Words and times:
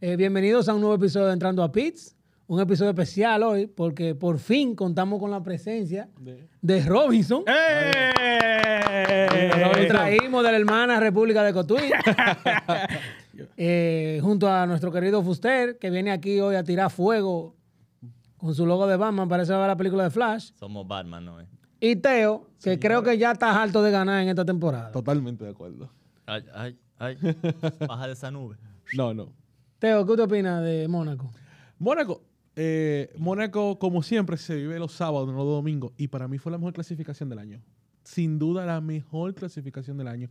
Eh, 0.00 0.16
bienvenidos 0.16 0.68
a 0.68 0.74
un 0.74 0.80
nuevo 0.80 0.94
episodio 0.96 1.26
de 1.28 1.32
Entrando 1.32 1.62
a 1.62 1.72
Pits. 1.72 2.14
Un 2.48 2.60
episodio 2.60 2.90
especial 2.90 3.42
hoy 3.42 3.66
porque 3.66 4.14
por 4.14 4.38
fin 4.38 4.76
contamos 4.76 5.18
con 5.18 5.30
la 5.30 5.42
presencia 5.42 6.08
de 6.60 6.84
Robinson. 6.84 7.42
¡Eh! 7.46 8.12
Lo 9.74 9.86
traímos 9.88 10.44
de 10.44 10.52
la 10.52 10.56
hermana 10.58 11.00
República 11.00 11.42
de 11.42 11.52
Cotuí. 11.52 11.90
Eh, 13.58 14.18
junto 14.22 14.50
a 14.50 14.66
nuestro 14.66 14.90
querido 14.90 15.22
Fuster, 15.22 15.76
que 15.78 15.90
viene 15.90 16.10
aquí 16.10 16.40
hoy 16.40 16.56
a 16.56 16.64
tirar 16.64 16.90
fuego 16.90 17.54
con 18.38 18.54
su 18.54 18.64
logo 18.64 18.86
de 18.86 18.96
Batman. 18.96 19.28
Parece 19.28 19.52
ver 19.52 19.66
la 19.66 19.76
película 19.76 20.04
de 20.04 20.10
Flash. 20.10 20.52
Somos 20.54 20.88
Batman, 20.88 21.22
¿no? 21.26 21.40
eh? 21.42 21.46
Y 21.78 21.96
Teo, 21.96 22.48
que 22.62 22.78
creo 22.78 23.02
que 23.02 23.18
ya 23.18 23.32
estás 23.32 23.54
harto 23.54 23.82
de 23.82 23.90
ganar 23.90 24.22
en 24.22 24.30
esta 24.30 24.46
temporada. 24.46 24.90
Totalmente 24.90 25.44
de 25.44 25.50
acuerdo. 25.50 25.90
Ay, 26.24 26.44
ay, 26.54 26.78
ay. 26.98 27.18
Baja 27.86 28.06
de 28.06 28.14
esa 28.14 28.30
nube. 28.30 28.56
No, 28.94 29.12
no. 29.12 29.30
Teo, 29.86 30.04
¿qué 30.04 30.16
te 30.16 30.22
opinas 30.22 30.64
de 30.64 30.88
Mónaco? 30.88 31.30
Mónaco. 31.78 32.20
eh, 32.56 33.12
Mónaco, 33.18 33.78
como 33.78 34.02
siempre, 34.02 34.36
se 34.36 34.56
vive 34.56 34.80
los 34.80 34.90
sábados, 34.92 35.28
no 35.28 35.34
los 35.36 35.46
domingos. 35.46 35.92
Y 35.96 36.08
para 36.08 36.26
mí 36.26 36.38
fue 36.38 36.50
la 36.50 36.58
mejor 36.58 36.72
clasificación 36.72 37.28
del 37.28 37.38
año. 37.38 37.62
Sin 38.02 38.36
duda, 38.40 38.66
la 38.66 38.80
mejor 38.80 39.34
clasificación 39.36 39.96
del 39.96 40.08
año. 40.08 40.28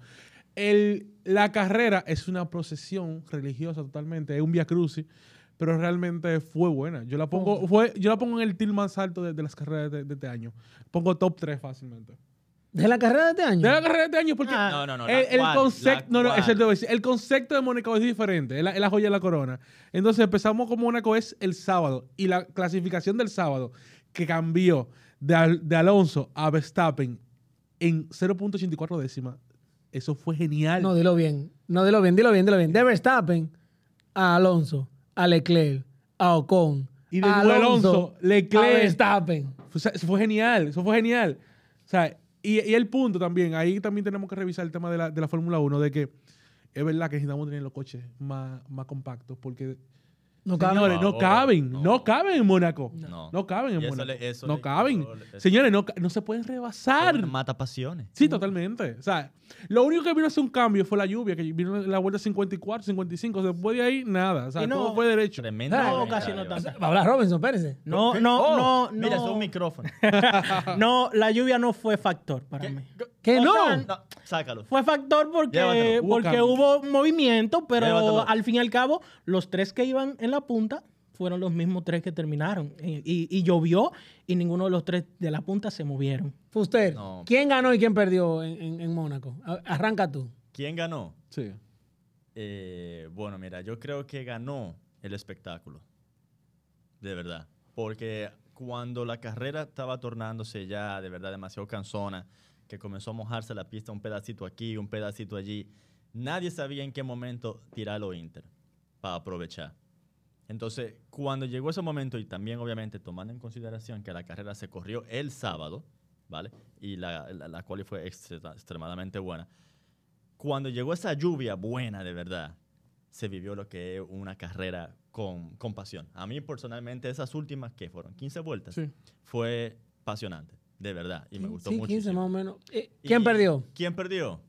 El, 0.55 1.07
la 1.23 1.53
carrera 1.53 2.03
es 2.05 2.27
una 2.27 2.49
procesión 2.49 3.23
religiosa 3.31 3.81
totalmente. 3.81 4.35
Es 4.35 4.41
un 4.41 4.51
via 4.51 4.65
crucis. 4.65 5.05
Pero 5.55 5.77
realmente 5.77 6.41
fue 6.41 6.67
buena. 6.67 7.05
Yo 7.05 7.17
la 7.17 7.29
pongo, 7.29 7.65
fue, 7.65 7.93
yo 7.97 8.09
la 8.09 8.17
pongo 8.17 8.41
en 8.41 8.49
el 8.49 8.57
tilt 8.57 8.73
más 8.73 8.97
alto 8.97 9.23
de, 9.23 9.31
de 9.31 9.41
las 9.43 9.55
carreras 9.55 9.89
de, 9.89 10.03
de 10.03 10.13
este 10.15 10.27
año. 10.27 10.51
Pongo 10.91 11.15
top 11.17 11.37
3 11.39 11.61
fácilmente. 11.61 12.17
¿De 12.75 12.87
la 12.89 12.99
carrera 12.99 13.23
de 13.25 13.29
este 13.31 13.43
año? 13.43 13.61
De 13.61 13.69
la 13.69 13.81
carrera 13.81 13.99
de 13.99 14.05
este 14.05 14.17
año, 14.17 14.35
porque 14.35 14.53
Ah. 14.55 14.69
No, 14.71 14.85
no, 14.85 14.97
no, 14.97 15.07
el, 15.07 15.25
el 15.31 15.39
cual, 15.39 15.55
concepto, 15.57 16.05
la 16.07 16.11
no, 16.11 16.23
no, 16.23 16.29
cual. 16.29 16.39
es 16.73 16.83
el, 16.83 16.97
a 16.97 17.01
concepto 17.01 17.55
de 17.55 17.61
Mónaco 17.61 17.95
es 17.95 18.01
diferente, 18.03 18.57
es 18.57 18.63
la, 18.63 18.71
es 18.71 18.79
la 18.81 18.89
joya 18.89 19.05
de 19.05 19.11
la 19.11 19.19
corona. 19.21 19.59
Entonces 19.93 20.23
empezamos 20.23 20.67
con 20.67 20.79
Mónaco 20.79 21.15
es 21.15 21.37
el 21.39 21.53
sábado 21.53 22.09
y 22.17 22.27
la 22.27 22.45
clasificación 22.45 23.17
del 23.17 23.29
sábado 23.29 23.71
que 24.11 24.25
cambió 24.27 24.89
de, 25.21 25.35
Al- 25.35 25.67
de 25.67 25.75
Alonso 25.77 26.29
a 26.33 26.49
Verstappen 26.49 27.17
en 27.79 28.09
0.84 28.09 28.97
décimas, 28.99 29.37
eso 29.93 30.13
fue 30.13 30.35
genial. 30.35 30.81
No, 30.81 30.93
dilo 30.95 31.15
bien. 31.15 31.51
No, 31.67 31.85
dilo 31.85 32.01
bien, 32.01 32.15
dilo 32.17 32.31
bien, 32.31 32.45
dilo 32.45 32.57
bien. 32.57 32.73
De 32.73 32.83
Verstappen 32.83 33.49
a 34.13 34.35
Alonso, 34.35 34.89
a 35.15 35.27
Leclerc, 35.27 35.85
a 36.17 36.35
Ocon. 36.35 36.89
Y 37.09 37.21
de 37.21 37.27
a 37.29 37.39
Alonso, 37.39 38.15
a 38.17 38.25
Leclerc. 38.27 38.65
Verstappen. 38.81 39.53
O 39.73 39.79
sea, 39.79 39.93
eso 39.95 40.05
fue 40.07 40.19
genial, 40.19 40.67
eso 40.67 40.83
fue 40.83 40.97
genial. 40.97 41.37
O 41.85 41.87
sea, 41.87 42.17
y, 42.45 42.61
y 42.61 42.75
el 42.75 42.87
punto 42.87 43.19
también, 43.19 43.55
ahí 43.55 43.79
también 43.79 44.05
tenemos 44.05 44.29
que 44.29 44.35
revisar 44.35 44.65
el 44.65 44.71
tema 44.71 44.91
de 44.91 44.97
la, 44.97 45.11
de 45.11 45.21
la 45.21 45.27
Fórmula 45.27 45.59
1, 45.59 45.79
de 45.79 45.91
que 45.91 46.09
es 46.73 46.83
verdad 46.83 47.09
que 47.09 47.15
necesitamos 47.15 47.47
tener 47.47 47.63
los 47.63 47.71
coches 47.71 48.03
más, 48.19 48.61
más 48.69 48.85
compactos, 48.85 49.37
porque 49.39 49.77
No 50.45 50.57
cabe. 50.59 50.75
Señores, 50.75 51.01
no, 51.01 51.17
caben, 51.17 51.71
no. 51.71 51.81
no. 51.81 52.03
caben 52.03 52.35
en 52.37 52.45
Mónaco. 52.45 52.91
No. 52.93 53.29
No, 53.33 53.47
caben 53.47 53.73
en 53.73 53.79
eso 53.81 53.89
Mónaco. 53.89 54.05
le- 54.07 54.29
eso 54.29 54.45
no 54.47 54.55
le- 54.57 54.61
caben. 54.61 55.01
eso 55.01 55.39
Señores, 55.39 55.71
no, 55.71 55.83
no 55.97 56.09
se 56.11 56.21
pueden 56.21 56.43
rebasar. 56.43 57.25
Mata 57.25 57.57
pasiones. 57.57 58.07
Sí, 58.13 58.29
totalmente. 58.29 58.95
O 58.99 59.01
sea, 59.01 59.31
lo 59.69 59.83
único 59.83 60.03
que 60.03 60.13
vino 60.13 60.25
a 60.25 60.27
hacer 60.27 60.43
un 60.43 60.49
cambio 60.51 60.85
fue 60.85 60.99
la 60.99 61.07
lluvia, 61.07 61.35
que 61.35 61.41
vino 61.41 61.75
en 61.77 61.89
la 61.89 61.97
vuelta 61.97 62.19
54, 62.19 62.83
55. 62.85 63.41
Después 63.41 63.75
de 63.75 63.83
ahí, 63.83 64.03
nada. 64.05 64.45
O 64.47 64.51
sea, 64.51 64.63
Y 64.63 64.67
no- 64.67 64.75
todo 64.75 64.93
fue 64.95 65.07
derecho. 65.07 65.41
Tremendo. 65.41 65.77
No, 65.81 66.07
casi 66.07 66.31
no 66.31 66.45
tanto. 66.47 66.69
Va 66.79 66.85
a 66.85 66.87
hablar 66.89 67.07
Robinson, 67.07 67.37
espérese. 67.43 67.79
No, 67.83 68.13
no, 68.19 68.39
Oh, 68.43 68.55
no, 68.55 68.89
Mira, 68.93 69.15
no. 69.15 69.25
es 69.25 69.31
un 69.31 69.39
micrófono. 69.39 69.89
No, 70.77 71.09
la 71.13 71.31
lluvia 71.31 71.57
no 71.57 71.73
fue 71.73 71.97
factor 71.97 72.43
para 72.43 72.69
mí. 72.69 72.81
¿Que 73.21 73.39
no? 73.41 73.53
sea, 73.53 73.77
No, 73.77 73.99
sácalo. 74.23 74.65
Fue 74.65 74.83
factor 74.83 75.31
porque, 75.31 75.57
Llévatelo. 75.57 76.01
Hubo 76.03 76.09
porque 76.09 76.23
cambio. 76.25 76.45
hubo 76.45 76.83
movimiento, 76.83 77.65
pero 77.67 77.87
Llévatelo. 77.87 78.27
al 78.27 78.43
fin 78.43 78.55
y 78.55 78.59
al 78.59 78.69
cabo, 78.69 79.01
los 79.25 79.49
tres 79.49 79.73
que 79.73 79.83
iban 79.85 80.15
en 80.19 80.29
la 80.31 80.34
punta 80.41 80.83
fueron 81.13 81.39
los 81.39 81.51
mismos 81.51 81.83
tres 81.85 82.01
que 82.01 82.11
terminaron. 82.11 82.73
Y, 82.81 82.95
y- 83.09 83.27
y 83.29 83.43
llovió 83.43 83.91
y 84.27 84.35
ninguno 84.35 84.65
de 84.65 84.71
los 84.71 84.83
tres 84.83 85.05
de 85.19 85.31
la 85.31 85.41
punta 85.41 85.71
se 85.71 85.83
movieron. 85.83 86.33
Fuster, 86.49 86.93
No. 86.95 87.23
¿quién 87.25 87.47
ganó 87.49 87.73
y 87.73 87.79
quién 87.79 87.93
perdió 87.93 88.43
en, 88.43 88.61
en- 88.61 88.81
en 88.81 88.93
Mónaco? 88.93 89.37
Arranca 89.65 90.11
tú. 90.11 90.29
¿Quién 90.51 90.75
ganó? 90.75 91.13
Sí. 91.29 91.51
Eh, 92.35 93.07
bueno, 93.13 93.37
mira, 93.37 93.61
yo 93.61 93.79
creo 93.79 94.05
que 94.05 94.23
ganó 94.23 94.75
el 95.01 95.13
espectáculo. 95.13 95.81
De 96.99 97.13
verdad. 97.15 97.47
Porque 97.75 98.29
cuando 98.53 99.05
la 99.05 99.19
carrera 99.19 99.63
estaba 99.63 99.99
tornándose 99.99 100.65
ya 100.67 101.01
de 101.01 101.09
verdad 101.09 101.31
demasiado 101.31 101.67
cansona, 101.67 102.25
que 102.67 102.79
comenzó 102.79 103.11
a 103.11 103.13
mojarse 103.13 103.53
la 103.53 103.69
pista 103.69 103.91
un 103.91 104.01
pedacito 104.01 104.45
aquí, 104.45 104.75
un 104.75 104.87
pedacito 104.87 105.35
allí, 105.35 105.69
nadie 106.13 106.49
sabía 106.51 106.83
en 106.83 106.91
qué 106.91 107.03
momento 107.03 107.61
tirarlo 107.73 108.13
Inter 108.13 108.43
para 109.01 109.15
aprovechar. 109.15 109.73
Entonces, 110.47 110.95
cuando 111.09 111.45
llegó 111.45 111.69
ese 111.71 111.81
momento, 111.81 112.17
y 112.19 112.25
también 112.25 112.59
obviamente 112.59 112.99
tomando 112.99 113.33
en 113.33 113.39
consideración 113.39 114.03
que 114.03 114.13
la 114.13 114.23
carrera 114.23 114.53
se 114.55 114.69
corrió 114.69 115.03
el 115.09 115.31
sábado, 115.31 115.83
¿vale? 116.29 116.51
Y 116.79 116.97
la, 116.97 117.31
la, 117.33 117.47
la 117.47 117.63
quali 117.63 117.83
fue 117.83 118.05
extre- 118.07 118.51
extremadamente 118.53 119.17
buena. 119.19 119.47
Cuando 120.37 120.69
llegó 120.69 120.93
esa 120.93 121.13
lluvia 121.13 121.55
buena 121.55 122.03
de 122.03 122.13
verdad, 122.13 122.55
se 123.09 123.27
vivió 123.27 123.55
lo 123.55 123.67
que 123.69 123.95
es 123.97 124.03
una 124.07 124.35
carrera 124.37 124.95
con, 125.09 125.55
con 125.55 125.73
pasión. 125.73 126.07
A 126.13 126.27
mí 126.27 126.41
personalmente 126.41 127.09
esas 127.09 127.33
últimas, 127.33 127.73
que 127.73 127.89
fueron 127.89 128.13
15 128.13 128.39
vueltas, 128.41 128.75
Sí. 128.75 128.91
fue 129.23 129.77
apasionante, 130.01 130.55
de 130.77 130.93
verdad, 130.93 131.27
y 131.31 131.39
me 131.39 131.47
gustó 131.47 131.69
sí, 131.71 131.77
mucho. 131.77 131.87
15 131.87 132.11
más 132.13 132.25
o 132.25 132.29
menos. 132.29 132.57
Eh, 132.71 132.91
¿Quién 133.01 133.21
Y- 133.21 133.25
perdió? 133.25 133.63
¿Quién 133.73 133.95
perdió? 133.95 134.41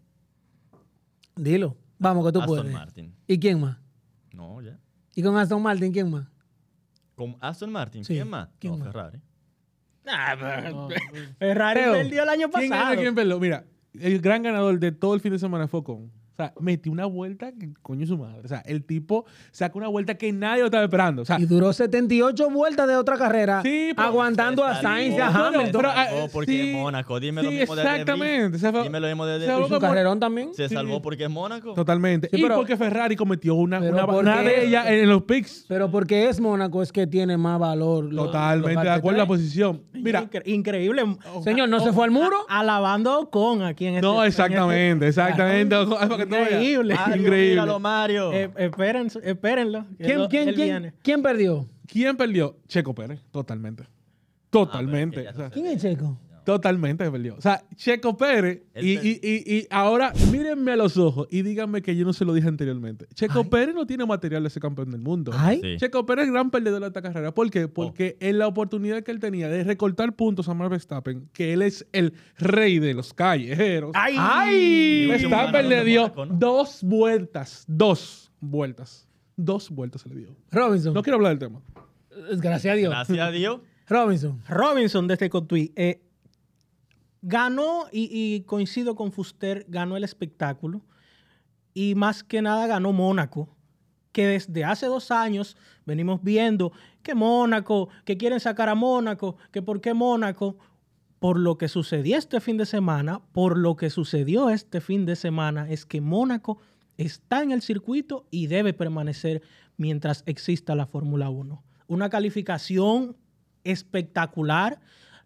Dilo. 1.36 1.76
Vamos, 1.98 2.26
que 2.26 2.32
tú 2.32 2.40
Aston 2.40 2.56
puedes. 2.58 2.72
Martin. 2.72 3.14
¿Y 3.26 3.38
quién 3.38 3.60
más? 3.60 3.78
No, 4.32 4.60
ya. 4.60 4.78
¿Y 5.16 5.22
con 5.22 5.36
Aston 5.36 5.62
Martin 5.62 5.92
quién 5.92 6.10
más? 6.10 6.26
Con 7.16 7.36
Aston 7.40 7.72
Martin, 7.72 8.04
Sí, 8.04 8.12
¿quién 8.14 8.28
más? 8.28 8.48
¿quién 8.60 8.74
no, 8.78 8.84
más? 8.84 8.92
Ferrari. 8.92 9.20
No, 10.06 10.88
Ferrari 11.40 11.80
Teo, 11.80 11.92
perdió 11.94 12.22
el 12.22 12.28
año 12.28 12.48
¿Quién 12.50 12.70
pasado. 12.70 12.90
gana? 12.90 13.00
¿Quién 13.02 13.14
perdió? 13.16 13.40
Mira, 13.40 13.64
el 13.98 14.20
gran 14.20 14.42
ganador 14.44 14.78
de 14.78 14.92
todo 14.92 15.14
el 15.14 15.20
fin 15.20 15.32
de 15.32 15.38
semana 15.40 15.66
fue 15.66 15.82
con. 15.82 16.12
O 16.38 16.42
sea, 16.42 16.52
metió 16.60 16.92
una 16.92 17.06
vuelta 17.06 17.50
que 17.52 17.70
coño 17.80 18.06
su 18.06 18.18
madre. 18.18 18.42
O 18.44 18.48
sea, 18.48 18.60
el 18.66 18.84
tipo 18.84 19.24
sacó 19.52 19.78
una 19.78 19.88
vuelta 19.88 20.16
que 20.16 20.32
nadie 20.32 20.60
lo 20.60 20.66
estaba 20.66 20.84
esperando. 20.84 21.22
O 21.22 21.24
sea, 21.24 21.40
Y 21.40 21.46
duró 21.46 21.72
78 21.72 22.50
vueltas 22.50 22.86
de 22.86 22.94
otra 22.96 23.16
carrera 23.16 23.62
Sí, 23.62 23.92
pero- 23.96 24.08
aguantando 24.08 24.62
a 24.62 24.80
Sainz 24.82 25.16
y 25.16 25.18
a 25.20 25.28
Hamilton. 25.28 25.68
pero, 25.72 25.90
Se 25.92 25.98
ah, 25.98 26.06
salvó 26.10 26.28
porque 26.28 26.52
sí, 26.52 26.60
es 26.68 26.74
Mónaco. 26.74 27.20
Dime 27.20 27.42
lo 27.42 27.48
sí, 27.50 27.56
mismo 27.56 27.74
de 27.74 27.82
exactamente. 27.82 28.58
Se 28.58 28.70
fue- 28.70 28.82
Dime 28.82 29.00
lo 29.00 29.06
mismo 29.06 29.24
de 29.24 29.38
De 29.38 29.46
como- 29.50 29.78
carrerón 29.80 30.20
también. 30.20 30.52
Se 30.54 30.68
Sí. 30.68 30.74
salvó 30.74 31.00
porque 31.00 31.24
es 31.24 31.30
Mónaco. 31.30 31.72
Totalmente. 31.72 32.28
Sí, 32.30 32.36
y 32.38 32.42
pero- 32.42 32.56
porque 32.56 32.76
Ferrari 32.76 33.16
cometió 33.16 33.54
una, 33.54 33.80
Pero 33.80 34.06
una, 34.18 34.42
de 34.42 34.66
ellas 34.66 34.86
en 34.88 35.08
los 35.08 35.22
picks. 35.22 35.64
Pero 35.68 35.90
porque 35.90 36.28
es 36.28 36.38
Mónaco 36.38 36.82
es 36.82 36.92
que 36.92 37.06
tiene 37.06 37.38
más 37.38 37.58
valor. 37.58 38.12
lo- 38.12 38.26
Totalmente 38.26 38.74
lo 38.74 38.82
de 38.82 38.90
acuerdo 38.90 39.20
a 39.20 39.24
la 39.24 39.26
posición. 39.28 39.82
Mira, 39.94 40.22
Incre- 40.22 40.42
increíble. 40.46 41.02
Señor, 41.42 41.68
¿no 41.70 41.80
se 41.80 41.92
fue 41.94 42.04
al 42.04 42.10
muro? 42.10 42.36
A- 42.48 42.60
alabando 42.60 43.10
a 43.10 43.18
Ocon 43.20 43.62
aquí 43.62 43.86
en 43.86 43.94
este 43.94 44.06
no, 44.06 44.20
en 44.22 44.28
exactamente, 44.28 45.08
este- 45.08 45.20
exactamente. 45.22 46.25
Increíble. 46.26 46.94
Mario, 46.94 47.16
Increíble. 47.22 47.50
míralo, 47.50 47.78
Mario. 47.80 48.32
Eh, 48.32 48.50
esperen, 48.56 49.08
espérenlo. 49.22 49.86
¿Quién, 49.98 50.18
lo- 50.18 50.28
quién, 50.28 50.48
él 50.48 50.54
quién, 50.54 50.66
viene. 50.68 50.92
quién 51.02 51.22
perdió? 51.22 51.68
¿Quién 51.86 52.16
perdió? 52.16 52.56
Checo 52.68 52.94
Pérez, 52.94 53.20
totalmente. 53.30 53.84
Ah, 53.86 54.48
Totalmente. 54.50 55.22
es 55.28 55.34
o 55.34 55.36
sea, 55.36 55.50
¿Quién 55.50 55.66
es 55.66 55.82
Checo? 55.82 56.18
Totalmente 56.46 57.10
perdió. 57.10 57.34
O 57.34 57.40
sea, 57.40 57.64
Checo 57.74 58.16
Pérez, 58.16 58.62
y, 58.80 58.92
y, 58.92 59.20
y, 59.20 59.54
y 59.56 59.66
ahora 59.68 60.12
mírenme 60.30 60.70
a 60.72 60.76
los 60.76 60.96
ojos 60.96 61.26
y 61.28 61.42
díganme 61.42 61.82
que 61.82 61.96
yo 61.96 62.04
no 62.06 62.12
se 62.12 62.24
lo 62.24 62.32
dije 62.32 62.46
anteriormente. 62.46 63.06
Checo 63.14 63.40
Ay. 63.40 63.48
Pérez 63.50 63.74
no 63.74 63.84
tiene 63.84 64.06
material 64.06 64.44
de 64.44 64.50
ser 64.50 64.62
campeón 64.62 64.92
del 64.92 65.00
mundo. 65.00 65.32
Ay. 65.34 65.60
Sí. 65.60 65.76
Checo 65.78 66.06
Pérez 66.06 66.26
es 66.26 66.32
gran 66.32 66.52
perdedor 66.52 66.80
de 66.82 66.86
esta 66.86 67.02
carrera. 67.02 67.34
¿Por 67.34 67.48
Oh. 67.48 67.50
qué? 67.50 67.66
Porque 67.66 68.16
en 68.20 68.38
la 68.38 68.46
oportunidad 68.46 69.02
que 69.02 69.10
él 69.10 69.18
tenía 69.18 69.48
de 69.48 69.64
recortar 69.64 70.14
puntos 70.14 70.48
a 70.48 70.54
Max 70.54 70.70
Verstappen, 70.70 71.28
que 71.32 71.52
él 71.52 71.62
es 71.62 71.84
el 71.92 72.12
rey 72.38 72.78
de 72.78 72.94
los 72.94 73.12
callejeros. 73.12 73.90
¡Ay! 73.94 74.14
Y 75.08 75.10
último 75.10 75.30
Verstappen 75.36 75.68
le 75.68 75.84
dio 75.84 76.12
dos 76.30 76.78
vueltas. 76.84 77.64
Dos 77.66 78.30
vueltas. 78.40 79.08
Dos 79.36 79.68
vueltas 79.70 80.02
se 80.02 80.08
le 80.10 80.14
dio. 80.14 80.36
Robinson. 80.52 80.94
No 80.94 81.02
quiero 81.02 81.16
hablar 81.16 81.36
del 81.36 81.40
tema. 81.48 81.60
Gracias 82.38 82.72
a 82.72 82.76
Dios. 82.76 82.90
Gracias 82.94 83.18
a 83.18 83.30
Dios. 83.32 83.60
Robinson. 83.88 84.40
Robinson 84.48 85.06
de 85.06 85.14
este 85.14 85.28
Cotuí 85.30 85.72
eh, 85.76 86.00
ganó 87.22 87.86
y, 87.92 88.40
coincido 88.42 88.94
con 88.94 89.12
Fuster, 89.12 89.66
ganó 89.68 89.96
el 89.96 90.04
espectáculo 90.04 90.82
y 91.74 91.94
más 91.94 92.22
que 92.22 92.42
nada 92.42 92.66
ganó 92.66 92.92
Mónaco, 92.92 93.48
que 94.12 94.26
desde 94.26 94.64
hace 94.64 94.86
dos 94.86 95.10
años 95.10 95.56
venimos 95.84 96.22
viendo 96.22 96.72
que 97.02 97.14
Mónaco, 97.14 97.88
que 98.04 98.16
quieren 98.16 98.40
sacar 98.40 98.68
a 98.68 98.74
Mónaco, 98.74 99.36
que 99.50 99.60
por 99.60 99.80
qué 99.80 99.92
Mónaco, 99.92 100.58
por 101.18 101.38
lo 101.38 101.58
que 101.58 101.68
sucedió 101.68 102.16
este 102.16 102.40
fin 102.40 102.56
de 102.56 102.66
semana, 102.66 103.20
por 103.32 103.58
lo 103.58 103.76
que 103.76 103.90
sucedió 103.90 104.50
este 104.50 104.80
fin 104.80 105.06
de 105.06 105.16
semana 105.16 105.70
es 105.70 105.84
que 105.84 106.00
Mónaco 106.00 106.58
está 106.96 107.42
en 107.42 107.52
el 107.52 107.62
circuito 107.62 108.26
y 108.30 108.46
debe 108.46 108.72
permanecer 108.72 109.42
mientras 109.76 110.22
exista 110.26 110.74
la 110.74 110.86
Fórmula 110.86 111.28
1. 111.28 111.62
Una 111.88 112.08
calificación 112.08 113.16
espectacular. 113.64 114.80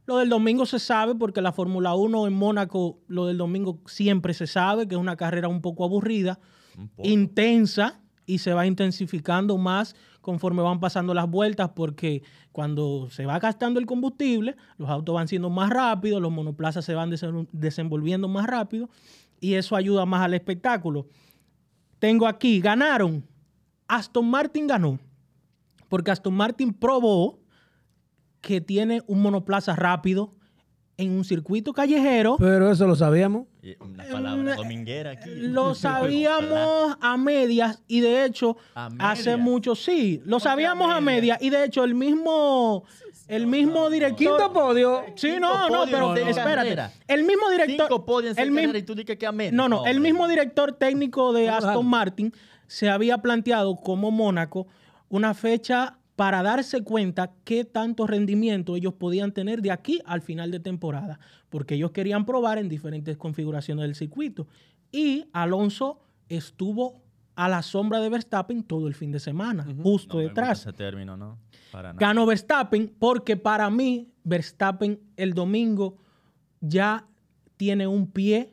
Lo 0.06 0.16
del 0.18 0.28
domingo 0.28 0.66
se 0.66 0.78
sabe 0.78 1.14
porque 1.14 1.40
la 1.40 1.52
Fórmula 1.52 1.94
1 1.94 2.26
en 2.26 2.32
Mónaco, 2.32 2.98
lo 3.06 3.26
del 3.26 3.38
domingo 3.38 3.80
siempre 3.86 4.34
se 4.34 4.46
sabe 4.46 4.88
que 4.88 4.94
es 4.94 5.00
una 5.00 5.16
carrera 5.16 5.48
un 5.48 5.60
poco 5.60 5.84
aburrida, 5.84 6.40
Un 6.76 6.88
poco. 6.88 7.08
intensa 7.08 8.00
y 8.26 8.38
se 8.38 8.52
va 8.54 8.66
intensificando 8.66 9.56
más 9.58 9.94
conforme 10.20 10.62
van 10.62 10.80
pasando 10.80 11.14
las 11.14 11.28
vueltas 11.28 11.70
porque 11.74 12.22
cuando 12.52 13.08
se 13.10 13.24
va 13.26 13.38
gastando 13.38 13.78
el 13.80 13.86
combustible, 13.86 14.56
los 14.76 14.88
autos 14.90 15.14
van 15.14 15.28
siendo 15.28 15.48
más 15.50 15.70
rápidos, 15.70 16.20
los 16.20 16.30
monoplazas 16.32 16.84
se 16.84 16.94
van 16.94 17.10
desen- 17.10 17.48
desenvolviendo 17.52 18.28
más 18.28 18.46
rápido 18.46 18.88
y 19.40 19.54
eso 19.54 19.76
ayuda 19.76 20.06
más 20.06 20.22
al 20.22 20.34
espectáculo. 20.34 21.06
Tengo 21.98 22.26
aquí, 22.26 22.60
ganaron. 22.60 23.24
Aston 23.88 24.28
Martin 24.28 24.66
ganó 24.66 24.98
porque 25.88 26.10
Aston 26.12 26.34
Martin 26.34 26.72
probó 26.72 27.39
que 28.40 28.60
tiene 28.60 29.02
un 29.06 29.20
monoplaza 29.22 29.76
rápido 29.76 30.32
en 30.96 31.12
un 31.12 31.24
circuito 31.24 31.72
callejero. 31.72 32.36
Pero 32.38 32.70
eso 32.70 32.86
lo 32.86 32.94
sabíamos. 32.94 33.46
Una 33.80 34.04
palabra 34.04 34.54
dominguera 34.56 35.12
aquí. 35.12 35.30
Lo 35.34 35.74
sabíamos 35.74 36.96
a 37.00 37.16
medias 37.16 37.82
y 37.88 38.00
de 38.00 38.24
hecho 38.26 38.56
¿A 38.74 38.88
hace 38.98 39.36
mucho 39.36 39.74
sí, 39.74 40.20
lo 40.24 40.38
¿Cómo 40.38 40.38
que 40.42 40.48
a 40.48 40.50
sabíamos 40.50 40.92
a 40.94 41.00
medias? 41.00 41.38
y 41.40 41.48
de 41.50 41.64
hecho 41.64 41.84
el 41.84 41.94
mismo 41.94 42.84
el 43.28 43.46
mismo 43.46 43.88
director 43.90 44.16
Quinto 44.38 44.52
podio. 44.52 45.04
Sí, 45.14 45.36
no, 45.40 45.68
no, 45.68 45.84
pero 45.90 46.14
espérate. 46.16 46.76
El 47.06 47.24
mismo 47.24 47.48
director 47.48 47.86
Cinco 47.88 48.04
podios 48.04 48.36
el 48.36 48.50
mismo- 48.50 48.76
y 48.76 48.82
tú 48.82 48.94
dices 48.94 49.16
que 49.16 49.26
a 49.26 49.32
menos. 49.32 49.52
no, 49.54 49.68
no, 49.68 49.86
el 49.86 50.00
mismo 50.00 50.26
director 50.28 50.72
técnico 50.72 51.32
de 51.32 51.48
Aston. 51.48 51.86
Martin 51.86 52.32
se 52.66 52.88
había 52.90 53.18
planteado 53.18 53.76
como 53.76 54.10
Mónaco 54.10 54.66
una 55.08 55.32
fecha 55.34 55.96
para 56.20 56.42
darse 56.42 56.84
cuenta 56.84 57.32
qué 57.44 57.64
tanto 57.64 58.06
rendimiento 58.06 58.76
ellos 58.76 58.92
podían 58.92 59.32
tener 59.32 59.62
de 59.62 59.70
aquí 59.70 60.02
al 60.04 60.20
final 60.20 60.50
de 60.50 60.60
temporada, 60.60 61.18
porque 61.48 61.76
ellos 61.76 61.92
querían 61.92 62.26
probar 62.26 62.58
en 62.58 62.68
diferentes 62.68 63.16
configuraciones 63.16 63.84
del 63.84 63.94
circuito. 63.94 64.46
Y 64.92 65.24
Alonso 65.32 65.98
estuvo 66.28 67.00
a 67.36 67.48
la 67.48 67.62
sombra 67.62 68.00
de 68.00 68.10
Verstappen 68.10 68.64
todo 68.64 68.86
el 68.86 68.94
fin 68.94 69.12
de 69.12 69.18
semana, 69.18 69.66
justo 69.82 70.18
No 70.18 70.20
detrás. 70.24 70.60
ese 70.60 70.74
término, 70.74 71.16
¿no? 71.16 71.38
Para 71.72 71.94
nada. 71.94 72.06
Ganó 72.06 72.26
Verstappen 72.26 72.94
porque 72.98 73.38
para 73.38 73.70
mí 73.70 74.12
Verstappen 74.22 75.00
el 75.16 75.32
domingo 75.32 75.96
ya 76.60 77.06
tiene 77.56 77.86
un 77.86 78.06
pie 78.06 78.52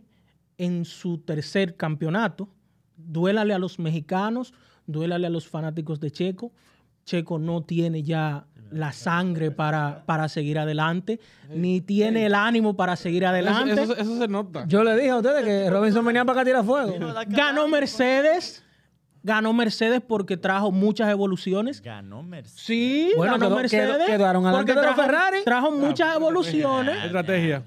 en 0.57 0.85
su 0.85 1.17
tercer 1.17 1.75
campeonato. 1.75 2.47
Duélale 2.95 3.53
a 3.53 3.59
los 3.59 3.77
mexicanos, 3.77 4.53
duélale 4.85 5.27
a 5.27 5.31
los 5.31 5.49
fanáticos 5.49 5.99
de 5.99 6.11
Checo. 6.11 6.53
Checo 7.07 7.39
no 7.39 7.61
tiene 7.61 8.03
ya 8.03 8.45
la 8.69 8.91
sangre 8.91 9.49
para, 9.49 10.03
para 10.05 10.27
seguir 10.27 10.59
adelante, 10.59 11.21
ni 11.49 11.79
tiene 11.79 12.25
el 12.25 12.35
ánimo 12.35 12.75
para 12.75 12.97
seguir 12.97 13.25
adelante. 13.25 13.71
Eso, 13.71 13.93
eso- 13.93 13.95
eso 14.01 14.17
se 14.19 14.27
nota. 14.27 14.65
Yo 14.67 14.83
le 14.83 14.93
dije 14.97 15.09
a 15.11 15.15
ustedes 15.15 15.45
que 15.45 15.69
Robinson 15.69 16.03
venía 16.03 16.25
para 16.25 16.33
acá 16.33 16.41
a 16.41 16.45
tirar 16.45 16.65
fuego. 16.65 16.93
Ganó. 17.29 17.69
Mercedes, 17.69 18.61
ganó 19.23 19.53
Mercedes 19.53 20.01
porque 20.05 20.35
trajo 20.35 20.69
muchas 20.69 21.09
evoluciones. 21.09 21.81
Ganó 21.81 22.23
Mercedes. 22.23 22.59
Sí, 22.61 23.11
Bueno, 23.15 23.33
ganó 23.35 23.45
quedó- 23.47 23.55
Mercedes. 23.55 23.95
quedó- 23.95 24.05
quedaron 24.05 24.45
adelante 24.45 24.73
porque 24.73 24.85
trajo, 24.85 25.01
Ferrari. 25.01 25.37
trajo 25.45 25.71
muchas 25.71 26.13
evoluciones. 26.17 27.05
Estrategia. 27.05 27.63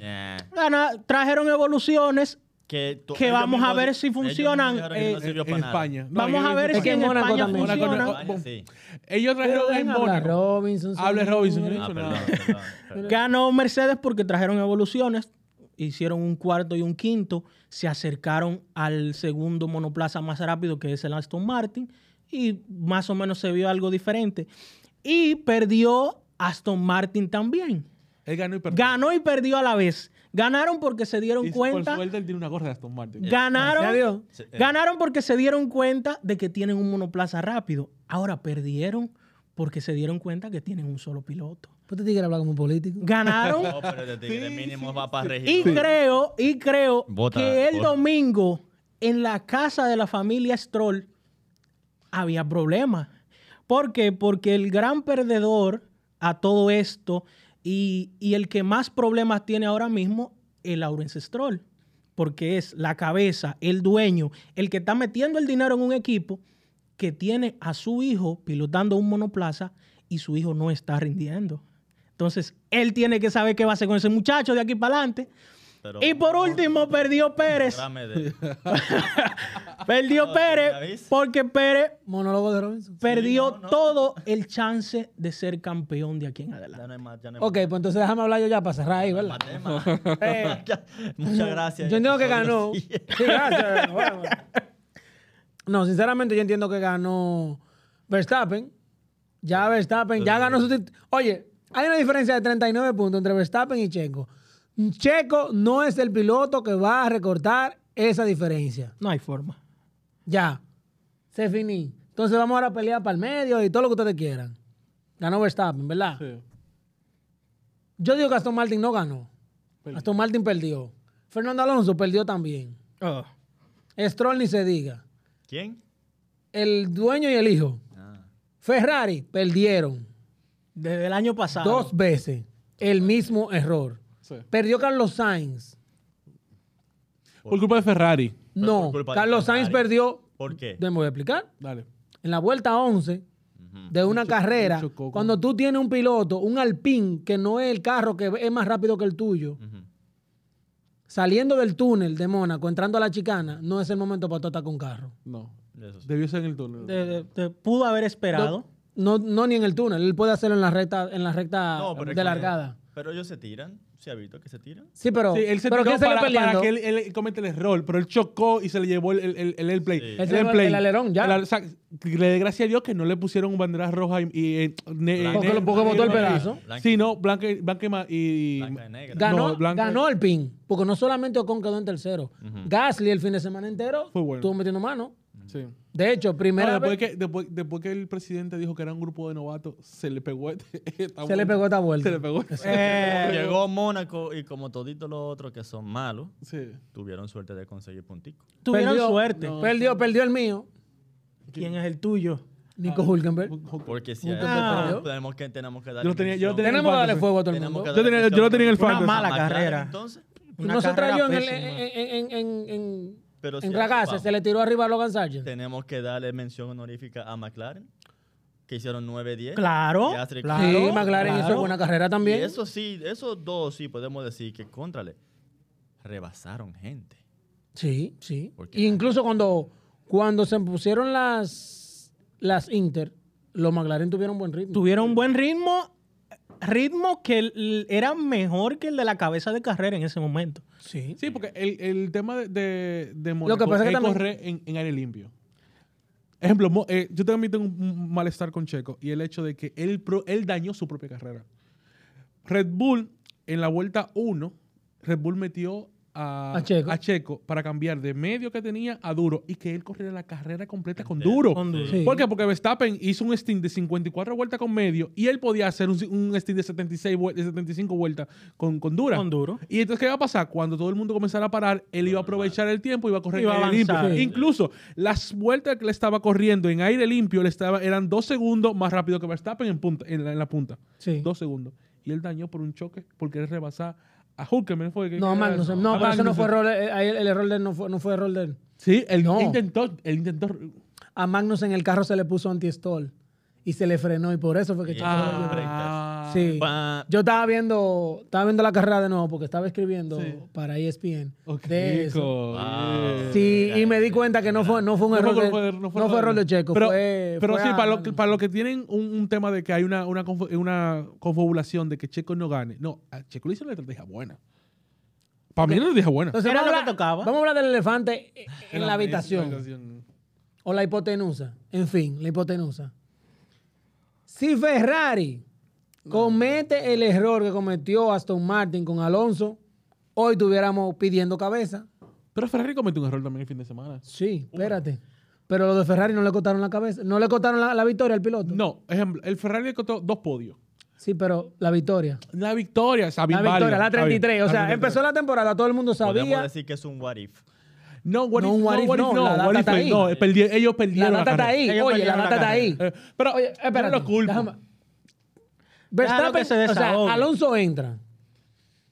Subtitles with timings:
[0.54, 2.38] Gana- trajeron evoluciones.
[2.70, 5.64] Que, vamos a ver si funcionan, eh, no En.
[5.64, 6.04] España.
[6.08, 7.66] No, Vamos a ver si en Mónaco España también.
[7.66, 8.24] Mónaco no- funciona.
[8.24, 8.64] Bon- Sí.
[9.08, 10.28] Ellos trajeron en Mónaco.
[10.28, 10.94] Robinson.
[10.96, 11.24] Hable.
[11.24, 12.26] Robinson, Ah, dicho perdón, nada.
[12.26, 13.08] perdón, perdón.
[13.08, 15.28] Ganó Mercedes porque trajeron evoluciones.
[15.76, 17.42] Hicieron un cuarto y un quinto.
[17.70, 21.92] Se acercaron al segundo monoplaza más rápido que es el Aston Martin.
[22.30, 24.46] Y más o menos se vio algo diferente.
[25.02, 27.84] Y perdió Aston Martin también.
[28.26, 28.76] Él ganó y perdió.
[28.84, 30.12] Ganó y perdió a la vez.
[30.32, 31.92] Ganaron porque se dieron Y cuenta.
[31.92, 33.22] Por suerte él tiene una gorra de Aston Martin.
[33.22, 34.24] Gracias a Ganaron.
[34.30, 34.58] Sí, eh.
[34.58, 37.90] ganaron porque se dieron cuenta de que tienen un monoplaza rápido.
[38.06, 39.10] Ahora perdieron
[39.54, 41.68] porque se dieron cuenta que tienen un solo piloto.
[41.86, 43.00] ¿Por qué te quiere hablar como un político?
[43.02, 47.74] Ganaron No, pero de tigre mínimo va para y creo, y creo Vota que el
[47.78, 48.60] por- domingo
[49.00, 51.08] en la casa de la familia Stroll
[52.10, 53.08] había problemas.
[53.66, 54.12] ¿Por qué?
[54.12, 55.88] Porque el gran perdedor
[56.18, 57.24] a todo esto
[57.62, 61.62] y, el que más problemas tiene ahora mismo es Lawrence Stroll.
[62.14, 66.40] Porque es la cabeza, el dueño, el que está metiendo el dinero en un equipo
[66.96, 69.72] que tiene a su hijo pilotando un monoplaza
[70.08, 71.62] y su hijo no está rindiendo.
[72.10, 74.96] Entonces, él tiene que saber qué va a hacer con ese muchacho de aquí para
[74.96, 75.28] adelante.
[75.82, 77.76] Pero- Y por último, perdió Pérez.
[77.76, 78.34] Dame de-
[79.86, 82.98] Perdió No, Pérez ¿ya porque Pérez Monólogo de Robinson.
[82.98, 83.68] perdió no, no.
[83.68, 86.86] todo el chance de ser campeón de aquí en Ya adelante.
[86.86, 88.98] no hay más, ya no hay Ok, pues entonces déjame hablar yo ya para cerrar
[88.98, 89.30] ahí, ¿verdad?
[89.30, 90.18] más temas.
[90.20, 90.84] Eh, Ya,
[91.16, 91.90] Muchas gracias.
[91.90, 92.72] Yo entiendo que ganó.
[92.74, 92.80] Sí.
[93.16, 93.90] Sí, gracias.
[93.92, 94.22] Bueno.
[95.66, 97.60] No, sinceramente yo entiendo que ganó
[98.08, 98.70] Verstappen.
[99.42, 103.88] Ya Verstappen, ya ganó su Oye, hay una diferencia de 39 puntos entre Verstappen y
[103.88, 104.28] Checo.
[104.90, 108.94] Checo no es el piloto que va a recortar esa diferencia.
[109.00, 109.58] No hay forma.
[110.24, 110.60] Ya.
[111.30, 111.92] Se finí.
[112.10, 114.56] Entonces vamos ahora a pelear para el medio y todo lo que ustedes quieran.
[115.18, 116.16] Ganó Verstappen, ¿verdad?
[116.18, 116.40] Sí.
[117.98, 119.28] Yo digo que Aston Martin no ganó.
[119.82, 119.98] Perdió.
[119.98, 120.92] Aston Martin perdió.
[121.28, 122.76] Fernando Alonso perdió también.
[123.00, 123.24] Oh.
[123.98, 125.04] Stroll ni se diga.
[125.46, 125.82] ¿Quién?
[126.52, 127.78] El dueño y el hijo.
[127.96, 128.24] Ah.
[128.58, 130.06] Ferrari perdieron
[130.74, 131.70] Desde el año pasado.
[131.70, 132.44] dos veces
[132.78, 133.99] el mismo error.
[134.30, 134.36] Sí.
[134.48, 135.76] Perdió Carlos Sainz.
[137.42, 138.34] Por culpa de Ferrari.
[138.54, 139.82] No, Carlos Sainz Ferrari.
[139.88, 140.22] perdió.
[140.36, 140.76] ¿Por qué?
[140.80, 141.50] ¿Me voy a explicar?
[141.58, 141.84] Dale.
[142.22, 143.22] En la vuelta 11
[143.58, 143.78] Ujú.
[143.90, 144.80] de una carrera,
[145.12, 148.66] cuando tú tienes un piloto, un Alpine, que no es el carro que es más
[148.66, 149.58] rápido que el tuyo,
[151.06, 154.48] saliendo del túnel de Mónaco, entrando a la chicana, no es el momento para tú
[154.48, 155.10] estar con carro.
[155.24, 155.50] No.
[155.80, 156.06] Eso sí.
[156.08, 156.86] Debió ser en el túnel.
[156.86, 158.64] De- de- de- pudo haber esperado.
[159.00, 161.78] No, no ni en el túnel, él puede hacerlo en la recta, en la recta
[161.78, 162.76] No, pero es de que- largada.
[162.94, 163.78] Pero ellos se tiran.
[163.98, 164.86] ¿Se ha visto que se tiran?
[164.94, 167.46] Sí, pero, Sí, él se pero tiró ¿quién salió para, que él, él comete el
[167.46, 170.00] error, pero él chocó y se le llevó el, el, el, el airplay.
[170.00, 170.06] Sí.
[170.18, 171.26] Él se llevó el alerón, ya.
[171.26, 174.22] El al- o sea, le dé gracias a Dios que no le pusieron banderas rojas
[174.22, 174.40] y...
[174.40, 175.30] y, eh, ne-.
[175.34, 176.58] Porque lo- porque botó el pedazo.
[176.66, 176.82] Blanca.
[176.82, 178.58] Sí, no, blanca, y- blanca y ma- y...
[178.60, 179.14] Blanca y negra.
[179.18, 182.32] Ganó, No, Blanco- ganó el pin, porque no solamente Ocon quedó en tercero.
[182.66, 184.40] Gasly el fin de semana entero Fue bueno.
[184.40, 185.12] estuvo metiendo mano.
[185.46, 185.66] Sí.
[185.92, 188.92] De hecho, primera No, después, vez que, después, después que el presidente dijo que era
[188.94, 192.08] un grupo de novatos, se le pegó este- esta se le pegó esta vuelta.
[192.08, 192.44] Se le pegó.
[192.64, 196.58] Eh, Llegó Mónaco y como toditos los otros que son malos, Sí.
[196.92, 198.46] tuvieron suerte de conseguir punticos.
[198.62, 199.46] tuvieron Perdió- suerte.
[199.48, 199.60] no.
[199.60, 200.66] Perdió, perdió el mío.
[201.52, 202.38] ¿Quién es el tuyo?
[202.76, 203.50] Nico Hulkenberg.
[203.84, 205.02] Porque si Punto a- perdido.
[205.02, 207.40] tenemos que tenemos que dar Yo lo tenía- yo lo tenía- Tenemos que darle fuego
[207.40, 207.84] a todo el mundo.
[207.84, 209.82] Yo tenía- darle yo lo tenía en el mención Una mala carrera.
[209.82, 210.22] Entonces,
[210.56, 211.58] Una no se trayó en, el, pésima.
[211.58, 214.22] en, en, en, en, Pero en si- Ragazzi, vamos.
[214.22, 215.44] se le tiró arriba a Logan Sargent.
[215.44, 217.88] tenemos que darle mención honorífica a McLaren,
[218.66, 219.54] que hicieron 9-10.
[219.54, 220.62] Claro, Y claro.
[220.86, 222.42] sí, McLaren hizo buena carrera Y también.
[222.42, 225.16] eso sí, esos dos sí podemos decir que contrale
[226.02, 227.16] rebasaron gente.
[227.74, 228.52] Sí, sí.
[228.56, 229.70] Porque- Y incluso cuando,
[230.06, 233.12] cuando se pusieron las, las Inter,
[233.52, 234.72] los McLaren tuvieron buen ritmo.
[234.72, 235.94] Tuvieron un buen ritmo,
[236.60, 240.62] ritmo que era mejor que el de la cabeza de carrera en ese momento.
[240.78, 241.16] Sí.
[241.18, 244.62] Sí, porque el, el tema de, de, de Mónaco pasa es que también- correr en,
[244.66, 245.30] en aire limpio.
[246.40, 250.00] Ejemplo, eh, yo también tengo un, malestar con Checo y el hecho de que él,
[250.00, 251.44] pro- él dañó su propia carrera.
[252.46, 253.10] Red Bull,
[253.46, 254.52] en la vuelta 1,
[255.02, 256.96] Red Bull metió a, A Checo.
[256.96, 260.66] Checo para cambiar de medio que tenía a duro y que él corriera la carrera
[260.66, 261.54] completa con duro.
[261.54, 261.86] Con duro.
[261.86, 262.02] Sí.
[262.04, 262.26] ¿Por qué?
[262.26, 265.96] Porque Verstappen hizo un stint de 54 vueltas con medio y él podía hacer un,
[266.10, 269.16] un stint de, 76 vuel- de 75 vueltas con, con dura.
[269.16, 269.58] Con duro.
[269.68, 270.48] Y entonces, ¿qué va a pasar?
[270.48, 273.18] Cuando todo el mundo comenzara a parar, él iba a aprovechar el tiempo y iba
[273.18, 274.14] a correr Iba a en aire limpio.
[274.14, 274.20] Sí.
[274.22, 278.74] Incluso las vueltas que le estaba corriendo en aire limpio le estaba, eran dos segundos
[278.74, 280.78] más rápido que Verstappen en, punta, en, la, en la punta.
[280.98, 281.20] Sí.
[281.20, 281.72] Dos segundos.
[282.04, 283.96] Y él dañó por un choque porque él rebasaba
[284.42, 284.92] a Hulkenberg.
[284.92, 285.82] Fue, que- No, Magnussen.
[285.82, 286.66] No, a pero eso no fue error.
[286.66, 288.56] eh, ahí el, el error de él no fue, no fue error de él.
[288.76, 289.40] Sí, él No.
[289.40, 289.94] intentó.
[290.04, 290.48] Él intentó.
[291.14, 293.12] A Magnussen el carro se le puso anti-stall
[293.64, 295.16] y se le frenó y por eso fue que Ah.
[295.32, 295.44] lo llevó.
[295.52, 296.58] Ah, Sí.
[297.08, 300.34] Yo estaba viendo, estaba viendo la carrera de nuevo porque estaba escribiendo Sí.
[300.52, 302.18] para ESPN Ok, de eso.
[302.18, 302.54] hijo, Wow.
[302.56, 303.32] yeah.
[303.32, 305.50] Sí, y me di cuenta que no fue, no fue un No error, fue- de,
[305.50, 308.10] fue- no fue error de Checo, Pero, fue, pero fue sí, a para, lo, que-
[308.10, 308.14] Magnussen.
[308.16, 311.98] para lo que tienen un, un tema de que hay una, una, una confabulación de
[311.98, 312.76] que Checo no gane.
[312.80, 314.38] No, a Checo le hizo una estrategia buena.
[315.54, 316.28] Para mí era una estrategia buena.
[316.30, 317.24] Entonces, Era vamos, lo que hablar, tocaba.
[317.24, 320.04] vamos a hablar del elefante en, en la habitación.
[320.62, 321.54] o la hipotenusa.
[321.72, 322.92] En fin, la hipotenusa.
[324.24, 325.42] Si Ferrari
[326.08, 329.58] comete el error que cometió Aston Martin con Alonso,
[330.14, 331.86] hoy estuviéramos pidiendo cabeza.
[332.32, 333.98] Pero Ferrari cometió un error también el fin de semana.
[334.02, 335.00] Sí, espérate.
[335.46, 337.02] Pero los de Ferrari no le costaron la cabeza.
[337.04, 338.54] No le costaron la, la victoria al piloto.
[338.54, 340.56] No, ejemplo, el Ferrari le costó dos podios.
[340.96, 342.18] Sí, pero la victoria.
[342.32, 344.42] La victoria, está La victoria, válida, la está bien, 33.
[344.42, 346.42] O está sea, empezó la temporada, todo el mundo podemos sabía.
[346.42, 347.40] decir que es un what if.
[348.04, 349.52] No, what No, if, un what no, if what if no, no, la data what
[349.54, 349.90] if está no, ahí.
[349.90, 351.58] no, perdi- ellos La perdieron la, data está carrera.
[351.58, 351.70] ahí.
[351.70, 352.76] Ellos Oye, la perdieron la data está ahí.
[352.78, 353.90] Eh, pero Oye, espérate.
[353.90, 354.32] lo culpo.
[354.32, 354.52] déjame-
[355.90, 356.90] Verstappen, se o sea.
[357.12, 357.98] Alonso entra.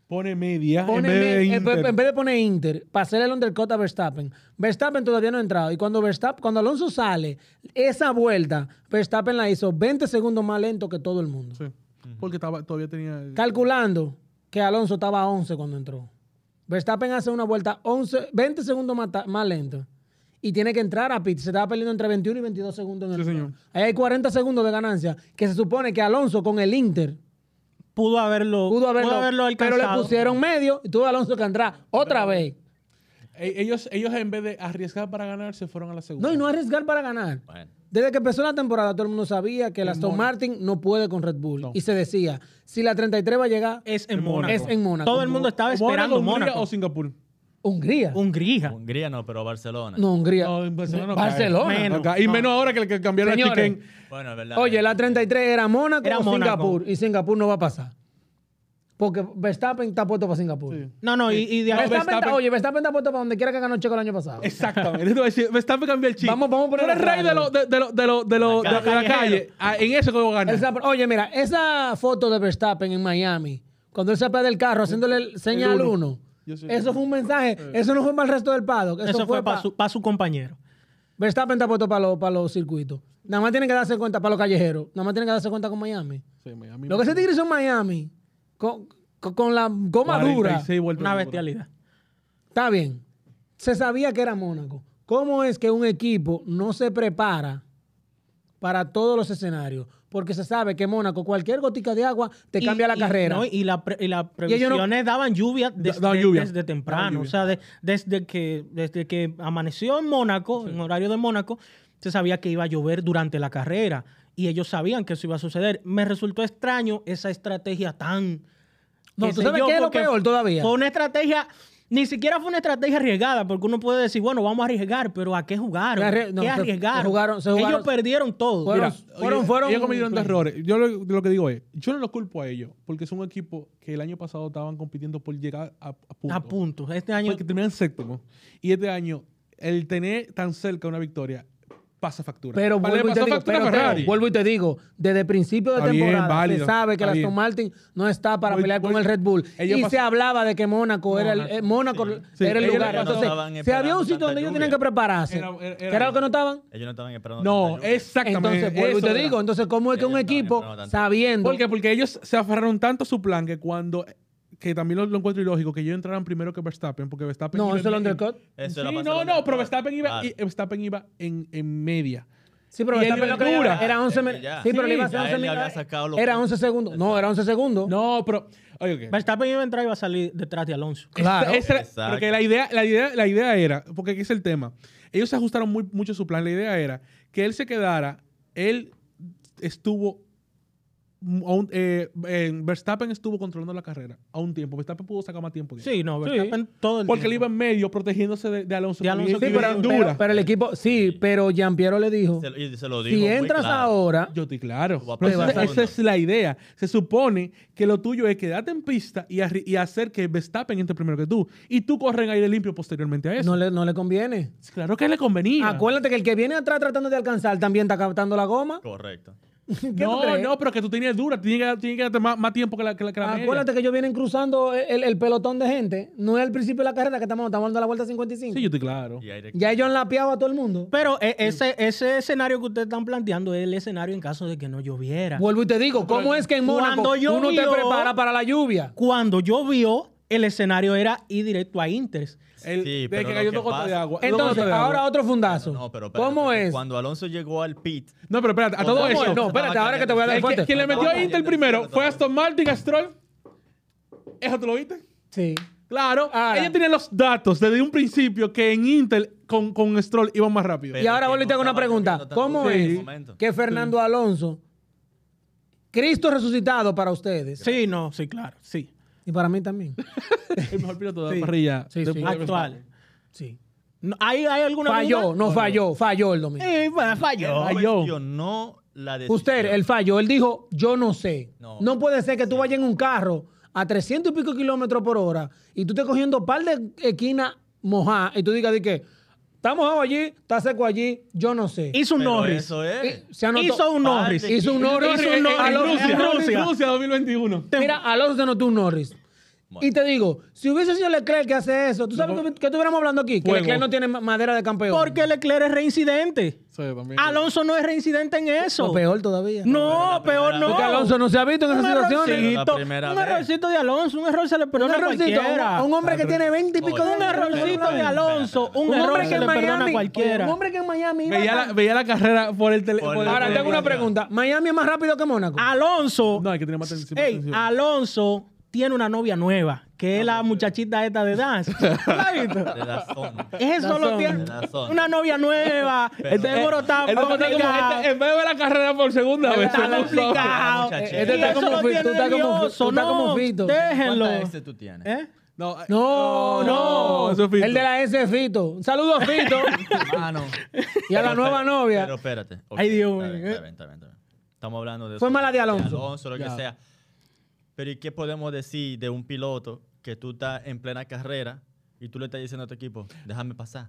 [0.08, 1.86] Pone media Pone en vez de me- Inter.
[1.86, 4.32] en vez de poner Inter, para hacer el undercut a Verstappen.
[4.56, 5.70] Verstappen todavía no ha entrado.
[5.70, 7.36] Y cuando Verstappen, cuando Alonso sale,
[7.74, 11.54] esa vuelta, Verstappen la hizo 20 segundos más lento que todo el mundo.
[11.56, 11.64] Sí,
[12.18, 13.22] porque estaba, todavía tenía...
[13.34, 14.16] Calculando
[14.48, 16.08] que Alonso estaba a 11 cuando entró.
[16.66, 19.86] Verstappen hace una vuelta 11, 20 segundos más, más lento.
[20.40, 21.38] Y tiene que entrar a pit.
[21.38, 23.52] Se estaba perdiendo entre 21 y 22 segundos en el Sí, señor.
[23.72, 25.16] Ahí hay 40 segundos de ganancia.
[25.34, 27.16] Que se supone que Alonso con el Inter
[27.94, 29.18] Pudo haberlo, pudo haberlo,
[29.58, 29.96] pero alcanzado.
[29.96, 32.54] le pusieron medio y tuvo Alonso que entrar otra vez.
[33.34, 36.28] E- Ellos, ellos en vez de arriesgar para ganar, se fueron a la segunda.
[36.28, 37.40] No, y no arriesgar para ganar.
[37.44, 40.16] Bueno, Desde que empezó la temporada, todo el mundo sabía que el Aston.
[40.16, 41.60] Martin no puede con Red Bull.
[41.62, 41.70] No.
[41.74, 44.52] Y se decía, si la 33 va a llegar, Es en En Mónaco.
[44.54, 45.10] es en Mónaco.
[45.10, 46.60] Todo el mundo estaba esperando Mónaco.
[46.60, 47.12] o Singapur?
[47.62, 48.12] Hungría.
[48.14, 48.72] Hungría.
[48.72, 49.96] Hungría no, pero Barcelona.
[49.98, 50.44] No, Hungría.
[50.46, 51.74] No, en Barcelona no Barcelona.
[51.74, 51.82] cae.
[51.82, 51.98] Menos.
[51.98, 52.22] No cae.
[52.22, 52.32] Y No.
[52.32, 53.82] menos ahora que, que cambiaron la Señores, chicken.
[54.08, 54.58] Bueno, es verdad.
[54.58, 56.44] Oye, la 33 era Mónaco Era o Mónaco.
[56.52, 56.84] Singapur.
[56.88, 57.92] Y Singapur no va a pasar.
[58.96, 60.74] Porque Verstappen está puesto para Singapur.
[60.74, 60.90] Sí.
[61.02, 63.18] No, no, y, y de No, ahí- Verstappen está- Verstappen- oye, Verstappen está puesto para
[63.20, 64.42] donde quiera que ganó Checo el año pasado.
[64.42, 65.04] Exactamente.
[65.04, 66.28] Eso te voy a decir, Verstappen cambió el chip.
[66.28, 68.38] Vamos- vamos a ponerlo Tú eres rey de, lo, de, de, lo, de, lo, de,
[68.40, 69.50] lo- La de- de la calle.
[69.58, 70.54] Ah, En eso que voy a ganar.
[70.54, 73.62] Él se- oye, mira, esa foto de Verstappen en Miami,
[73.92, 76.18] cuando él se apea del carro haciéndole el señal El uno.
[76.54, 77.56] Eso fue un mensaje.
[77.72, 79.00] Eso no fue para el resto del paddock.
[79.00, 80.56] Eso, eso fue para pa- su, pa' su compañero.
[81.16, 83.00] Verstappen está puesto para los, para los circuitos.
[83.24, 84.86] Nada más tienen que darse cuenta para los callejeros.
[84.94, 86.22] Nada más tienen que darse cuenta con Miami.
[86.44, 86.88] Sí, Miami.
[86.88, 88.10] Lo que ese tigre hizo en Miami,
[88.56, 88.88] con,
[89.20, 91.68] con- con la goma dura, 46 vueltas Una bestialidad.
[92.48, 93.02] está bien.
[93.56, 94.82] Se sabía que era Mónaco.
[95.04, 97.64] ¿Cómo es que un equipo no se prepara
[98.60, 99.86] para todos los escenarios?
[100.10, 103.36] Porque se sabe que Mónaco, cualquier gotica de agua, te Y- cambia la y- carrera.
[103.36, 106.40] no, y, la pre- y las no- previsiones daban lluvia desde, daban lluvia.
[106.42, 107.10] desde temprano.
[107.18, 107.28] Lluvia.
[107.28, 111.58] O sea, de- desde, que, desde que amaneció en Mónaco, en horario de Mónaco,
[112.00, 114.04] se sabía que iba a llover durante la carrera.
[114.34, 115.80] Y ellos sabían que eso iba a suceder.
[115.84, 118.40] Me resultó extraño esa estrategia tan...
[119.16, 120.62] No, ¿tú sabes yo, qué es lo peor todavía?
[120.62, 121.48] Fue una estrategia...
[121.90, 125.34] Ni siquiera fue una estrategia arriesgada, porque uno puede decir, bueno, vamos a arriesgar, pero
[125.34, 126.04] ¿a qué jugaron?
[126.04, 127.06] ¿Qué arrie- no, ¿Qué se- se arriesgaron?
[127.06, 128.64] jugaron- se jugaron- Ellos perdieron todo.
[128.66, 130.54] Fueron- Mira, fueron- oye, fueron- ellos cometieron dos errores.
[130.64, 133.24] Yo lo, lo que digo es, yo no los culpo a ellos, porque es un
[133.24, 136.34] equipo que el año pasado estaban compitiendo por llegar a, a punto.
[136.36, 136.92] A punto.
[136.92, 138.20] Este año Porque terminan séptimo.
[138.60, 139.24] Y este año,
[139.56, 141.46] el tener tan cerca una victoria,
[141.98, 142.54] pasa factura.
[142.54, 144.04] Pero vuelvo y te digo, factura a pero te- Ferrari.
[144.04, 147.04] vuelvo y te digo, desde el principio de Está bien, temporada válido, se sabe que
[147.04, 147.34] el Aston.
[147.34, 149.44] Martin no está para Voy- pelear con voy- el Red Bull.
[149.58, 152.74] y se hablaba de que Mónaco era el Mónaco, eh, Mónaco Sí, era el ellos
[152.76, 152.94] lugar.
[152.94, 154.60] no Entonces, estaban si había un sitio donde ellos lluvia.
[154.66, 156.60] tenían que prepararse, Era- era- ¿qué era lo que no estaban?
[156.72, 157.42] Ellos no estaban esperando.
[157.44, 158.48] No, exactamente.
[158.66, 161.48] Entonces, vuelvo y te digo, entonces, ¿cómo es que un equipo, sabiendo...
[161.48, 161.68] ¿Por qué?
[161.68, 164.04] Porque ellos se aferraron tanto a su plan que cuando
[164.58, 167.68] que también lo, lo encuentro ilógico que ellos entraran primero que Verstappen, porque Verstappen No,
[167.68, 168.36] iba eso es el en- undercut.
[168.56, 169.56] Eso Sí, no, no, pero.
[169.56, 170.26] Verstappen iba, Claro.
[170.28, 172.26] y- Verstappen iba en, en media.
[172.68, 174.62] Sí, pero Verstappen iba lo que en era, era 11 Es mi- que ya.
[174.62, 176.34] Sí, pero le iba a hacer ya 11 él le mi- había sacado los Era
[176.34, 176.52] puntos.
[176.52, 176.98] 11 segundos.
[176.98, 177.88] No, era 11 segundos.
[177.88, 178.50] No, pero
[178.80, 179.08] oye.
[179.08, 181.08] Verstappen iba a entrar y iba a salir detrás de Alonso.
[181.12, 181.48] Claro.
[181.50, 182.02] Era- Exacto.
[182.10, 184.72] porque la idea, la, idea, la idea era, porque aquí es el tema,
[185.12, 186.44] ellos se ajustaron muy, mucho su plan.
[186.44, 187.00] La idea era
[187.32, 188.22] que él se quedara,
[188.54, 188.90] él
[189.60, 190.20] estuvo,
[191.20, 194.76] un- eh, en Verstappen estuvo controlando la carrera a un tiempo.
[194.76, 195.76] Verstappen pudo sacar más tiempo.
[195.80, 197.46] Sí, no, Verstappen todo el Porque él tiempo.
[197.46, 199.02] iba en medio protegiéndose de, de Alonso.
[199.02, 200.16] De Alonso, Sí, pero, pero- dura.
[200.16, 203.26] pero el equipo, sí, pero Giampiero le dijo, Se lo- y se lo dijo si
[203.26, 203.76] entras claro.
[203.80, 205.02] ahora, Yo estoy claro.
[205.18, 206.56] Pero esa, es la idea.
[206.76, 209.40] Se supone que lo tuyo es quedarte en pista y
[209.76, 211.48] hacer que Verstappen entre primero que tú.
[211.68, 213.50] Y tú corres en aire limpio posteriormente a eso.
[213.50, 214.52] no le, no le conviene.
[214.72, 215.68] Claro que le convenía.
[215.68, 218.80] Acuérdate que el que viene atrás tratando de alcanzar también está captando la goma.
[218.80, 219.34] Correcto.
[219.80, 221.38] ¿Qué tú no, no, pero que tú tenías dura.
[221.38, 223.44] Tienes que, tienes que darte más, más tiempo que la, que la, que la media.
[223.44, 226.10] Acuérdate que ellos vienen cruzando el, el pelotón de gente.
[226.16, 228.54] No es al principio de la carrera que estamos, estamos dando la vuelta 55.
[228.54, 229.20] Sí, yo estoy claro.
[229.52, 230.88] Ya ellos han lapeado a todo el mundo.
[230.90, 234.56] Pero eh, ese, ese escenario que ustedes están planteando es el escenario en caso de
[234.56, 235.38] que no lloviera.
[235.38, 238.92] Vuelvo y te digo, ¿cómo es que en Mónaco uno te prepara para la lluvia?
[238.94, 242.38] Cuando llovió, el escenario era ir directo a Inters.
[242.64, 243.52] El, Sí, de pero que cayó
[243.86, 244.18] de agua.
[244.22, 244.86] Entonces, gotas de agua.
[244.86, 245.72] ahora otro fundazo.
[245.72, 246.72] No, pero espérate, ¿Cómo es?
[246.72, 249.24] Cuando Alonso llegó al pit, No, pero espérate, a todo ¿Cómo eso.
[249.26, 249.36] es?
[249.36, 250.66] No, espérate, ahora que te voy a dar el que- fuerte.
[250.66, 253.10] quien le metió a cayendo primero fue Aston Martin a Stroll.
[254.40, 255.04] ¿Eso tú lo viste?
[255.30, 255.54] Sí.
[255.88, 256.30] Claro.
[256.32, 256.58] Ahora.
[256.60, 260.66] Ella tenía los datos desde un principio que en Intel con, con Stroll iban más
[260.66, 260.92] rápido.
[260.94, 262.28] Pero Y ahora que vuelvo y te hago no una pregunta.
[262.34, 263.00] ¿Cómo es
[263.38, 264.60] que Fernando Alonso,
[265.90, 268.92] Cristo resucitado para ustedes, Sí, no, sí, claro, sí.
[269.28, 269.94] Y para mí también,
[270.72, 271.40] el mejor piloto de Sí.
[271.40, 271.86] la parrilla.
[271.90, 272.04] Sí, sí.
[272.06, 272.72] después de Actual.
[272.72, 272.94] Verstappen.
[273.30, 273.58] sí.
[274.00, 276.64] No, ¿hay, ¿Hay alguna Falló, no falló, falló el domingo.
[276.64, 277.68] Sí, pues, falló.
[277.68, 277.94] él Falló.
[277.96, 279.36] cuestionó la decisión.
[279.36, 281.52] Usted, él falló, él dijo, yo no sé.
[281.58, 281.98] No, No.
[281.98, 285.50] puede ser que tú vayas en un carro a 300 y pico kilómetros por hora
[285.74, 289.02] y tú estés cogiendo un par de esquinas mojadas y tú digas de que
[289.58, 291.90] está mojado allí, está seco allí, yo no sé.
[291.94, 292.64] Hizo un Pero Norris.
[292.64, 293.22] Eso es.
[293.32, 294.44] Se anotó- Hizo un Norris.
[294.48, 295.68] Hizo un Norris, Norris hizo un Norris.
[295.76, 296.64] Rusia, en Rusia, Rusia.
[296.64, 297.64] Rusia 2021.
[297.78, 299.14] Mira, Alonso se anotó un Norris.
[299.82, 302.42] Y te digo, si hubiese sido Leclerc que hace eso, ¿tú sabes No.
[302.42, 303.42] que, que estuviéramos hablando aquí?
[303.42, 303.60] Que Fuego.
[303.60, 304.96] Leclerc no tiene ma- madera de campeón.
[304.98, 306.58] Porque Leclerc es reincidente.
[306.70, 307.20] Sí, también.
[307.20, 308.86] Alonso no es reincidente en eso.
[308.86, 309.64] O peor todavía.
[309.66, 310.68] No, peor primera no.
[310.68, 312.52] Porque Alonso no se ha visto en un esas situaciones.
[312.54, 313.26] errorcito, un vez.
[313.28, 315.82] errorcito de Alonso, un error se le Un perdona a errorcito, cualquiera.
[315.82, 318.94] un, un hombre que tiene 20 y pico de Un errorcito de Alonso, un, Un
[318.94, 320.44] error hombre que en le perdona a Miami, cualquiera.
[320.46, 323.20] un hombre que en Miami iba Veía la, tan- veía la carrera por el teléfono.
[323.30, 324.26] Ahora tengo una pregunta.
[324.30, 325.58] ¿Miami es más rápido que Mónaco?
[325.60, 327.18] Alonso, No, hay que tener más atención.
[327.18, 327.54] ey, atención.
[327.54, 331.72] Alonso tiene una novia nueva, que es la muchachita esta de dance.
[331.78, 332.64] ¿Tú la has visto?
[332.64, 333.46] De la zona.
[333.58, 334.00] Eso Razón.
[334.02, 334.44] lo tiene.
[334.90, 336.10] Una novia nueva.
[336.20, 339.66] Pero- Seguro está Él está este- en vez de ver la carrera por segunda vez,
[339.72, 340.90] Está complicado.
[340.92, 343.36] Este está como lo fi- tiene tú estás como fi- nervioso, tú estás como no,
[343.36, 343.66] Fito.
[343.66, 344.24] Déjenlo.
[344.24, 345.06] ¿Cuántas exes tú tienes?
[345.06, 345.28] ¿Eh?
[345.56, 347.30] No, No, no.
[347.32, 347.64] eso es Fito.
[347.66, 348.64] El de la S es Fito.
[348.66, 349.56] Un saludo a Fito
[350.18, 350.44] Mano.
[351.08, 352.02] y a la Pero nueva novia.
[352.02, 352.60] Pero espérate.
[352.76, 353.22] Ay, Dios mío.
[353.32, 354.18] bien, Está bien, está bien, está bien.
[354.54, 355.96] Estamos hablando de Fue eso, mala de Alonso.
[355.96, 356.76] Alonso, lo que sea.
[357.78, 361.62] Pero ¿y qué podemos decir de un piloto que tú estás en plena carrera
[362.00, 363.88] y tú le estás diciendo a tu equipo, déjame pasar?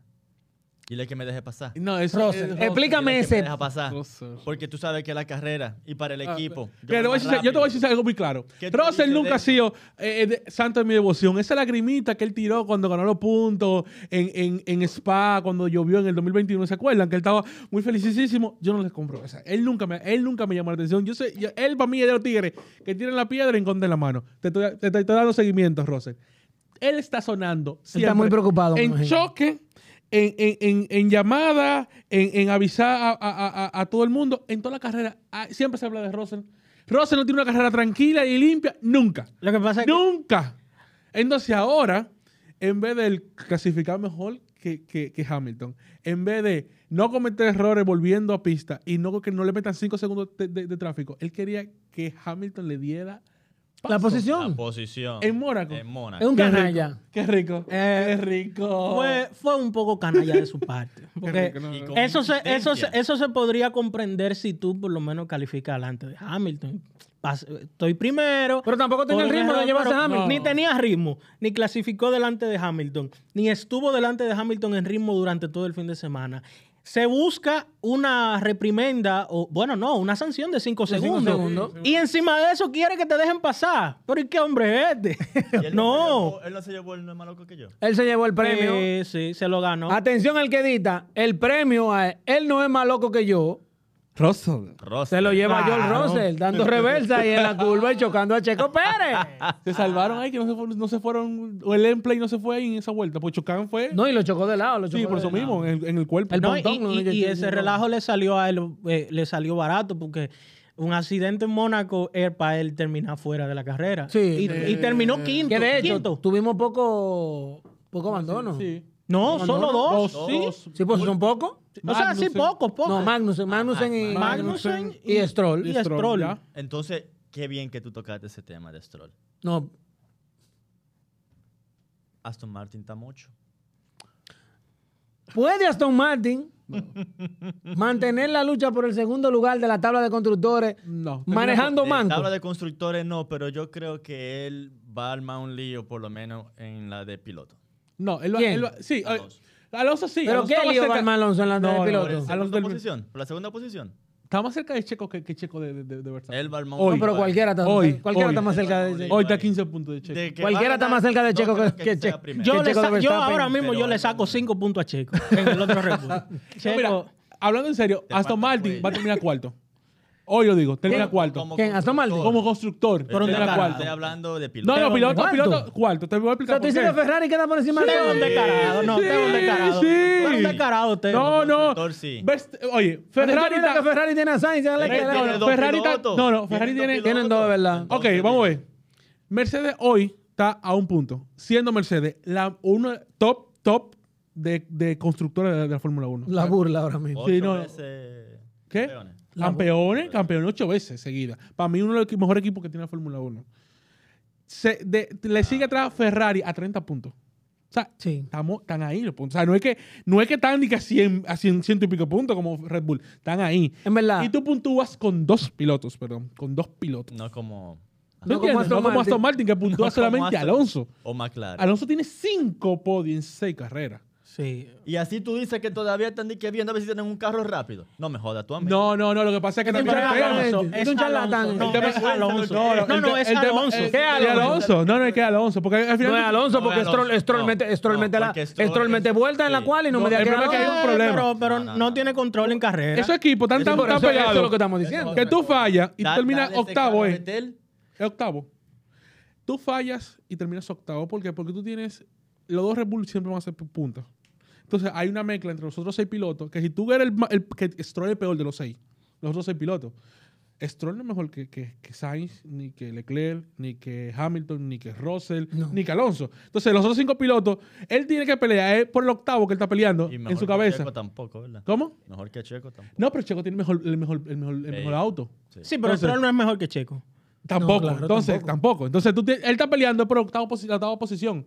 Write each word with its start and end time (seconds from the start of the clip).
Dile 0.90 1.06
que 1.06 1.16
me 1.16 1.24
deje 1.24 1.44
pasar. 1.44 1.72
No, 1.76 2.00
eso 2.00 2.32
es- 2.32 2.42
explícame 2.60 2.72
Dile 2.72 2.90
que 2.90 3.02
me 3.02 3.20
ese. 3.20 3.36
deja 3.44 3.58
pasar. 3.60 3.94
Russell. 3.94 4.38
Porque 4.44 4.68
tú 4.68 4.80
sabes 4.80 5.04
que 5.04 5.14
la 5.14 5.24
carrera 5.26 5.78
y 5.86 5.94
para 5.94 6.16
el 6.16 6.22
Ah, 6.22 6.34
equipo. 6.34 6.72
Decir- 6.82 7.30
yo 7.44 7.52
te 7.52 7.58
voy 7.60 7.70
a 7.70 7.72
decir 7.72 7.86
algo 7.86 8.04
muy 8.04 8.16
claro. 8.16 8.48
¿Qué 8.60 8.72
tú 8.72 8.78
Russell 8.80 9.14
nunca 9.14 9.36
ha 9.36 9.40
sido 9.40 9.72
eh, 10.00 10.26
de- 10.26 10.52
santo 10.52 10.80
de 10.80 10.86
mi 10.86 10.96
devoción. 10.96 11.38
Esa 11.38 11.54
lagrimita 11.54 12.16
que 12.16 12.24
él 12.24 12.34
tiró 12.34 12.66
cuando 12.66 12.90
ganó 12.90 13.04
los 13.04 13.18
puntos 13.18 13.84
en, 14.10 14.32
en, 14.34 14.64
en 14.66 14.82
Spa, 14.82 15.42
cuando 15.44 15.68
llovió 15.68 16.00
en 16.00 16.08
el 16.08 16.16
2021, 16.16 16.66
¿se 16.66 16.74
acuerdan? 16.74 17.08
Que 17.08 17.18
él 17.18 17.20
estaba 17.20 17.44
muy 17.70 17.84
felicísimo. 17.84 18.58
Yo 18.60 18.74
no 18.74 18.82
les 18.82 18.92
compro 18.92 19.24
esa. 19.24 19.42
Él 19.42 19.64
nunca 19.64 19.86
me, 19.86 19.98
él 19.98 20.24
nunca 20.24 20.48
me 20.48 20.56
llamó 20.56 20.72
la 20.72 20.74
atención. 20.74 21.06
Yo 21.06 21.14
sé, 21.14 21.36
yo- 21.38 21.50
él 21.56 21.78
para 21.78 21.88
mí 21.88 22.02
es 22.02 22.08
de 22.08 22.14
los 22.14 22.24
tigres 22.24 22.54
que 22.84 22.96
tienen 22.96 23.16
la 23.16 23.30
piedra 23.30 23.56
y 23.56 23.62
encontren 23.62 23.92
la 23.92 23.98
mano. 23.98 24.24
Te 24.40 24.48
estoy, 24.48 24.76
te 24.80 24.88
estoy- 24.88 25.02
estoy 25.02 25.16
dando 25.16 25.34
seguimiento, 25.34 25.86
Russell. 25.86 26.16
Él 26.82 26.98
está 26.98 27.22
sonando. 27.22 27.80
Está 27.84 28.14
muy 28.14 28.30
preocupado, 28.30 28.78
En 28.78 28.86
imagino. 28.86 29.08
choque, 29.10 29.60
en, 30.12 30.36
en, 30.38 30.58
en, 30.62 30.88
en 30.90 31.10
llamada, 31.10 31.88
en, 32.10 32.30
en 32.34 32.50
avisar 32.50 33.02
a, 33.02 33.10
a- 33.12 33.66
a- 33.66 33.82
a 33.82 33.86
todo 33.88 34.04
el 34.04 34.10
mundo. 34.10 34.46
En 34.48 34.62
toda 34.62 34.74
la 34.74 34.80
carrera, 34.80 35.18
ah, 35.32 35.48
siempre 35.52 35.78
se 35.78 35.86
habla 35.86 36.02
de 36.02 36.12
Russell. 36.12 36.42
Russell 36.88 37.18
no 37.20 37.26
tiene 37.26 37.42
una 37.42 37.52
carrera 37.52 37.70
tranquila 37.72 38.26
y 38.26 38.38
limpia. 38.38 38.76
Nunca. 38.82 39.28
Lo 39.42 39.52
que 39.52 39.60
pasa 39.60 39.82
es 39.82 39.86
que 39.86 39.92
Nunca. 39.92 40.56
Entonces 41.14 41.56
ahora, 41.56 42.10
en 42.60 42.82
vez 42.82 42.96
de 42.96 43.22
clasificar 43.36 44.00
mejor 44.00 44.40
que, 44.60 44.84
que- 44.86 45.12
que 45.12 45.26
Hamilton, 45.28 45.76
en 46.04 46.26
vez 46.26 46.44
de 46.44 46.70
no 46.90 47.10
cometer 47.12 47.48
errores 47.48 47.86
volviendo 47.86 48.34
a 48.34 48.42
pista 48.44 48.80
y 48.86 48.98
no 48.98 49.22
que 49.22 49.32
no 49.32 49.44
le 49.44 49.52
metan 49.54 49.74
cinco 49.76 49.98
segundos 49.98 50.30
de, 50.38 50.48
de- 50.48 50.68
de 50.68 50.78
tráfico, 50.78 51.18
él 51.20 51.32
quería 51.32 51.68
que 51.92 52.14
Hamilton 52.26 52.68
le 52.68 52.78
diera 52.78 53.22
La 53.88 53.98
posición. 53.98 54.50
La 54.52 54.56
posición. 54.56 55.20
En 55.22 55.40
Mónaco. 55.40 55.74
En 55.74 55.88
Mónaco. 55.88 56.22
Es 56.24 56.30
un 56.30 56.36
Qué 56.36 56.44
rico. 56.46 56.58
canalla. 56.58 56.98
Qué 57.12 57.26
rico. 57.26 57.66
Eh, 57.70 58.04
Qué 58.08 58.18
rico. 58.18 58.96
fue, 58.96 59.30
fue 59.34 59.56
un 59.56 59.72
poco 59.72 59.98
canalla 60.00 60.34
de 60.34 60.46
su 60.46 60.60
parte. 60.60 61.04
Porque 61.20 61.52
rico, 61.54 61.60
no, 61.62 61.72
no. 61.72 61.96
eso 61.96 62.22
se, 62.24 62.42
eso, 62.44 62.76
se, 62.76 62.88
eso 62.92 63.16
se 63.16 63.30
podría 63.30 63.72
comprender 63.72 64.36
si 64.36 64.54
tú 64.54 64.80
por 64.80 64.92
lo 64.92 65.00
menos 65.00 65.28
calificas 65.28 65.76
delante 65.78 66.08
de 66.08 66.16
Hamilton. 66.20 66.82
Pas- 67.22 67.46
Estoy 67.62 67.94
primero. 67.94 68.62
Pero 68.64 68.78
tampoco 68.78 69.06
tenía 69.06 69.24
el 69.24 69.30
ritmo 69.30 69.54
de 69.54 69.66
llevarse 69.66 69.94
a 69.94 70.06
Hamilton. 70.06 70.28
Ni 70.30 70.40
tenía 70.42 70.78
ritmo, 70.78 71.18
ni 71.40 71.52
clasificó 71.54 72.12
delante 72.12 72.46
de 72.46 72.58
Hamilton, 72.58 73.12
ni 73.34 73.50
estuvo 73.50 73.92
delante 73.94 74.24
de 74.26 74.32
Hamilton 74.34 74.76
en 74.76 74.86
ritmo 74.86 75.14
durante 75.16 75.48
todo 75.50 75.66
el 75.66 75.74
fin 75.74 75.88
de 75.88 75.96
semana. 75.96 76.44
Se 76.90 77.06
busca 77.06 77.68
una 77.82 78.40
reprimenda, 78.40 79.28
o 79.30 79.48
bueno, 79.52 79.76
no, 79.76 79.96
una 79.98 80.16
sanción 80.16 80.50
de 80.50 80.60
cinco 80.60 80.86
De 80.88 80.96
cinco 80.96 81.02
segundos. 81.06 81.36
segundos. 81.36 81.72
Y 81.84 81.94
encima 81.94 82.40
de 82.40 82.52
eso 82.54 82.72
quiere 82.72 82.98
que 82.98 83.06
te 83.06 83.16
dejen 83.16 83.40
pasar. 83.40 83.98
Pero 84.08 84.22
¿y 84.22 84.26
qué 84.28 84.40
hombre 84.40 84.82
es 84.82 84.88
este? 84.96 85.18
Él 85.68 85.76
no. 85.76 85.92
se 85.94 86.10
llevó- 86.40 86.42
él 86.46 86.54
no 86.54 86.62
se 86.64 86.72
llevó 86.72 86.94
el 86.96 87.06
no 87.06 87.12
es 87.12 87.18
más 87.20 87.28
loco 87.28 87.46
que 87.46 87.58
yo. 87.58 87.68
Él 87.80 87.96
se 87.96 88.06
llevó 88.06 88.26
el 88.26 88.34
premio. 88.34 88.72
Eh, 88.74 89.04
sí, 89.06 89.36
se 89.36 89.48
lo 89.48 89.62
ganó. 89.62 89.92
Atención 89.92 90.36
al 90.40 90.50
que 90.50 90.62
edita. 90.62 91.06
El 91.14 91.38
premio 91.38 91.94
a 91.94 92.08
él, 92.10 92.18
él 92.26 92.48
no 92.48 92.64
es 92.64 92.70
más 92.72 92.88
loco 92.88 93.12
que 93.12 93.24
yo. 93.24 93.60
Russell. 94.16 94.72
Se 95.06 95.22
lo 95.22 95.32
lleva 95.32 95.64
Claro. 95.64 95.84
George 95.84 96.08
Russell 96.08 96.36
dando 96.38 96.66
reversa 96.66 97.26
y 97.26 97.30
en 97.30 97.44
la 97.44 97.56
curva 97.56 97.94
y 97.94 97.98
chocando 97.98 98.36
a 98.36 98.42
Checo 98.42 98.72
Pérez. 98.72 99.18
Se 99.64 99.74
salvaron 99.74 100.18
ahí, 100.20 100.32
que 100.32 100.38
no 100.38 100.46
se, 100.46 100.56
fueron, 100.56 100.78
no 100.78 100.88
se 100.88 101.00
fueron. 101.00 101.60
O 101.64 101.74
el 101.74 101.86
Emplay 101.86 102.20
no 102.20 102.28
se 102.28 102.38
fue 102.38 102.58
ahí 102.58 102.68
en 102.68 102.74
esa 102.80 102.92
vuelta. 102.92 103.20
Pues 103.20 103.34
chocaban 103.34 103.70
fue. 103.70 103.92
No, 103.94 104.08
y 104.08 104.12
lo 104.12 104.22
chocó 104.24 104.46
de 104.46 104.58
lado. 104.58 104.80
Lo 104.80 104.88
chocó 104.88 105.00
sí, 105.00 105.08
por 105.08 105.18
eso 105.20 105.32
mismo, 105.32 105.66
en 105.66 105.78
el, 105.80 105.86
en 105.86 105.98
el 105.98 106.08
cuerpo. 106.08 106.36
El 106.36 106.42
No, 106.42 106.58
y, 106.58 107.24
ese 107.24 107.50
relajo 107.50 107.88
le 107.88 108.02
salió 108.02 108.38
a 108.38 108.50
él, 108.50 108.60
eh, 108.88 109.08
le 109.10 109.26
salió 109.26 109.56
barato 109.56 109.98
porque 109.98 110.30
un 110.76 110.94
accidente 110.94 111.46
en 111.46 111.52
Mónaco 111.52 112.10
es 112.14 112.32
para 112.32 112.60
él 112.60 112.76
terminar 112.76 113.18
fuera 113.18 113.48
de 113.48 113.56
la 113.56 113.64
carrera. 113.64 114.10
Sí. 114.10 114.50
Y, 114.50 114.72
y 114.72 114.76
terminó 114.78 115.24
quinto. 115.24 115.50
Que 115.50 115.60
de 115.60 115.80
hecho, 115.80 115.94
quinto. 115.96 116.18
tuvimos 116.18 116.56
poco, 116.56 117.62
poco 117.90 118.10
abandono. 118.10 118.58
Sí, 118.58 118.60
Sí. 118.60 118.84
No, 119.08 119.44
solo 119.44 119.72
dos. 119.72 120.14
Dos, 120.14 120.28
sí. 120.28 120.40
dos. 120.40 120.88
pues 120.88 121.02
son 121.02 121.18
pocos. 121.18 121.54
O 121.86 121.94
sea, 121.94 122.14
sí, 122.16 122.22
Magnussen. 122.30 122.34
poco, 122.34 122.76
poco. 122.76 122.90
No, 122.90 123.02
Magnussen, 123.04 123.48
Magnussen 123.48 123.94
y, 123.94 124.14
Magnussen 124.16 124.98
y 125.04 125.18
Stroll. 125.28 125.66
y 125.68 125.74
Stroll. 125.76 126.20
ya. 126.22 126.42
Entonces, 126.54 127.06
qué 127.32 127.48
bien 127.48 127.70
que 127.70 127.82
tú 127.82 127.92
tocaste 127.92 128.28
ese 128.28 128.42
tema 128.42 128.72
de 128.72 128.82
Stroll. 128.82 129.12
No, 129.44 129.70
Aston 132.24 132.50
Martin 132.50 132.82
está 132.82 132.96
mucho. 132.96 133.30
¿Puede 135.34 135.68
Aston 135.68 135.96
Martin 135.96 136.52
mantener 137.76 138.30
la 138.30 138.44
lucha 138.44 138.72
por 138.72 138.86
el 138.86 138.94
segundo 138.94 139.32
lugar 139.32 139.60
de 139.60 139.68
la 139.68 139.80
tabla 139.80 140.02
de 140.02 140.10
constructores 140.10 140.76
No. 140.86 141.24
manejando 141.28 141.86
manco? 141.86 142.10
tabla 142.16 142.30
de 142.30 142.40
constructores 142.42 143.06
no, 143.06 143.28
pero 143.28 143.50
yo 143.50 143.72
creo 143.72 144.02
que 144.02 144.48
él 144.48 144.72
va 144.96 145.10
a 145.10 145.14
armar 145.14 145.40
un 145.40 145.56
lío 145.56 145.88
por 145.88 146.02
lo 146.02 146.10
menos 146.10 146.48
en 146.58 146.90
la 146.90 147.06
de 147.06 147.18
piloto. 147.18 147.56
No, 147.98 148.22
él 148.22 148.34
va, 148.36 148.40
¿Quién? 148.40 148.54
él 148.54 148.64
va- 148.66 148.74
sí, 148.82 149.04
Alonso. 149.06 149.24
Alonso. 149.24 149.42
Alonso 149.72 150.08
sí. 150.08 150.22
¿Pero 150.26 150.40
Alonso 150.40 150.48
qué 150.62 150.70
lío 150.72 150.88
va 150.88 150.96
cerca- 150.96 151.14
Alonso 151.14 151.44
en 151.44 151.50
la 151.50 151.60
No, 151.60 151.68
de 151.72 151.78
no, 151.78 151.86
piloto? 151.86 152.26
La 152.28 152.34
Alonso 152.34 152.56
del- 152.56 152.64
posición. 152.64 153.06
Por 153.12 153.20
la 153.20 153.26
segunda 153.26 153.52
posición. 153.52 153.94
Está 154.24 154.44
más 154.44 154.54
cerca 154.54 154.76
de 154.76 154.84
Checo 154.84 155.10
que, 155.10 155.24
que 155.24 155.36
Checo 155.36 155.60
de, 155.60 155.74
de, 155.74 156.04
de 156.04 156.12
Verstappen. 156.12 156.40
Armar 156.40 156.64
un 156.66 156.74
Hoy. 156.74 157.00
No, 157.00 157.00
pero 157.06 157.18
cualquiera 157.18 157.52
está, 157.52 157.68
Hoy, 157.68 157.94
cualquiera 158.00 158.28
hoy. 158.28 158.34
está 158.36 158.42
más 158.42 158.56
cerca 158.56 158.86
de 158.86 159.08
Hoy 159.10 159.24
está 159.24 159.34
a 159.34 159.38
15 159.40 159.66
puntos 159.66 159.96
de 159.96 160.02
Checo. 160.04 160.20
De 160.20 160.34
Cualquiera 160.40 160.74
está 160.76 160.88
más 160.88 161.02
cerca 161.02 161.24
de 161.24 161.34
no 161.34 161.36
Checo 161.36 161.56
que- 161.56 161.84
que 161.84 162.00
Checo. 162.00 162.20
primero. 162.20 162.44
Yo, 162.44 162.64
Que 162.64 162.74
Checo 162.76 162.98
yo 163.00 163.12
ahora 163.14 163.50
mismo 163.50 163.74
yo 163.74 163.88
le 163.88 163.98
saco 163.98 164.28
cinco 164.28 164.58
puntos 164.58 164.82
a 164.82 164.86
Checo 164.86 165.16
en 165.32 165.48
el 165.48 165.60
otro 165.62 165.82
Red 165.82 166.00
Bull. 166.00 166.08
No, 166.10 166.24
Checo, 166.58 166.76
mira, 166.78 167.06
hablando 167.40 167.70
en 167.70 167.76
serio, 167.76 168.06
Aston 168.12 168.40
Martin 168.40 168.64
cuello. 168.74 168.82
va 168.84 168.90
a 168.90 168.94
terminar 168.94 169.20
cuarto. 169.20 169.54
Hoy 170.32 170.46
lo 170.46 170.56
digo, 170.56 170.78
termina 170.78 171.06
¿Quién? 171.06 171.10
cuarto. 171.12 171.40
Como 171.40 171.56
¿Quién? 171.56 171.76
¿Aston 171.76 171.96
Martin? 171.96 172.18
Como 172.22 172.44
constructor, 172.44 173.04
Pero 173.06 173.18
un 173.20 173.26
termina 173.26 173.40
descarado. 173.40 173.58
cuarto. 173.58 173.74
Estoy 173.78 173.88
hablando 173.88 174.40
de 174.40 174.50
piloto. 174.50 174.80
No, 174.80 174.88
no, 174.90 174.94
piloto, 174.94 175.16
¿Cuarto? 175.16 175.32
piloto, 175.32 175.74
cuarto. 175.74 176.08
Te 176.08 176.18
voy 176.20 176.28
a 176.28 176.30
O 176.30 176.34
explicar 176.34 176.54
sea, 176.54 176.58
tú 176.60 176.62
por 176.62 176.68
dices 176.74 176.90
que 176.90 176.96
qué. 176.96 177.02
Ferrari 177.02 177.30
queda 177.30 177.48
por 177.48 177.58
encima 177.58 177.82
Usted 177.82 177.94
es 178.00 178.06
de 178.06 178.12
un 178.12 178.20
descarado, 178.20 178.84
no, 178.84 178.96
usted 178.96 179.12
es 179.12 179.26
un 179.28 179.34
descarado. 179.34 179.72
Sí, 179.72 179.78
Usted 179.88 180.24
es 180.32 180.38
un 180.38 180.44
descarado, 180.44 180.94
usted. 180.94 181.12
No, 181.14 181.46
no. 181.46 181.56
constructor, 181.58 181.94
sí. 181.94 182.22
Ves- 182.24 182.50
Oye, 182.74 183.04
Ferrari 183.12 183.34
Ferrari 183.34 183.56
que. 183.56 183.84
Ferrari 183.84 184.14
tiene 184.16 184.32
a 184.32 184.40
Sainz, 184.40 184.64
ya 184.66 184.78
le 184.78 184.84
Ferrari 184.88 185.00
queda- 185.02 185.12
tiene 185.14 185.28
no, 185.34 185.40
dos 185.40 185.50
Ferrari 185.50 185.78
está- 185.78 185.90
pilotos. 185.90 186.18
no, 186.18 186.32
no, 186.32 186.48
Ferrari 186.48 186.72
Tienen 186.74 186.90
tiene- 186.90 187.02
Tienen 187.02 187.30
dos, 187.30 187.48
¿verdad? 187.48 187.82
Ok, 187.90 187.92
Entonces, 188.06 188.22
vamos 188.24 188.46
a 188.46 188.50
ver. 188.50 188.66
Mercedes 189.30 189.76
hoy 189.80 190.16
está 190.30 190.52
a 190.52 190.76
un 190.76 190.86
punto, 190.88 191.26
siendo 191.36 191.72
Mercedes 191.72 192.18
la 192.24 192.56
una 192.62 193.02
top, 193.18 193.48
top 193.64 193.96
de, 194.36 194.66
de 194.70 194.98
constructores 194.98 195.54
de, 195.54 195.60
de 195.62 195.68
la 195.70 195.80
Fórmula 195.80 196.08
1. 196.08 196.26
La 196.30 196.46
burla 196.46 196.82
ahora 196.82 197.00
mismo. 197.00 197.22
Ocho 197.22 197.34
Sí, 197.34 197.42
no. 197.42 197.54
veces 197.56 198.40
¿Qué? 198.70 198.82
campeones. 198.82 199.19
Campeones, 199.46 200.10
campeones 200.10 200.50
ocho 200.50 200.68
veces 200.68 201.00
seguidas. 201.02 201.38
Para 201.56 201.68
mí, 201.70 201.82
uno 201.82 201.94
de 201.94 202.00
los 202.00 202.18
mejores 202.18 202.42
equipos 202.42 202.62
que 202.64 202.70
tiene 202.70 202.84
la 202.84 202.88
Fórmula 202.88 203.20
1. 203.20 203.46
Se- 204.46 204.80
de- 204.84 205.10
le 205.24 205.44
sigue 205.44 205.66
atrás 205.66 205.94
Ferrari 205.94 206.42
a 206.44 206.54
30 206.54 206.84
puntos. 206.86 207.14
O 207.14 207.72
sea, 207.72 207.92
Sí. 207.98 208.22
estamos, 208.24 208.62
están 208.62 208.82
ahí 208.82 209.02
los 209.02 209.14
puntos. 209.14 209.36
O 209.36 209.38
sea, 209.40 209.46
no 209.46 209.54
es 209.54 209.62
que, 209.62 209.78
no 210.06 210.20
es 210.22 210.28
que 210.28 210.34
están 210.36 210.60
ni 210.60 210.68
que 210.68 210.76
a 210.76 210.82
100, 210.82 211.24
a 211.28 211.38
100, 211.38 211.62
ciento 211.62 211.86
y 211.86 211.88
pico 211.88 212.10
puntos 212.10 212.36
como 212.36 212.58
Red 212.68 212.82
Bull. 212.84 213.00
Están 213.14 213.40
ahí. 213.42 213.72
En 213.86 213.94
verdad. 213.94 214.24
Y 214.24 214.30
tú 214.30 214.44
puntúas 214.44 214.98
con 214.98 215.28
dos 215.28 215.52
pilotos, 215.52 215.96
perdón. 215.96 216.32
Con 216.36 216.56
dos 216.56 216.68
pilotos. 216.68 217.16
No 217.16 217.30
como. 217.30 217.78
¿No, 218.26 218.34
No 218.36 218.40
como? 218.42 218.60
Aston 218.60 218.70
no 218.70 218.76
como 218.84 218.88
Martin. 218.96 219.02
Aston 219.14 219.22
Martin, 219.22 219.46
que 219.48 219.56
puntúa 219.56 219.88
no 219.88 219.92
solamente 219.92 220.36
Aston- 220.36 220.42
Alonso. 220.42 220.88
O 221.04 221.14
McLaren. 221.14 221.62
Alonso 221.62 221.86
tiene 221.86 222.04
cinco 222.04 222.82
podios 222.84 223.16
en 223.18 223.22
seis 223.22 223.56
carreras. 223.56 224.02
Sí. 224.40 224.70
Y 224.86 224.96
así 224.96 225.20
tú 225.20 225.36
dices 225.36 225.60
que 225.60 225.70
todavía 225.70 226.08
están 226.08 226.30
que 226.30 226.50
viendo 226.50 226.72
a 226.72 226.74
ver 226.74 226.82
si 226.82 226.88
tienen 226.88 227.04
un 227.06 227.18
carro 227.18 227.44
rápido. 227.44 227.86
No 227.98 228.08
me 228.08 228.18
jodas 228.18 228.48
tú 228.48 228.56
a 228.56 228.62
mí. 228.62 228.68
No, 228.70 228.96
no, 228.96 229.14
no. 229.14 229.26
Lo 229.26 229.32
que 229.34 229.42
pasa 229.42 229.62
es 229.62 229.66
que 229.66 229.78
Es 229.78 229.84
un 229.84 229.90
charlatán, 229.90 230.74
es 230.74 230.88
un 230.88 230.96
charlatán. 230.98 231.58
No, 231.58 231.74
es 231.74 231.98
Alonso. 231.98 232.54
No, 232.54 232.76
no, 232.76 232.88
No, 232.88 233.02
no, 233.02 233.18
es 233.18 233.28
Alonso. 233.30 233.78
¿Qué 233.92 233.98
Alonso? 233.98 234.32
Alonso? 234.42 234.86
No, 234.86 234.98
no, 235.00 235.06
es 235.06 235.14
que 235.14 235.22
Alonso. 235.22 235.62
Porque 235.62 235.90
al 235.90 235.98
final. 235.98 236.14
No 236.14 236.18
es 236.18 236.24
Alonso, 236.24 236.58
No 236.60 236.64
porque 236.64 236.80
Stroll, 237.20 237.42
No, 237.42 237.46
mete, 237.46 237.76
Stroll 237.76 237.94
no, 237.96 238.00
mete 238.00 238.20
la, 238.20 238.28
porque 238.28 238.46
Stroll, 238.48 238.70
Stroll 238.70 238.90
mete 238.90 239.10
es- 239.10 239.16
vuelta 239.16 239.46
en 239.46 239.52
la 239.52 239.62
cual 239.62 239.88
y 239.88 239.92
no, 239.92 240.00
No, 240.00 240.04
me 240.06 240.10
diga 240.10 240.22
el 240.22 240.26
que 240.26 240.32
problema 240.32 240.54
es 240.54 240.58
que 240.60 240.66
hay 240.66 240.78
un 240.78 240.84
problema. 240.88 241.12
Pero, 241.16 241.38
pero 241.40 241.60
No, 241.60 241.66
no, 241.66 241.72
no, 241.74 241.78
no. 241.78 241.94
tiene 241.94 242.14
control 242.14 242.52
en 242.54 242.60
carrera. 242.60 243.02
Esos 243.02 243.16
equipos 243.16 243.46
están 243.46 243.64
tan, 243.66 243.78
tan 243.78 243.98
eso- 243.98 244.10
eso 244.10 244.30
es 244.32 244.36
lo 244.42 244.50
que 244.50 244.56
estamos 244.56 244.80
diciendo. 244.80 245.14
que 245.16 245.26
tú 245.26 245.44
fallas 245.44 245.92
y 245.98 246.04
terminas 246.04 246.52
octavo, 246.56 247.06
eh. 247.06 247.22
Es 247.98 248.06
octavo. 248.08 248.48
Tú 249.44 249.58
fallas 249.58 250.18
y 250.30 250.38
terminas 250.38 250.70
octavo. 250.70 251.08
¿Por 251.10 251.22
qué? 251.22 251.34
Porque 251.34 251.52
tú 251.52 251.62
tienes. 251.62 252.06
Los 252.48 252.64
dos 252.64 252.76
Red 252.78 252.88
Bull 252.88 253.06
siempre 253.08 253.30
van 253.30 253.38
a 253.38 253.42
ser 253.42 253.56
pu- 253.56 253.70
puntos. 253.70 254.04
Entonces 254.70 254.92
hay 254.94 255.10
una 255.10 255.24
mezcla 255.24 255.50
entre 255.50 255.66
los 255.66 255.76
otros 255.80 255.96
seis 255.96 256.08
pilotos. 256.08 256.52
Que 256.52 256.62
si 256.62 256.70
tú 256.70 256.92
eres 256.94 257.08
el, 257.08 257.16
el 257.32 257.46
que 257.48 257.84
Stroll 257.84 258.10
es 258.10 258.12
el 258.12 258.18
peor 258.20 258.38
de 258.38 258.44
los 258.44 258.56
seis, 258.56 258.76
los 259.20 259.32
otros 259.32 259.46
seis 259.46 259.58
pilotos. 259.58 259.92
Stroll 260.62 260.96
no 260.96 261.02
es 261.04 261.08
mejor 261.08 261.32
que, 261.32 261.48
que, 261.50 261.76
que 261.82 261.94
Sainz, 261.94 262.44
ni 262.46 262.72
que 262.72 262.92
Leclerc, 262.92 263.46
ni 263.58 263.76
que 263.76 264.14
Hamilton, 264.16 264.68
ni 264.70 264.78
que 264.78 264.92
Russell, 264.92 265.46
No. 265.54 265.70
ni 265.74 265.84
que 265.86 265.92
Alonso. 265.94 266.30
Entonces, 266.48 266.72
los 266.74 266.82
otros 266.84 266.98
cinco 266.98 267.18
pilotos, 267.18 267.58
él 267.88 268.06
tiene 268.06 268.26
que 268.26 268.36
pelear 268.38 268.76
es 268.80 268.86
por 268.88 269.04
el 269.04 269.10
octavo 269.10 269.48
que 269.48 269.54
él 269.54 269.56
está 269.58 269.68
peleando 269.70 270.10
Y 270.12 270.16
en 270.16 270.24
mejor 270.24 270.38
su 270.38 270.46
que 270.46 270.48
cabeza. 270.52 270.78
Checo 270.80 270.92
tampoco, 270.94 271.42
¿verdad? 271.42 271.64
¿Cómo? 271.66 271.98
Mejor 272.08 272.30
que 272.30 272.44
Checo 272.44 272.72
tampoco. 272.72 272.94
No, 272.98 273.10
pero 273.10 273.24
Checo 273.24 273.42
tiene 273.42 273.56
mejor, 273.58 273.82
el, 273.86 273.96
mejor, 273.98 274.22
el, 274.28 274.38
mejor, 274.38 274.54
el 274.56 274.62
mejor 274.72 274.94
auto. 274.94 275.30
Sí, 275.50 275.78
pero 275.78 275.94
Entonces- 275.94 276.00
Stroll 276.02 276.22
no 276.22 276.28
es 276.28 276.34
mejor 276.36 276.58
que 276.58 276.68
Checo. 276.68 277.02
Tampoco. 277.48 277.80
claro, 277.80 278.00
Entonces, 278.02 278.34
tampoco. 278.36 278.48
tampoco. 278.52 278.86
Entonces, 278.88 279.16
tú 279.16 279.24
te- 279.24 279.36
él 279.36 279.52
está 279.52 279.68
peleando 279.70 280.06
por 280.08 280.18
octavo 280.18 280.46
la 280.68 280.76
octava 280.76 281.00
posición. 281.00 281.46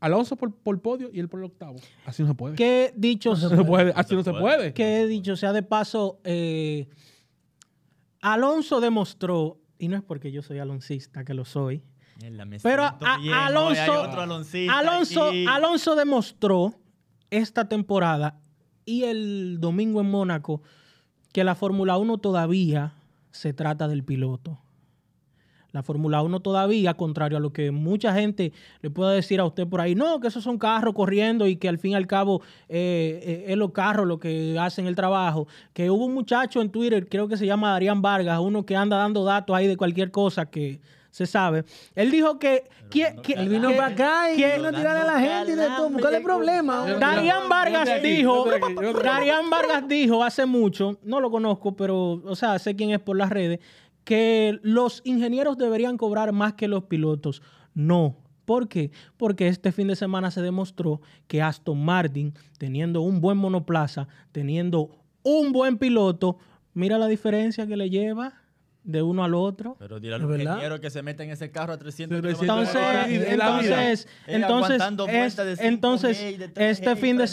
Alonso 0.00 0.36
por, 0.36 0.54
por 0.54 0.80
podio 0.80 1.10
y 1.12 1.18
él 1.20 1.28
por 1.28 1.40
el 1.40 1.46
octavo. 1.46 1.76
Así 2.06 2.22
no 2.22 2.28
se 2.28 2.34
puede. 2.34 2.54
Que 2.56 2.92
dicho, 2.96 3.30
No 3.30 3.36
se 3.36 3.64
puede. 3.64 3.92
Así 3.96 4.14
no 4.14 4.22
se 4.22 4.30
puede. 4.30 4.42
puede. 4.42 4.72
que 4.74 5.06
dicho 5.06 5.36
sea 5.36 5.52
de 5.52 5.62
paso, 5.62 6.20
eh, 6.24 6.88
Alonso 8.20 8.80
demostró, 8.80 9.58
y 9.78 9.88
no 9.88 9.96
es 9.96 10.02
porque 10.02 10.32
yo 10.32 10.42
soy 10.42 10.58
aloncista, 10.58 11.24
que 11.24 11.34
lo 11.34 11.44
soy, 11.44 11.84
pero 12.62 12.82
a- 12.84 13.46
Alonso, 13.46 14.02
hoy 14.02 14.68
Alonso, 14.68 15.28
aquí. 15.28 15.44
Alonso 15.48 15.94
demostró 15.94 16.74
esta 17.30 17.68
temporada 17.68 18.40
y 18.84 19.04
el 19.04 19.58
domingo 19.60 20.00
en 20.00 20.10
Mónaco 20.10 20.62
que 21.32 21.44
la 21.44 21.54
Fórmula 21.54 21.96
1 21.96 22.18
todavía 22.18 22.94
se 23.30 23.52
trata 23.52 23.86
del 23.86 24.02
piloto. 24.02 24.58
La 25.72 25.82
Fórmula 25.82 26.22
1 26.22 26.40
todavía, 26.40 26.94
contrario 26.94 27.36
a 27.36 27.40
lo 27.40 27.52
que 27.52 27.70
mucha 27.70 28.14
gente 28.14 28.52
le 28.80 28.88
pueda 28.88 29.10
decir 29.12 29.38
a 29.38 29.44
usted 29.44 29.66
por 29.66 29.82
ahí, 29.82 29.94
no, 29.94 30.18
que 30.18 30.28
esos 30.28 30.42
son 30.42 30.56
carros 30.58 30.94
corriendo 30.94 31.46
y 31.46 31.56
que 31.56 31.68
al 31.68 31.78
fin 31.78 31.92
y 31.92 31.94
al 31.94 32.06
cabo 32.06 32.40
eh, 32.70 33.20
eh, 33.22 33.44
es 33.48 33.56
los 33.58 33.72
carros 33.72 34.06
lo 34.06 34.18
que 34.18 34.56
hacen 34.58 34.86
el 34.86 34.94
trabajo. 34.96 35.46
Que 35.74 35.90
hubo 35.90 36.06
un 36.06 36.14
muchacho 36.14 36.62
en 36.62 36.70
Twitter, 36.70 37.06
creo 37.08 37.28
que 37.28 37.36
se 37.36 37.44
llama 37.44 37.74
Adrián 37.74 38.00
Vargas, 38.00 38.38
uno 38.40 38.64
que 38.64 38.76
anda 38.76 38.96
dando 38.96 39.24
datos 39.24 39.54
ahí 39.54 39.66
de 39.66 39.76
cualquier 39.76 40.10
cosa 40.10 40.46
que 40.46 40.80
se 41.10 41.26
sabe. 41.26 41.64
Él 41.94 42.10
dijo 42.10 42.38
que... 42.38 42.64
que- 42.90 43.16
que- 43.22 43.32
Él 43.34 43.48
vino 43.50 43.70
para 43.76 43.86
acá 43.88 44.32
y 44.32 44.36
que- 44.38 44.56
vino 44.56 44.68
a 44.68 44.72
tirarle 44.72 45.00
a 45.02 45.04
la 45.04 45.20
gente 45.20 45.52
y 45.52 45.54
de 45.54 45.66
todo. 45.66 45.90
¿Cuál 45.92 46.14
es 46.14 46.18
el 46.20 46.22
problema? 46.24 46.86
Darían 46.98 47.48
Vargas 47.50 47.88
aquí, 47.90 48.08
dijo. 48.08 48.46
Darían 49.02 49.50
Vargas 49.50 49.86
dijo 49.88 50.24
hace 50.24 50.46
mucho, 50.46 50.98
no 51.02 51.20
lo 51.20 51.30
conozco, 51.30 51.76
pero, 51.76 52.22
o 52.24 52.36
sea, 52.36 52.58
sé 52.58 52.74
quién 52.76 52.90
es 52.90 53.00
por 53.00 53.16
las 53.16 53.30
redes, 53.30 53.58
que 54.08 54.58
los 54.62 55.02
ingenieros 55.04 55.58
deberían 55.58 55.98
cobrar 55.98 56.32
más 56.32 56.54
que 56.54 56.66
los 56.66 56.84
pilotos. 56.84 57.42
No. 57.74 58.16
¿Por 58.46 58.66
qué? 58.66 58.90
Porque 59.18 59.48
este 59.48 59.70
fin 59.70 59.86
de 59.88 59.96
semana 59.96 60.30
se 60.30 60.40
demostró 60.40 61.02
que 61.26 61.42
Aston 61.42 61.84
Martin, 61.84 62.32
teniendo 62.56 63.02
un 63.02 63.20
buen 63.20 63.36
monoplaza, 63.36 64.08
teniendo 64.32 64.96
un 65.22 65.52
buen 65.52 65.76
piloto, 65.76 66.38
mira 66.72 66.96
la 66.96 67.06
diferencia 67.06 67.66
que 67.66 67.76
le 67.76 67.90
lleva 67.90 68.32
de 68.82 69.02
uno 69.02 69.22
al 69.24 69.34
otro. 69.34 69.76
Pero 69.78 70.00
dile 70.00 70.14
a 70.14 70.16
¿Es 70.16 70.22
los 70.22 70.40
ingenieros 70.40 70.80
que 70.80 70.88
se 70.88 71.02
meten 71.02 71.26
en 71.26 71.32
ese 71.34 71.50
carro 71.50 71.74
a 71.74 71.76
300 71.76 72.22
Pero 72.22 72.34
kilómetros 72.38 72.68
si 72.70 72.74
por 72.78 72.86
hora. 72.86 73.06
Entonces, 73.10 73.28
entonces, 73.34 74.08
entonces, 74.26 74.80
aguantando 74.80 75.06
es- 75.06 75.60
entonces, 75.60 76.18
este 76.56 76.96
fin 76.96 77.18
de 77.18 77.28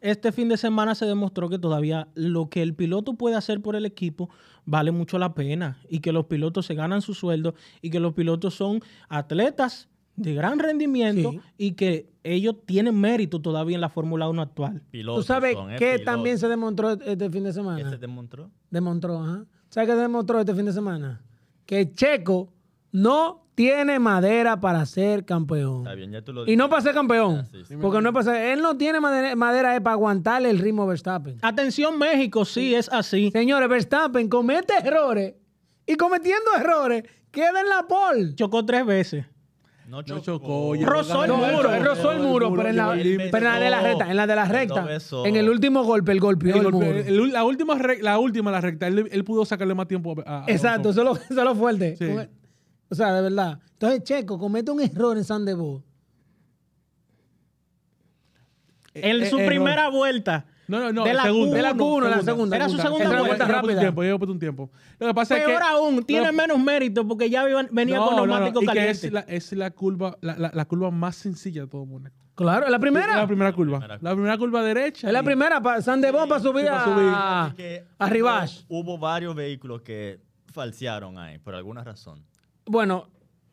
este 0.00 0.30
fin 0.30 0.48
de 0.48 0.56
semana 0.56 0.94
se 0.94 1.06
demostró 1.06 1.48
que 1.48 1.58
todavía 1.58 2.06
lo 2.14 2.48
que 2.48 2.62
el 2.62 2.74
piloto 2.76 3.14
puede 3.14 3.34
hacer 3.34 3.60
por 3.60 3.74
el 3.74 3.84
equipo 3.86 4.30
vale 4.64 4.90
mucho 4.90 5.18
la 5.18 5.34
pena 5.34 5.78
y 5.88 6.00
que 6.00 6.12
los 6.12 6.26
pilotos 6.26 6.66
se 6.66 6.74
ganan 6.74 7.02
su 7.02 7.14
sueldo 7.14 7.54
y 7.82 7.90
que 7.90 8.00
los 8.00 8.14
pilotos 8.14 8.54
son 8.54 8.80
atletas 9.08 9.88
de 10.16 10.34
gran 10.34 10.58
rendimiento 10.58 11.30
Sí. 11.32 11.40
y 11.56 11.72
que 11.72 12.10
ellos 12.24 12.56
tienen 12.66 13.00
mérito 13.00 13.40
todavía 13.40 13.76
en 13.76 13.80
la 13.80 13.88
Fórmula 13.88 14.28
1 14.28 14.42
actual. 14.42 14.82
Pilotos 14.90 15.24
¿Tú 15.24 15.32
sabes 15.32 15.54
son, 15.54 15.70
eh, 15.72 15.76
qué 15.78 15.92
pilotos. 15.92 16.04
también 16.04 16.38
se 16.38 16.48
demostró 16.48 16.90
este 16.92 17.30
fin 17.30 17.44
de 17.44 17.50
¿Qué 17.50 17.54
semana? 17.54 17.90
se 17.90 17.96
demostró? 17.98 18.50
Demostró, 18.70 19.22
ajá. 19.22 19.44
¿Sabes 19.70 19.88
qué 19.88 19.94
demostró 19.96 20.40
este 20.40 20.54
fin 20.54 20.66
de 20.66 20.72
semana? 20.72 21.22
Que 21.64 21.94
Checo 21.94 22.52
no 22.92 23.44
tiene 23.54 23.98
madera 23.98 24.60
para 24.60 24.86
ser 24.86 25.24
campeón. 25.24 25.78
Está 25.80 25.94
bien, 25.94 26.10
ya 26.12 26.22
tú 26.22 26.32
lo 26.32 26.48
Y 26.50 26.56
no 26.56 26.70
para 26.70 26.80
ser 26.82 26.94
campeón. 26.94 27.40
Ah, 27.42 27.48
sí, 27.50 27.58
sí. 27.66 27.74
Porque 27.80 28.00
no 28.00 28.08
es 28.08 28.12
para 28.14 28.24
ser- 28.24 28.52
Él 28.52 28.62
no 28.62 28.76
tiene 28.76 29.00
madera, 29.00 29.36
madera 29.36 29.80
para 29.80 29.92
aguantarle 29.94 30.48
el 30.50 30.58
ritmo 30.58 30.84
a 30.84 30.86
Verstappen. 30.86 31.36
Atención 31.42 31.98
México, 31.98 32.44
sí, 32.44 32.74
es 32.74 32.88
así. 32.90 33.30
Señores, 33.32 33.68
Verstappen 33.68 34.28
comete 34.28 34.72
errores 34.82 35.34
y 35.86 35.94
cometiendo 35.96 36.50
errores 36.58 37.04
queda 37.30 37.60
en 37.60 37.68
la 37.68 37.86
pole. 37.86 38.34
Chocó 38.34 38.64
tres 38.64 38.86
veces. 38.86 39.26
No 39.86 39.96
No 39.96 40.02
chocó. 40.04 40.20
chocó, 40.22 40.74
llegó 40.76 40.90
Rozó 40.90 41.24
el 41.24 41.30
No, 41.30 41.36
muro, 41.38 41.74
él 41.74 41.84
rozó 41.84 42.12
el 42.12 42.20
muro, 42.20 42.54
pero 42.54 42.68
en 42.68 42.76
la, 42.76 42.82
llegó 42.84 42.92
al 42.92 43.02
límite. 43.02 43.30
pero 43.30 43.46
en 43.48 43.52
la 43.52 43.58
de 43.60 43.70
la 43.70 43.80
recta, 43.82 44.08
en 44.10 44.16
la 44.16 44.26
de 44.28 44.36
la 44.36 44.44
Él 44.44 44.48
recta. 44.50 44.84
besó. 44.84 45.26
En 45.26 45.34
el 45.34 45.50
último 45.50 45.82
golpe, 45.82 46.12
el 46.12 46.20
golpeó 46.20 46.54
El 46.54 46.60
el, 46.60 46.64
golpe- 46.72 46.86
muro. 46.86 46.98
el- 47.24 47.32
la 47.32 47.42
última, 47.44 47.74
re- 47.74 48.00
la 48.00 48.18
última, 48.20 48.52
la 48.52 48.60
recta, 48.60 48.86
él, 48.86 49.08
él 49.10 49.24
pudo 49.24 49.44
sacarle 49.44 49.74
más 49.74 49.88
tiempo 49.88 50.14
a, 50.24 50.30
a- 50.30 50.44
a 50.44 50.46
Exacto, 50.46 50.90
Alonso. 50.90 50.90
eso 50.90 51.00
es 51.00 51.04
lo, 51.06 51.24
eso 51.34 51.40
es 51.40 51.44
lo 51.44 51.54
fuerte. 51.56 51.96
Sí. 51.96 52.06
O 52.90 52.94
sea, 52.94 53.14
de 53.14 53.22
verdad. 53.22 53.58
Entonces, 53.72 54.02
Checo 54.04 54.38
comete 54.38 54.70
un 54.70 54.80
error 54.80 55.16
en 55.16 55.24
San 55.24 55.44
Debo. 55.44 55.82
En 58.94 59.22
Eh, 59.22 59.30
su 59.30 59.38
eh, 59.38 59.46
primera 59.46 59.88
vuelta. 59.88 60.46
No, 60.66 60.78
no, 60.80 60.92
no. 60.92 61.04
De 61.04 61.14
la 61.14 61.24
segunda. 61.24 61.50
Q1. 61.50 61.56
De 61.56 61.62
la 61.62 61.74
Q1, 61.74 62.08
la 62.10 62.22
segunda. 62.22 62.56
Era 62.56 62.68
su 62.68 62.76
segunda 62.78 63.08
vuelta. 63.22 63.46
Lleva 63.46 63.60
rápida. 63.60 63.80
tiempo, 63.80 64.02
lleva 64.02 64.16
un 64.26 64.38
tiempo. 64.38 64.70
Lo 64.98 65.06
que 65.08 65.14
pasa 65.14 65.36
es 65.36 65.42
que... 65.44 65.48
Peor 65.48 65.62
aún, 65.62 66.04
tiene 66.04 66.26
lo- 66.28 66.32
menos 66.32 66.58
mérito 66.60 67.06
porque 67.06 67.28
ya 67.30 67.44
venía 67.44 67.96
No, 67.96 68.06
con 68.06 68.16
no, 68.16 68.26
no, 68.26 68.26
neumáticos 68.26 68.62
y 68.62 68.66
que 68.66 68.90
es 68.90 69.12
la, 69.12 69.20
es 69.20 69.52
la 69.52 69.70
curva, 69.72 70.16
la, 70.20 70.36
la, 70.36 70.50
la 70.54 70.64
curva 70.66 70.90
más 70.90 71.16
sencilla 71.16 71.62
de 71.62 71.68
todo 71.68 71.84
Mónaco. 71.86 72.14
Claro, 72.36 72.64
es 72.66 72.70
la 72.70 72.76
Es 72.76 72.80
primera. 72.80 73.16
la 73.16 73.26
primera 73.26 73.52
curva. 73.52 73.78
Primera 73.78 73.98
La 74.00 74.12
primera 74.12 74.38
curva 74.38 74.62
derecha. 74.62 75.06
Es 75.08 75.12
la 75.12 75.22
primera. 75.22 75.60
Pa, 75.60 75.82
San 75.82 76.00
para 76.00 76.40
subir, 76.40 76.66
para 76.66 76.84
subir. 76.84 77.08
a, 77.08 77.44
a 77.46 77.54
hubo- 78.06 78.08
Rivas. 78.12 78.64
Hubo 78.68 78.96
varios 78.98 79.34
vehículos 79.34 79.82
que 79.82 80.20
falsearon 80.46 81.18
ahí, 81.18 81.38
por 81.38 81.54
alguna 81.54 81.82
razón. 81.84 82.24
Bueno, 82.70 83.08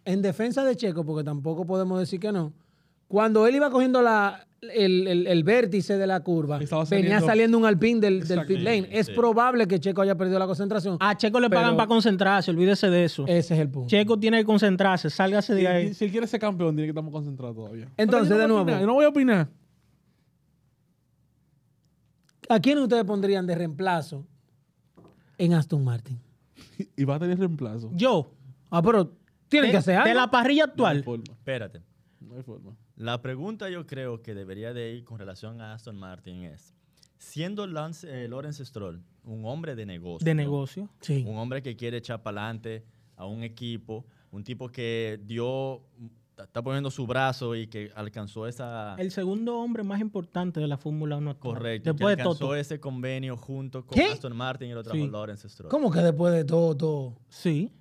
en 0.05 0.21
defensa 0.21 0.63
de 0.63 0.75
Checo, 0.75 1.03
porque 1.03 1.23
tampoco 1.23 1.65
podemos 1.65 1.99
decir 1.99 2.19
que 2.19 2.31
no, 2.31 2.53
cuando 3.07 3.47
él 3.47 3.55
iba 3.55 3.71
cogiendo 3.71 4.01
la, 4.03 4.45
el, 4.61 5.07
el- 5.07 5.25
el 5.27 5.43
vértice 5.43 5.97
de 5.97 6.05
la 6.05 6.19
curva, 6.19 6.59
venía 6.89 7.19
saliendo- 7.21 7.57
un 7.57 7.65
alpín 7.65 7.99
del, 7.99 8.27
del 8.27 8.45
pit 8.45 8.59
lane. 8.59 8.87
Es 8.91 9.07
sí. 9.07 9.13
probable 9.13 9.67
que 9.67 9.79
Checo 9.79 10.01
haya 10.03 10.15
perdido 10.15 10.37
la 10.37 10.45
concentración. 10.45 10.97
A 10.99 11.17
Checo 11.17 11.39
le 11.39 11.49
pagan 11.49 11.75
para 11.75 11.87
concentrarse, 11.87 12.51
olvídese 12.51 12.91
de 12.91 13.05
eso. 13.05 13.25
Ese 13.27 13.55
es 13.55 13.59
el 13.59 13.69
punto. 13.69 13.89
Checo 13.89 14.19
tiene 14.19 14.37
que 14.39 14.45
concentrarse, 14.45 15.09
sálgase 15.09 15.55
de 15.55 15.63
Y- 15.63 15.65
ahí. 15.65 15.93
si 15.95 16.05
él 16.05 16.11
quiere 16.11 16.27
ser 16.27 16.39
campeón, 16.39 16.75
tiene 16.75 16.91
que 16.93 16.99
estar 16.99 17.11
concentrado 17.11 17.55
todavía. 17.55 17.87
Entonces, 17.97 18.29
no 18.29 18.35
de 18.37 18.41
voy 18.41 18.45
a 18.45 18.47
nuevo. 18.49 18.61
opinar, 18.63 18.79
yo 18.81 18.85
no 18.87 18.93
voy 18.93 19.05
a 19.05 19.09
opinar. 19.09 19.49
¿A 22.49 22.59
quién 22.59 22.77
ustedes 22.79 23.03
pondrían 23.03 23.45
de 23.47 23.55
reemplazo 23.55 24.25
en 25.37 25.53
Aston 25.53 25.83
Martin? 25.83 26.19
Y 26.95 27.03
va 27.03 27.15
a 27.15 27.19
tener 27.19 27.37
reemplazo. 27.39 27.89
Yo, 27.93 28.31
Ah, 28.69 28.81
pero 28.81 29.13
tienen 29.47 29.69
de, 29.69 29.71
que 29.71 29.77
hacer 29.77 29.95
algo. 29.95 30.09
de 30.09 30.15
la 30.15 30.29
parrilla 30.29 30.65
No 30.65 30.85
hay 30.85 30.97
actual, 30.97 31.03
forma. 31.03 31.23
Espérate. 31.33 31.81
No 32.19 32.35
hay 32.35 32.43
forma. 32.43 32.75
La 32.95 33.21
pregunta 33.21 33.69
yo 33.69 33.85
creo 33.85 34.21
que 34.21 34.33
debería 34.33 34.73
de 34.73 34.93
ir 34.93 35.03
con 35.03 35.19
relación 35.19 35.61
a 35.61 35.73
Aston 35.73 35.97
Martin 35.97 36.43
es, 36.43 36.73
siendo 37.17 37.67
Lance, 37.67 38.07
eh, 38.23 38.27
Lawrence 38.27 38.65
Stroll 38.65 39.03
un 39.27 39.45
hombre 39.45 39.75
de 39.75 39.85
negocio, 39.85 40.25
de 40.25 40.33
¿no? 40.33 40.41
negocio. 40.41 40.89
Sí. 41.01 41.23
un 41.27 41.37
hombre 41.37 41.61
que 41.61 41.75
quiere 41.75 41.97
echar 41.97 42.23
para 42.23 42.41
adelante 42.41 42.85
a 43.15 43.25
un 43.25 43.43
equipo, 43.43 44.05
un 44.31 44.43
tipo 44.43 44.69
que 44.69 45.19
dio, 45.23 45.83
está 46.43 46.61
poniendo 46.61 46.91
su 46.91 47.05
brazo 47.07 47.55
y 47.55 47.67
que 47.67 47.89
alcanzó 47.95 48.47
esa... 48.47 48.95
El 48.97 49.11
segundo 49.11 49.57
hombre 49.57 49.83
más 49.83 49.99
importante 50.01 50.59
de 50.59 50.67
la 50.67 50.77
Fórmula 50.77 51.17
1 51.17 51.31
actual. 51.31 51.55
Correcto, 51.55 51.91
Después 51.93 52.13
que 52.13 52.15
de 52.17 52.21
alcanzó 52.23 52.39
Toto. 52.39 52.55
ese 52.55 52.79
convenio 52.79 53.35
junto 53.37 53.85
con 53.85 53.97
¿Qué? 53.97 54.05
Aston 54.05 54.35
Martin 54.35 54.69
y 54.69 54.73
lo 54.73 54.83
trajo 54.83 54.97
Sí. 54.97 55.07
Lawrence 55.09 55.49
Stroll. 55.49 55.69
¿Cómo 55.69 55.89
que 55.91 55.99
después 55.99 56.33
de 56.33 56.43
todo, 56.43 56.75
todo? 56.77 57.13
Sí. 57.29 57.71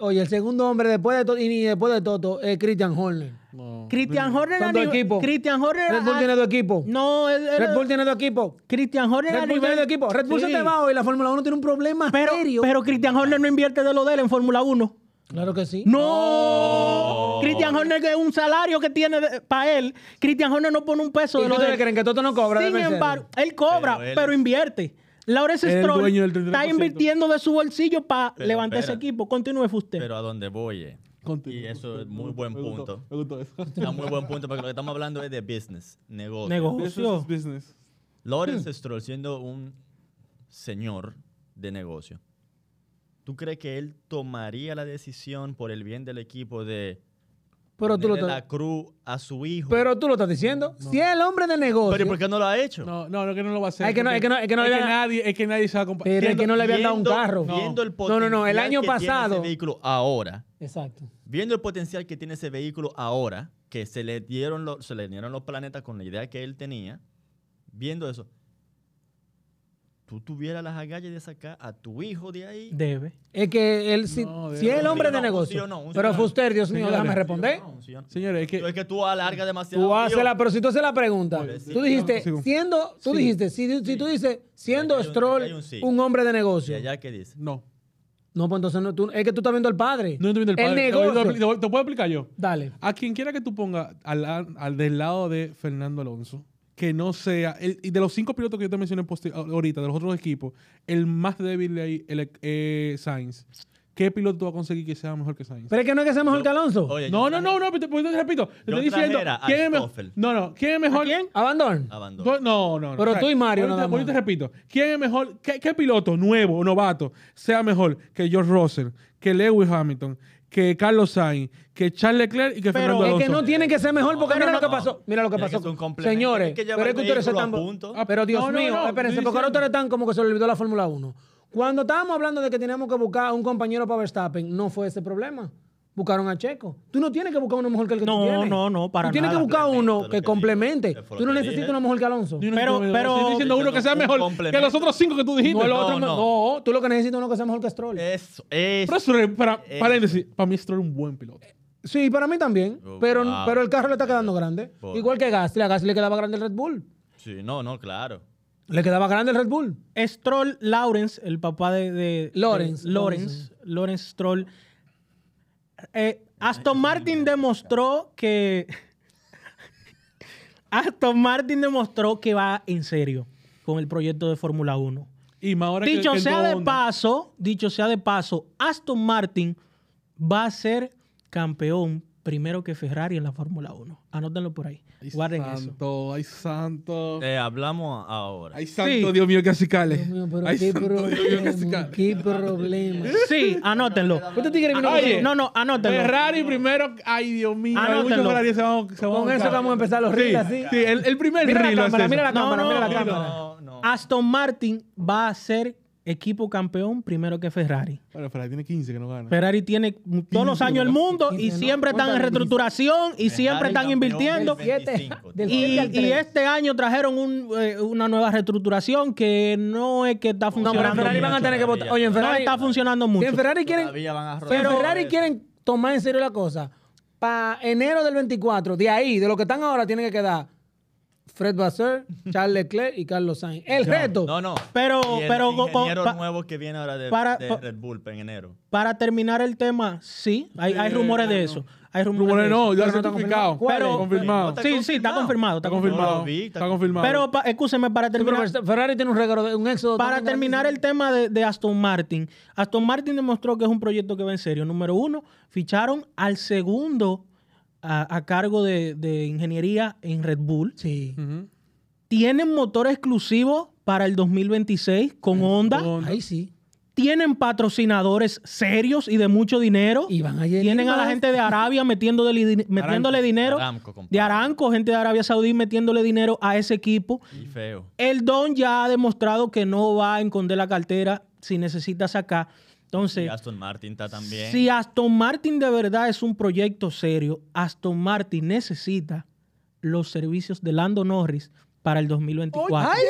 Oye, 0.00 0.20
el 0.20 0.28
segundo 0.28 0.68
hombre 0.70 0.88
después 0.88 1.18
de 1.18 1.24
todo, 1.24 1.36
y 1.38 1.48
ni 1.48 1.62
después 1.62 1.92
de 1.92 2.00
todo, 2.00 2.40
es 2.40 2.56
Christian 2.58 2.94
Horner. 2.96 3.32
No. 3.52 3.86
Christian 3.90 4.34
Horner 4.36 4.58
Son 4.60 4.68
a 4.68 4.72
dos 4.72 4.84
equipos. 4.94 5.20
Christian 5.22 5.60
Horner 5.62 5.90
Red 5.92 6.02
Bull 6.04 6.14
a- 6.14 6.18
tiene 6.18 6.34
dos 6.36 6.46
equipos. 6.46 6.86
No, 6.86 7.28
él- 7.28 7.42
él- 7.48 7.58
Red 7.58 7.74
Bull 7.74 7.86
tiene 7.88 8.04
dos 8.04 8.14
equipos. 8.14 8.54
Christian 8.68 9.12
Horner 9.12 9.32
Red 9.32 9.40
Bull 9.40 9.48
nivel- 9.48 9.60
tiene 9.60 9.76
dos 9.76 9.84
equipos. 9.84 10.12
Red 10.12 10.26
Bull 10.28 10.40
Sí. 10.40 10.46
se 10.46 10.52
te 10.52 10.62
va 10.62 10.82
hoy. 10.84 10.94
La 10.94 11.02
Fórmula 11.02 11.30
1 11.30 11.42
tiene 11.42 11.56
un 11.56 11.60
problema 11.60 12.08
Pero, 12.12 12.36
serio. 12.36 12.62
pero 12.62 12.82
Christian 12.82 13.16
Horner 13.16 13.40
no 13.40 13.48
invierte 13.48 13.82
de 13.82 13.92
lo 13.92 14.04
de 14.04 14.14
él 14.14 14.20
en 14.20 14.28
Fórmula 14.28 14.62
1. 14.62 14.94
Claro 15.28 15.54
que 15.54 15.64
sí. 15.66 15.84
No. 15.86 17.38
Christian 17.40 17.74
Horner 17.74 18.00
que 18.00 18.10
es 18.10 18.16
un 18.16 18.32
salario 18.32 18.80
que 18.80 18.90
tiene 18.90 19.18
para 19.46 19.78
él. 19.78 19.94
Christian 20.18 20.52
Horner 20.52 20.72
no 20.72 20.84
pone 20.84 21.02
un 21.02 21.12
peso 21.12 21.38
¿Y 21.40 21.42
de 21.44 21.48
lo 21.48 21.58
de 21.58 21.76
creen? 21.76 21.94
¿Que 21.94 22.04
Toto 22.04 22.22
no 22.22 22.34
cobra 22.34 22.60
Sin 22.66 22.76
embargo, 22.76 23.26
él 23.36 23.54
cobra, 23.54 23.98
Pero 24.14 24.32
invierte. 24.32 24.94
Lawrence 25.26 25.80
Stroll 25.80 26.06
está 26.08 26.64
33%. 26.64 26.70
invirtiendo 26.70 27.28
de 27.28 27.38
su 27.38 27.52
bolsillo 27.52 28.02
para 28.02 28.34
levantar 28.38 28.80
ese 28.80 28.92
equipo. 28.94 29.28
Continúe 29.28 29.68
usted. 29.70 29.98
Pero 29.98 30.16
a 30.16 30.22
donde 30.22 30.48
voy, 30.48 30.84
eh, 30.84 30.98
Continúa. 31.22 31.60
y 31.60 31.66
eso 31.66 32.00
es 32.00 32.06
muy 32.06 32.26
Me 32.26 32.32
buen 32.32 32.54
gustó, 32.54 32.74
punto. 32.76 33.04
Me 33.10 33.16
gustó 33.18 33.40
eso. 33.42 33.52
Es 33.76 33.92
muy 33.92 34.08
buen 34.08 34.26
punto 34.26 34.48
porque 34.48 34.62
lo 34.62 34.66
que 34.68 34.70
estamos 34.70 34.90
hablando 34.92 35.22
es 35.22 35.30
de 35.30 35.42
business, 35.42 35.98
negocio. 36.08 36.48
Negocio. 36.48 37.20
Business. 37.28 37.76
Lawrence 38.24 38.72
Stroll 38.72 39.02
siendo 39.02 39.38
un 39.40 39.74
señor 40.48 41.14
de 41.54 41.72
negocio, 41.72 42.20
¿tú 43.28 43.36
crees 43.36 43.58
que 43.58 43.76
él 43.76 43.94
tomaría 44.08 44.74
la 44.74 44.86
decisión 44.86 45.54
por 45.54 45.70
el 45.70 45.84
bien 45.84 46.02
del 46.06 46.16
equipo 46.16 46.64
de 46.64 47.02
Pero 47.76 47.98
tú, 47.98 48.08
lo 48.08 48.14
ponerle 48.14 48.30
estás, 48.30 48.42
la 48.44 48.48
cruz 48.48 48.86
a 49.04 49.18
su 49.18 49.44
hijo? 49.44 49.68
pero 49.68 49.98
tú 49.98 50.08
lo 50.08 50.14
estás 50.14 50.30
diciendo. 50.30 50.74
Si 50.78 50.98
es 50.98 51.08
el 51.12 51.20
hombre 51.20 51.46
de 51.46 51.58
negocio. 51.58 51.90
Pero 51.92 52.04
¿y 52.04 52.08
por 52.08 52.16
qué 52.18 52.26
no 52.26 52.38
lo 52.38 52.46
ha 52.46 52.58
hecho? 52.58 52.86
No, 52.86 53.06
no, 53.10 53.26
no, 53.26 53.34
que 53.34 53.42
no 53.42 53.52
lo 53.52 53.60
va 53.60 53.66
a 53.66 53.68
hacer. 53.68 53.86
Es 53.86 53.94
que 53.94 54.02
no- 54.02 54.10
es 54.12 54.22
que 54.22 54.30
no- 54.30 54.38
es 54.38 54.48
que 54.48 54.56
no 54.56 54.64
le 54.64 54.72
habían- 54.74 54.88
nadie, 54.88 55.28
es 55.28 55.34
que 55.36 55.46
nadie 55.46 55.68
se 55.68 55.76
va 55.76 55.82
a 55.82 55.84
comparar. 55.84 56.20
Pero 56.20 56.30
es 56.30 56.36
que 56.38 56.46
no 56.46 56.56
le 56.56 56.62
habían 56.62 56.82
dado 56.82 56.94
un 56.94 57.02
Viendo- 57.02 57.20
carro. 57.20 57.44
Viendo 57.44 57.82
el 57.82 57.94
No, 57.98 58.08
no, 58.08 58.30
no, 58.30 58.46
el 58.46 58.54
potencial 58.56 58.58
año 58.60 58.80
que 58.80 58.86
tiene 58.86 59.06
pasado- 59.06 59.34
ese 59.34 59.42
vehículo 59.42 59.78
ahora, 59.82 60.46
Exacto. 60.58 61.04
viendo 61.26 61.54
el 61.54 61.60
potencial 61.60 62.06
que 62.06 62.16
tiene 62.16 62.32
ese 62.32 62.48
vehículo 62.48 62.94
ahora, 62.96 63.50
que 63.68 63.84
se 63.84 64.04
le 64.04 64.20
dieron 64.22 64.64
los, 64.64 64.86
se 64.86 64.94
le 64.94 65.06
dieron 65.06 65.32
los 65.32 65.42
planetas 65.42 65.82
con 65.82 65.98
la 65.98 66.04
idea 66.04 66.30
que 66.30 66.42
él 66.44 66.56
tenía, 66.56 66.98
viendo 67.72 68.08
eso, 68.08 68.26
tú 70.08 70.20
tuvieras 70.20 70.64
las 70.64 70.74
agallas 70.78 71.12
de 71.12 71.20
sacar 71.20 71.58
a 71.60 71.72
tu 71.74 72.02
hijo 72.02 72.32
de 72.32 72.46
ahí. 72.46 72.70
Debe. 72.72 73.12
Es 73.32 73.48
que 73.50 73.92
él, 73.92 74.08
si, 74.08 74.24
No, 74.24 74.54
si 74.56 74.66
es 74.68 74.80
el 74.80 74.86
hombre 74.86 75.08
de 75.10 75.18
no, 75.18 75.20
negocio. 75.20 75.66
no, 75.66 75.82
sí 75.82 75.90
pero 75.94 76.08
no. 76.08 76.14
Fuster, 76.14 76.54
Dios 76.54 76.70
mío, 76.72 76.86
déjame 76.90 77.10
¿Sí 77.10 77.12
o 77.12 77.14
responder. 77.14 77.58
no? 77.60 77.82
¿Sí 77.82 77.94
o 77.94 78.00
no? 78.00 78.08
Señores, 78.10 78.42
es 78.42 78.48
que. 78.48 78.66
Es 78.66 78.72
que 78.72 78.84
tú 78.86 79.04
alargas 79.04 79.46
demasiado. 79.46 79.84
Tú 79.86 79.94
haces 79.94 80.24
la, 80.24 80.34
pero 80.36 80.50
si 80.50 80.60
tú 80.62 80.68
haces 80.68 80.80
la 80.80 80.94
pregunta, 80.94 81.44
Pues 81.44 81.62
sí. 81.64 81.74
tú 81.74 81.82
dijiste, 81.82 82.22
siendo, 82.42 82.96
tú 83.02 83.12
Sí. 83.12 83.18
dijiste, 83.18 83.50
si, 83.50 83.84
si 83.84 83.96
tú 83.96 84.06
dices, 84.06 84.38
siendo 84.54 85.00
Stroll 85.04 85.52
un 85.52 85.62
sí. 85.62 85.80
un 85.82 86.00
hombre 86.00 86.24
de 86.24 86.30
¿Y 86.30 86.32
negocio. 86.32 86.74
allá 86.74 86.96
qué 86.96 87.10
dice? 87.12 87.34
No. 87.36 87.62
No, 88.32 88.48
pues 88.48 88.58
entonces 88.58 88.80
no, 88.80 88.94
tú- 88.94 89.10
es 89.12 89.24
que 89.24 89.32
tú 89.32 89.40
estás 89.40 89.52
viendo 89.52 89.68
al 89.68 89.76
padre. 89.76 90.16
No 90.20 90.28
estoy 90.28 90.44
viendo 90.44 90.52
el 90.52 90.56
padre. 90.68 90.92
Voy- 90.92 91.12
negocio. 91.12 91.58
te 91.60 91.68
puedo 91.68 91.82
explicar 91.82 92.08
yo. 92.08 92.28
Dale. 92.36 92.72
A 92.80 92.92
quien 92.94 93.12
quiera 93.12 93.32
que 93.32 93.40
tú 93.40 93.54
pongas 93.54 93.94
al, 94.04 94.24
al 94.24 94.76
del 94.76 94.96
lado 94.96 95.28
de 95.28 95.52
Fernando 95.54 96.02
Alonso, 96.02 96.44
que 96.78 96.94
no 96.94 97.12
sea, 97.12 97.56
el, 97.60 97.80
y 97.82 97.90
de 97.90 97.98
los 97.98 98.12
cinco 98.14 98.34
pilotos 98.34 98.56
que 98.56 98.66
yo 98.66 98.70
te 98.70 98.78
mencioné 98.78 99.04
ahorita, 99.34 99.80
de 99.80 99.86
los 99.88 99.96
otros 99.96 100.14
equipos, 100.14 100.52
el 100.86 101.06
más 101.06 101.36
débil 101.36 101.74
de 101.74 101.82
ahí, 101.82 102.04
el 102.06 102.30
eh, 102.40 102.94
Sainz. 102.98 103.46
¿Qué 103.94 104.12
piloto 104.12 104.38
tú 104.38 104.44
vas 104.44 104.52
a 104.52 104.54
conseguir 104.54 104.86
que 104.86 104.94
sea 104.94 105.16
mejor 105.16 105.34
que 105.34 105.44
Sainz? 105.44 105.66
Pero 105.68 105.82
es 105.82 105.86
que 105.88 105.92
no 105.92 106.02
es 106.02 106.06
que 106.06 106.14
sea 106.14 106.22
mejor 106.22 106.38
Yo- 106.38 106.42
que 106.44 106.48
Alonso. 106.50 106.86
Oye, 106.86 107.10
no, 107.10 107.28
no, 107.28 107.40
no, 107.40 107.58
no, 107.58 107.66
pero 107.72 107.80
te, 107.80 107.88
pues 107.88 108.04
te 108.04 108.16
repito. 108.16 108.46
Te 108.46 108.70
estoy 108.70 108.84
diciendo. 108.84 109.18
a 109.26 109.40
¿quién 109.44 109.60
es 109.62 109.70
mejor? 109.72 109.90
No, 110.14 110.32
no, 110.32 110.54
¿quién 110.54 110.70
es 110.74 110.80
mejor? 110.80 111.04
quién? 111.04 111.26
Abandono. 111.34 111.84
Abandono. 111.90 112.36
Tú- 112.36 112.44
No, 112.44 112.78
no, 112.78 112.90
no. 112.92 112.96
Pero 112.96 113.18
tú 113.18 113.28
y 113.28 113.34
Mario 113.34 113.64
ahorita- 113.64 113.76
nada 113.76 113.88
más. 113.88 113.92
ahorita 113.94 114.12
te 114.12 114.18
repito. 114.20 114.52
¿Quién 114.68 114.90
es 114.90 114.98
mejor? 115.00 115.38
¿Qué, 115.42 115.58
qué 115.58 115.74
piloto 115.74 116.16
nuevo 116.16 116.58
o 116.58 116.62
novato 116.62 117.12
sea 117.34 117.64
mejor 117.64 117.98
que 118.14 118.28
George 118.28 118.52
Russell, 118.52 118.88
que 119.18 119.34
Lewis 119.34 119.68
Hamilton, 119.68 120.16
que 120.48 120.76
Carlos 120.76 121.10
Sainz, 121.10 121.50
que 121.74 121.92
Charles 121.92 122.20
Leclerc 122.20 122.56
y 122.56 122.60
que 122.62 122.72
Pero 122.72 122.98
Fernando 122.98 123.04
Es 123.04 123.08
Alonso? 123.10 123.26
que 123.26 123.32
no 123.32 123.44
tiene 123.44 123.68
que 123.68 123.78
ser 123.78 123.92
mejor 123.92 124.18
porque 124.18 124.34
No, 124.34 124.40
mira 124.46 124.52
lo 124.52 124.60
que 124.60 124.68
pasó. 124.68 125.02
Mira 125.06 125.22
lo 125.22 125.30
que 125.30 125.38
pasó. 125.38 125.60
Señores, 125.98 126.54
pero 126.54 126.84
es 126.86 126.94
que 126.94 127.00
ustedes 127.02 127.26
están. 127.26 127.52
Ah, 127.94 128.04
Pero 128.06 128.26
Dios 128.26 128.44
no, 128.44 128.52
mío, 128.58 128.74
no, 128.74 128.88
espérense, 128.88 129.22
porque 129.22 129.36
ahora 129.38 129.48
ustedes 129.48 129.66
están 129.66 129.88
como 129.88 130.06
que 130.06 130.14
se 130.14 130.22
le 130.22 130.28
olvidó 130.28 130.46
la 130.46 130.56
Fórmula 130.56 130.86
1. 130.86 131.14
Cuando 131.50 131.82
estábamos 131.82 132.14
hablando 132.14 132.40
de 132.40 132.50
que 132.50 132.58
teníamos 132.58 132.88
que 132.88 132.94
buscar 132.96 133.32
un 133.32 133.42
compañero 133.42 133.86
para 133.86 133.98
Verstappen, 133.98 134.54
no 134.54 134.68
fue 134.70 134.88
ese 134.88 135.00
problema. 135.02 135.50
Buscaron 135.98 136.28
a 136.28 136.38
Checo. 136.38 136.76
Tú 136.92 137.00
no 137.00 137.10
tienes 137.10 137.32
que 137.32 137.40
buscar 137.40 137.58
uno 137.58 137.68
mejor 137.70 137.88
que 137.88 137.94
el 137.94 138.00
que 138.00 138.06
No, 138.06 138.18
tú 138.20 138.28
tienes. 138.28 138.48
no, 138.48 138.70
no, 138.70 138.88
para 138.88 139.08
Tú 139.08 139.12
tienes 139.14 139.30
nada. 139.32 139.40
que 139.40 139.44
buscar 139.46 139.66
uno 139.68 140.02
que 140.04 140.10
que 140.18 140.22
complemente. 140.22 140.94
Tú 140.94 141.26
no 141.26 141.32
necesitas 141.32 141.68
uno 141.68 141.80
mejor 141.80 141.98
que 141.98 142.04
Alonso. 142.04 142.38
No 142.40 142.54
Pero- 142.54 142.78
pero- 142.78 143.16
estoy 143.16 143.30
diciendo 143.32 143.56
uno 143.56 143.72
que 143.72 143.82
sea 143.82 143.92
Un 143.94 143.98
mejor 143.98 144.20
que 144.52 144.60
los 144.60 144.74
otros 144.74 144.94
cinco 144.94 145.16
que 145.16 145.24
tú 145.24 145.36
dijiste. 145.36 145.60
No, 145.60 145.66
No, 145.68 145.76
otro, 145.80 145.98
no. 145.98 146.06
no. 146.56 146.62
tú 146.62 146.72
lo 146.72 146.80
que 146.80 146.88
necesitas 146.88 147.14
es 147.14 147.18
uno 147.18 147.28
que 147.28 147.36
sea 147.36 147.44
mejor 147.46 147.60
que 147.60 147.68
Stroll. 147.70 147.98
Eso, 147.98 148.44
eso. 148.48 148.86
Pero 148.92 149.00
Stroll, 149.00 149.32
para, 149.34 149.60
paréntesis, 149.80 150.24
para 150.36 150.46
mí 150.46 150.56
Stroll 150.56 150.78
es 150.80 150.86
un 150.86 150.94
buen 150.94 151.16
piloto. 151.18 151.46
Sí, 151.82 152.10
para 152.10 152.28
mí 152.28 152.38
también. 152.38 152.80
Oh, 152.86 152.98
pero, 153.00 153.24
wow. 153.24 153.32
pero 153.44 153.60
el 153.60 153.68
carro 153.68 153.88
le 153.88 153.94
está 153.94 154.06
quedando 154.06 154.32
grande. 154.32 154.68
Por- 154.80 154.96
Igual 154.96 155.18
que 155.18 155.30
Gasly. 155.30 155.62
A 155.62 155.68
Gasly 155.68 155.88
le 155.88 155.94
quedaba 155.94 156.16
grande 156.16 156.36
el 156.36 156.42
Red 156.42 156.52
Bull. 156.52 156.84
Sí, 157.16 157.42
no, 157.42 157.62
no, 157.64 157.78
claro. 157.80 158.20
Le 158.68 158.82
quedaba 158.82 159.08
grande 159.08 159.32
el 159.32 159.36
Red 159.38 159.48
Bull. 159.48 159.76
Stroll 159.96 160.58
Lawrence, 160.60 161.20
el 161.24 161.40
papá 161.40 161.72
de, 161.72 161.90
de- 161.90 162.30
Lawrence, 162.34 162.86
de 162.86 162.92
Lawrence, 162.92 163.52
Lawrence 163.64 164.04
Stroll. 164.10 164.46
Eh, 165.92 166.22
Aston 166.38 166.78
Martin 166.78 167.24
demostró 167.24 168.12
que. 168.16 168.66
Aston 170.70 171.20
Martin 171.20 171.60
demostró 171.60 172.20
que 172.20 172.34
va 172.34 172.62
en 172.66 172.84
serio 172.84 173.26
con 173.64 173.78
el 173.78 173.88
proyecto 173.88 174.28
de 174.28 174.36
Fórmula 174.36 174.76
1. 174.76 175.06
Y 175.40 175.54
más 175.54 175.68
ahora 175.68 175.86
que- 175.86 175.96
Dicho 175.96 176.12
que 176.12 176.20
sea 176.20 176.42
de 176.42 176.62
paso, 176.62 177.34
dicho 177.38 177.70
sea 177.70 177.86
de 177.86 177.98
paso, 177.98 178.46
Aston 178.58 179.04
Martin 179.04 179.56
va 180.20 180.44
a 180.44 180.50
ser 180.50 180.92
campeón 181.30 182.04
primero 182.28 182.62
que 182.62 182.74
Ferrari 182.74 183.16
en 183.16 183.24
la 183.24 183.32
Fórmula 183.32 183.72
1. 183.72 184.02
Anótenlo 184.10 184.52
por 184.52 184.66
ahí. 184.66 184.82
Ay, 185.00 185.08
Guarden 185.14 185.40
eso. 185.44 185.56
santo, 185.64 186.12
ay, 186.12 186.24
santo. 186.24 187.22
Eh, 187.22 187.38
hablamos 187.38 188.04
ahora. 188.06 188.56
Ay, 188.58 188.66
santo, 188.66 189.06
Sí. 189.06 189.12
Dios 189.14 189.26
mío, 189.26 189.40
casi 189.42 189.66
cale. 189.66 189.96
Dios 189.96 190.08
mío, 190.08 190.28
pero 190.30 190.46
Ay, 190.46 190.58
qué 190.58 190.72
santo, 190.72 190.88
Dios 191.08 191.20
mío, 191.20 191.40
casi 191.42 191.58
problema, 191.64 191.90
qué 191.90 192.16
problema. 192.16 193.06
Sí, 193.28 193.56
anótenlo. 193.62 194.20
Este 194.36 194.48
Oye, 194.76 195.14
con- 195.14 195.22
No, 195.22 195.34
no, 195.34 195.50
anótenlo. 195.54 195.98
Ferrari 196.02 196.44
primero. 196.44 196.94
Ay, 197.06 197.32
Dios 197.32 197.56
mío. 197.56 197.78
Anótenlo. 197.78 198.02
Muchos 198.02 198.26
Ferrari 198.26 198.54
se 198.54 198.60
van, 198.62 198.88
se 198.94 199.06
van 199.06 199.22
Con 199.22 199.32
eso 199.32 199.50
vamos 199.50 199.70
a 199.70 199.72
empezar 199.72 200.02
los 200.02 200.10
Sí, 200.12 200.16
reels 200.18 200.36
así. 200.46 200.64
Sí, 200.70 200.76
el, 200.84 201.06
el 201.06 201.16
primer 201.16 201.46
Mira 201.46 201.62
la 201.70 201.74
cámara, 201.84 202.04
es 202.04 202.10
mira 202.10 202.22
la. 202.24 202.32
No, 202.32 202.40
cámara, 202.42 202.62
no, 202.62 202.68
mira 202.68 202.80
la 202.88 202.94
cámara. 202.94 203.28
No, 203.28 203.60
no. 203.62 203.80
Aston 203.82 204.24
Martin 204.26 204.84
va 205.00 205.28
a 205.28 205.34
ser 205.34 205.78
equipo 206.10 206.48
campeón 206.48 207.02
primero 207.02 207.38
que 207.38 207.50
Ferrari. 207.50 208.00
Bueno, 208.12 208.30
Ferrari 208.30 208.48
tiene 208.50 208.64
15 208.64 208.92
que 208.92 208.98
no 208.98 209.08
gana. 209.08 209.28
Ferrari 209.28 209.62
tiene 209.62 209.92
todos 210.30 210.46
los 210.46 210.62
años 210.62 210.86
el 210.86 210.92
mundo 210.92 211.30
y 211.36 211.50
¿no? 211.50 211.56
siempre 211.56 211.90
están 211.90 212.06
en 212.06 212.12
¿Cuántas 212.12 212.22
reestructuración 212.22 213.12
y 213.18 213.30
siempre 213.30 213.68
Ferrari 213.68 213.74
están 213.74 213.90
invirtiendo. 213.90 214.54
del 214.54 214.64
Siete, 214.64 214.90
25. 214.92 215.32
del 215.34 215.50
Y, 215.50 216.12
este 216.12 216.46
año 216.46 216.74
trajeron 216.74 217.18
un, 217.18 217.48
eh, 217.58 217.80
una 217.80 218.08
nueva 218.08 218.30
reestructuración 218.30 219.14
que 219.14 219.56
no 219.58 220.06
es 220.06 220.18
que 220.18 220.30
está 220.30 220.46
No, 220.46 220.52
pero 220.52 220.60
en 220.60 220.64
funcionando. 220.72 221.02
Ferrari 221.02 221.20
van 221.20 221.32
a 221.34 221.40
tener 221.40 221.58
que 221.58 221.64
votar. 221.64 221.88
Oye, 221.92 222.04
en 222.04 222.12
no 222.12 222.18
Ferrari. 222.18 222.38
está 222.38 222.58
funcionando 222.58 223.06
si 223.06 223.12
mucho. 223.12 223.28
en 223.28 223.34
Ferrari 223.36 223.64
quieren. 223.64 223.88
Rodar. 223.88 224.48
Ferrari 224.48 225.06
quieren 225.06 225.46
tomar 225.64 225.94
en 225.94 226.00
serio 226.00 226.20
la 226.20 226.30
cosa, 226.30 226.70
para 227.18 227.58
enero 227.62 228.02
del 228.04 228.14
24, 228.14 228.76
de 228.76 228.88
ahí, 228.88 229.18
de 229.18 229.28
lo 229.28 229.36
que 229.36 229.42
están 229.42 229.62
ahora, 229.62 229.86
tienen 229.86 230.06
que 230.06 230.12
quedar 230.12 230.46
Fred 231.34 231.54
Vasseur, 231.56 232.04
Charles 232.32 232.54
Leclerc 232.54 232.96
y 232.96 233.06
Carlos 233.06 233.40
Sainz. 233.40 233.64
El 233.66 233.84
reto. 233.86 234.24
No, 234.26 234.40
no. 234.40 234.54
Pero- 234.72 235.00
Y 235.18 235.22
el 235.22 235.28
pero- 235.28 235.50
ingeniero 235.52 236.04
pa- 236.04 236.14
nuevo 236.14 236.42
que 236.44 236.58
viene 236.58 236.78
ahora 236.78 236.96
de, 236.98 237.10
para- 237.10 237.36
de 237.36 237.48
pa- 237.48 237.56
Red 237.58 237.76
Bull 237.76 238.02
en 238.06 238.18
enero. 238.20 238.54
Para 238.70 238.96
terminar 238.98 239.40
el 239.40 239.56
tema, 239.56 239.98
sí, 240.02 240.50
hay, 240.56 240.74
hay 240.74 240.90
Sí, 240.90 240.94
rumores 240.96 241.28
de 241.28 241.36
no. 241.36 241.40
eso. 241.40 241.66
Hay 241.90 242.04
rumores 242.04 242.28
Rumores 242.28 242.44
de 242.44 242.50
no, 242.50 242.64
eso. 242.64 242.74
ya 242.74 242.78
Pero 242.84 242.92
no 242.92 242.98
está 242.98 243.10
confirmado. 243.10 243.58
¿Cuál 243.58 243.82
es? 243.82 243.88
confirmado. 243.88 244.54
Sí, 244.62 244.82
sí, 244.82 244.94
está 244.96 245.14
confirmado. 245.14 245.56
Está 245.56 245.70
confirmado. 245.70 246.26
está 246.26 246.58
Está 246.58 246.68
confirmado. 246.68 247.06
Pero 247.06 247.30
pa- 247.30 247.40
escúcheme, 247.40 247.90
para 247.90 248.08
Sí, 248.08 248.12
pero 248.12 248.24
terminar, 248.26 248.64
Ferrari 248.66 248.94
tiene 248.96 249.10
un, 249.10 249.16
récord, 249.16 249.54
un 249.54 249.68
éxodo. 249.68 249.96
para 249.96 250.20
terminar 250.20 250.66
el 250.66 250.80
tema 250.80 251.10
de, 251.10 251.30
de 251.30 251.44
Aston 251.44 251.80
Martin, 251.80 252.28
Aston 252.54 252.84
Martin 252.84 253.16
demostró 253.16 253.56
que 253.56 253.64
es 253.64 253.70
un 253.70 253.80
proyecto 253.80 254.16
que 254.18 254.22
va 254.22 254.32
en 254.32 254.38
serio. 254.38 254.66
Número 254.66 254.94
uno, 254.94 255.24
ficharon 255.48 256.06
al 256.14 256.36
segundo 256.36 257.24
a, 257.82 258.14
a 258.14 258.24
cargo 258.24 258.62
de, 258.62 258.94
de 258.94 259.26
ingeniería 259.26 259.96
en 260.02 260.22
Red 260.22 260.38
Bull. 260.38 260.72
Sí. 260.76 261.14
Tienen 262.08 262.54
motor 262.54 262.86
exclusivo 262.86 263.74
para 263.84 264.06
el 264.06 264.16
2026 264.16 265.16
con 265.20 265.42
Honda. 265.42 265.82
Honda. 265.82 266.10
Ahí 266.10 266.20
sí. 266.20 266.52
Tienen 266.94 267.36
patrocinadores 267.36 268.40
serios 268.42 269.06
y 269.06 269.18
de 269.18 269.28
mucho 269.28 269.60
dinero. 269.60 270.08
Y 270.10 270.20
van 270.20 270.40
a 270.40 270.44
Tienen 270.44 270.88
a 270.88 270.96
la 270.96 271.06
gente 271.06 271.30
de 271.30 271.38
Arabia 271.38 271.84
metiéndole, 271.84 272.66
metiéndole 272.68 273.22
dinero. 273.22 273.56
Aramco, 273.56 273.94
de 274.10 274.20
Aranco, 274.20 274.72
gente 274.72 274.90
de 274.90 274.96
Arabia 274.96 275.22
Saudí 275.22 275.54
metiéndole 275.54 276.02
dinero 276.02 276.38
a 276.42 276.56
ese 276.56 276.74
equipo. 276.74 277.20
Y 277.40 277.46
feo. 277.46 277.84
El 277.98 278.24
Don 278.24 278.56
ya 278.56 278.84
ha 278.84 278.88
demostrado 278.88 279.52
que 279.52 279.64
no 279.64 279.94
va 279.94 280.16
a 280.16 280.20
esconder 280.20 280.58
la 280.58 280.66
cartera 280.66 281.22
si 281.40 281.56
necesita 281.56 282.08
sacar. 282.08 282.48
Y 282.90 282.96
Entonces, 282.96 283.28
Aston 283.30 283.58
Martin 283.58 283.92
está 283.92 284.08
también. 284.08 284.50
si 284.50 284.68
Aston 284.70 285.12
Martin 285.16 285.58
de 285.58 285.68
verdad 285.68 286.08
es 286.08 286.22
un 286.22 286.34
proyecto 286.34 286.90
serio, 286.90 287.40
Aston 287.52 287.98
Martin 287.98 288.48
necesita 288.48 289.26
los 289.82 290.10
servicios 290.10 290.62
de 290.62 290.72
Lando 290.72 291.04
Norris 291.04 291.50
para 291.82 292.00
el 292.00 292.08
2024. 292.08 292.78
¡Ay! 292.78 293.02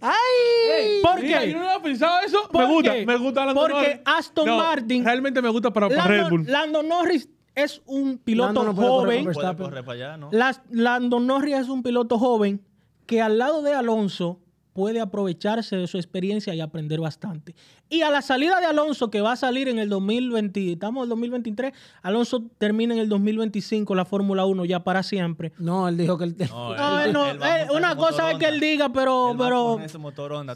¡Ay! 0.00 1.00
¿Por 1.02 1.22
Mira, 1.22 1.40
qué? 1.40 1.52
yo 1.52 1.58
no 1.58 1.68
había 1.70 1.82
pensado 1.82 2.20
eso. 2.26 2.48
¿Por 2.50 2.66
me 2.66 2.72
gusta, 2.74 2.92
qué? 2.92 3.06
me 3.06 3.16
gusta 3.16 3.44
Lando 3.46 3.60
Porque 3.60 3.74
Norris. 3.74 4.00
Aston 4.04 4.46
No, 4.46 4.56
Martin- 4.58 5.04
Realmente 5.04 5.40
me 5.42 5.48
gusta 5.48 5.72
para, 5.72 5.88
para 5.88 6.04
Red 6.06 6.28
Bull. 6.28 6.44
Lando 6.46 6.82
Norris 6.82 7.28
es 7.54 7.80
un 7.86 8.18
piloto 8.18 8.48
Lando 8.52 8.64
no 8.64 8.74
puede 8.74 8.88
correr 8.88 9.04
joven. 9.04 9.24
con 9.24 9.32
Puede 9.34 9.46
Verstappen. 9.46 9.66
correr 9.66 9.84
para 9.84 9.94
allá, 9.94 10.16
¿no? 10.18 10.28
Las- 10.32 10.60
Lando 10.70 11.20
Norris 11.20 11.54
es 11.54 11.68
un 11.68 11.82
piloto 11.82 12.18
joven 12.18 12.60
que 13.06 13.22
al 13.22 13.38
lado 13.38 13.62
de 13.62 13.72
Alonso 13.72 14.40
puede 14.74 15.00
aprovecharse 15.00 15.76
de 15.76 15.86
su 15.86 15.96
experiencia 15.96 16.54
y 16.54 16.60
aprender 16.60 17.00
bastante. 17.00 17.54
Y 17.90 18.00
a 18.00 18.10
la 18.10 18.22
salida 18.22 18.58
de 18.60 18.66
Alonso, 18.66 19.10
que 19.10 19.20
va 19.20 19.32
a 19.32 19.36
salir 19.36 19.68
en 19.68 19.78
el 19.78 19.88
2020, 19.90 20.72
estamos 20.72 21.02
en 21.02 21.04
el 21.04 21.08
2023, 21.10 21.72
Alonso 22.02 22.42
termina 22.58 22.94
en 22.94 23.00
el 23.00 23.08
2025 23.10 23.94
la 23.94 24.04
Fórmula 24.06 24.46
1 24.46 24.64
ya 24.64 24.82
para 24.82 25.02
siempre. 25.02 25.52
No, 25.58 25.86
él 25.86 25.96
dijo 25.98 26.16
que 26.18 26.24
él. 26.24 26.36
No, 26.50 26.74
No, 26.74 27.00
él- 27.00 27.06
él 27.08 27.12
no, 27.12 27.26
él 27.30 27.40
va 27.40 27.46
a 27.46 27.62
eh, 27.62 27.66
una 27.76 27.94
cosa 27.94 28.32
es 28.32 28.38
que 28.38 28.46
él 28.46 28.58
diga, 28.58 28.90
pero... 28.92 29.30
Él 29.32 29.40
va 29.40 29.44
a 29.46 29.48
pero 29.48 29.78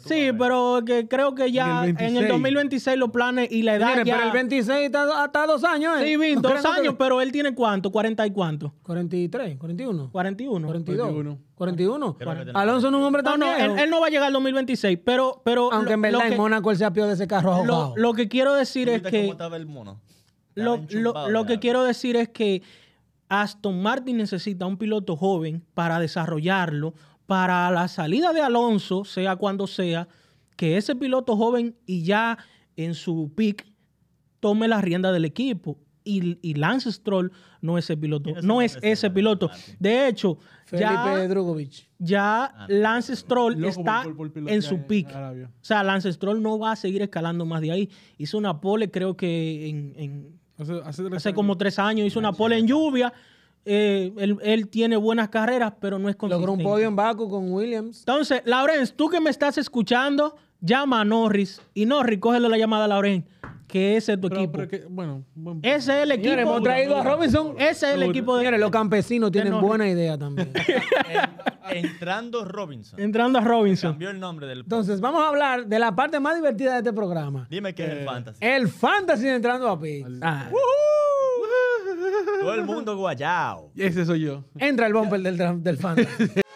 tú 0.01 0.09
sí, 0.09 0.31
pero 0.37 0.81
que 0.85 1.07
creo 1.07 1.35
que 1.35 1.53
ya 1.53 1.85
En 1.85 1.91
en 2.01 2.17
el 2.17 2.25
el, 2.25 2.29
26. 2.29 2.29
2026 2.31 2.97
los 2.99 3.11
planes 3.11 3.53
y 3.53 3.63
la 3.63 3.75
edad 3.77 3.91
Mire, 3.91 4.05
ya... 4.07 4.15
pero 4.17 4.27
el 4.29 4.33
26 4.33 4.81
está 4.87 5.23
hasta 5.25 5.47
dos 5.47 5.63
años. 5.65 6.01
¿eh? 6.01 6.05
Sí, 6.07 6.17
vi, 6.17 6.35
¿No 6.35 6.41
dos 6.41 6.65
años, 6.65 6.95
pero 6.99 7.21
él 7.21 7.31
tiene 7.31 7.55
cuánto, 7.55 7.93
40 7.93 8.27
y 8.27 8.31
cuánto, 8.31 8.73
43, 8.83 9.59
41. 9.59 10.09
41. 10.11 10.67
42. 10.67 11.07
41. 11.09 11.39
41. 11.59 12.17
Creo 12.17 12.31
que 12.31 12.45
tiene 12.45 12.53
Alonso 12.59 12.89
no 12.91 12.99
es 12.99 13.01
un 13.01 13.07
hombre 13.07 13.23
No, 13.23 13.31
tan 13.33 13.41
no, 13.41 13.47
viejo. 13.47 13.75
él, 13.75 13.79
él 13.81 13.91
no 13.91 14.01
va 14.01 14.07
a 14.07 14.11
llegar 14.11 14.29
al 14.29 14.33
2026, 14.33 14.99
pero... 15.05 15.43
pero 15.45 15.73
Aunque 15.73 15.91
lo- 15.91 15.95
en 15.95 16.03
verdad 16.03 16.21
que- 16.21 16.29
en 16.29 16.37
Mónaco 16.37 16.71
él 16.71 16.77
se 16.77 16.85
apió 16.85 17.07
de 17.07 17.17
ese 17.19 17.29
carro 17.29 17.65
lo, 17.65 17.75
ahogado. 17.75 17.95
lo 17.97 18.15
que 18.15 18.29
quiero 18.29 18.55
decir 18.55 18.87
¿Tú 18.89 18.95
es 18.95 19.01
cómo 19.03 19.11
que 19.11 19.29
estaba 19.29 19.57
el 19.57 19.67
mono? 19.67 20.01
lo, 20.55 20.81
lo- 20.91 21.29
lo 21.29 21.47
que 21.47 21.59
quiero 21.59 21.83
decir 21.85 22.17
es 22.17 22.29
que 22.31 22.63
Aston 23.29 23.83
Martin 23.83 24.17
necesita 24.17 24.67
un 24.67 24.77
piloto 24.79 25.17
joven 25.17 25.63
para 25.75 26.01
desarrollarlo, 26.01 26.95
para 27.27 27.71
la 27.71 27.89
salida 27.89 28.33
de 28.33 28.41
Alonso, 28.41 29.05
sea 29.05 29.37
cuando 29.37 29.67
sea, 29.67 30.09
que 30.57 30.77
ese 30.79 30.97
piloto 30.97 31.37
joven 31.37 31.77
y 31.87 32.03
ya 32.03 32.39
en 32.77 32.95
su 32.95 33.31
peak 33.37 33.67
tome 34.41 34.67
la 34.67 34.81
rienda 34.81 35.13
del 35.13 35.25
equipo. 35.27 35.79
Y, 36.09 36.39
y 36.43 36.55
Lance 36.55 36.91
Stroll 36.91 37.31
no 37.61 37.77
es 37.77 37.85
ese 37.85 37.97
piloto, 37.97 38.25
¿Quién 38.25 38.39
es 38.39 38.45
no 38.45 38.61
el 38.61 38.67
es 38.67 38.79
ese 38.83 39.09
de 39.09 39.15
piloto. 39.15 39.51
De 39.79 40.09
hecho, 40.09 40.39
Felipe 40.65 40.89
ya, 40.91 41.29
Drugovich. 41.29 41.89
ya 41.99 42.45
Ah, 42.45 42.67
Lance 42.69 43.15
Stroll 43.15 43.55
Loco 43.61 43.69
está 43.81 44.03
por- 44.05 44.17
por- 44.17 44.33
por 44.33 44.51
en 44.51 44.63
su. 44.63 44.79
Arabia. 45.15 45.51
O 45.61 45.65
sea, 45.65 45.83
Lance 45.83 46.13
Stroll 46.13 46.41
no 46.43 46.59
va 46.59 46.73
a 46.73 46.77
seguir 46.77 47.03
escalando 47.03 47.45
más 47.45 47.61
de 47.61 47.73
ahí. 47.73 47.91
Hizo 48.17 48.39
una 48.39 48.61
pole, 48.61 48.91
creo 48.91 49.17
que 49.17 49.69
en, 49.69 49.93
en- 49.97 50.39
Hace, 50.59 50.73
hace 50.85 51.03
tres 51.05 51.17
hace 51.19 51.29
años. 51.29 51.37
como 51.37 51.57
tres 51.57 51.79
años, 51.79 52.07
hizo 52.07 52.19
una 52.19 52.33
pole 52.33 52.59
en 52.59 52.67
lluvia. 52.67 53.13
Eh, 53.65 54.13
él, 54.17 54.39
él 54.43 54.69
tiene 54.69 54.97
buenas 54.97 55.29
carreras, 55.29 55.75
pero 55.81 55.99
no 55.99 56.09
es 56.09 56.17
consistente. 56.17 56.47
Logró 56.47 56.53
un 56.55 56.63
podio 56.73 56.89
en 56.89 56.97
Baku 56.97 57.29
con 57.29 57.53
Williams. 57.53 57.99
Entonces, 58.01 58.41
Laurenz, 58.47 58.95
tú 58.95 59.09
que 59.09 59.21
me 59.21 59.29
estás 59.31 59.59
escuchando, 59.59 60.37
llama 60.61 61.01
a 61.01 61.05
Norris. 61.05 61.61
Y 61.75 61.87
Norris, 61.87 62.19
cógele 62.19 62.49
la 62.49 62.59
llamada 62.59 62.85
a 62.85 62.89
Laurenz, 62.89 63.25
que 63.67 63.97
ese 63.97 64.15
es 64.15 64.21
tu 64.21 64.29
Pero- 64.29 64.41
equipo. 64.41 64.53
pero 64.59 64.69
que- 64.69 64.85
bueno, 64.89 65.25
buen- 65.35 65.61
ese 65.63 65.97
es 65.99 66.03
el 66.05 66.13
equipo. 66.13 66.25
Señores, 66.31 66.47
hemos 66.47 66.63
traído 66.63 66.97
a 66.97 67.03
Robinson. 67.03 67.55
Ese 67.59 67.89
es 67.89 67.95
el 67.95 68.03
equipo 68.05 68.35
de... 68.37 68.41
Señores, 68.43 68.61
los 68.61 68.71
campesinos 68.71 69.31
tienen 69.31 69.53
Norris. 69.53 69.69
buena 69.69 69.89
idea 69.89 70.17
también. 70.19 70.51
En- 71.71 71.85
entrando 71.85 72.45
Robinson. 72.45 72.99
Entrando 72.99 73.39
a 73.39 73.43
Robinson. 73.43 73.93
Cambió 73.93 74.11
el 74.11 74.19
nombre 74.21 74.47
del. 74.47 74.61
Entonces, 74.61 75.01
vamos 75.01 75.23
a 75.23 75.29
hablar 75.29 75.67
de 75.67 75.79
la 75.79 75.95
parte 75.95 76.19
más 76.19 76.35
divertida 76.35 76.73
de 76.73 76.79
este 76.79 76.93
programa. 76.95 77.47
Dime 77.51 77.75
qué 77.75 77.85
es 77.85 77.91
el 77.93 78.05
fantasy. 78.07 78.39
El 78.41 78.69
fantasy 78.69 79.25
de 79.25 79.35
entrando 79.35 79.69
a 79.69 79.79
pit. 79.79 80.07
Ah, 80.23 80.49
Todo 82.41 82.55
el 82.55 82.65
mundo 82.65 82.97
guayao. 82.97 83.71
Ese 83.77 84.07
soy 84.07 84.21
yo. 84.21 84.45
Entra 84.57 84.87
el 84.87 84.95
bumper 84.95 85.21
del, 85.21 85.63
del 85.63 85.77
fantasy. 85.77 86.25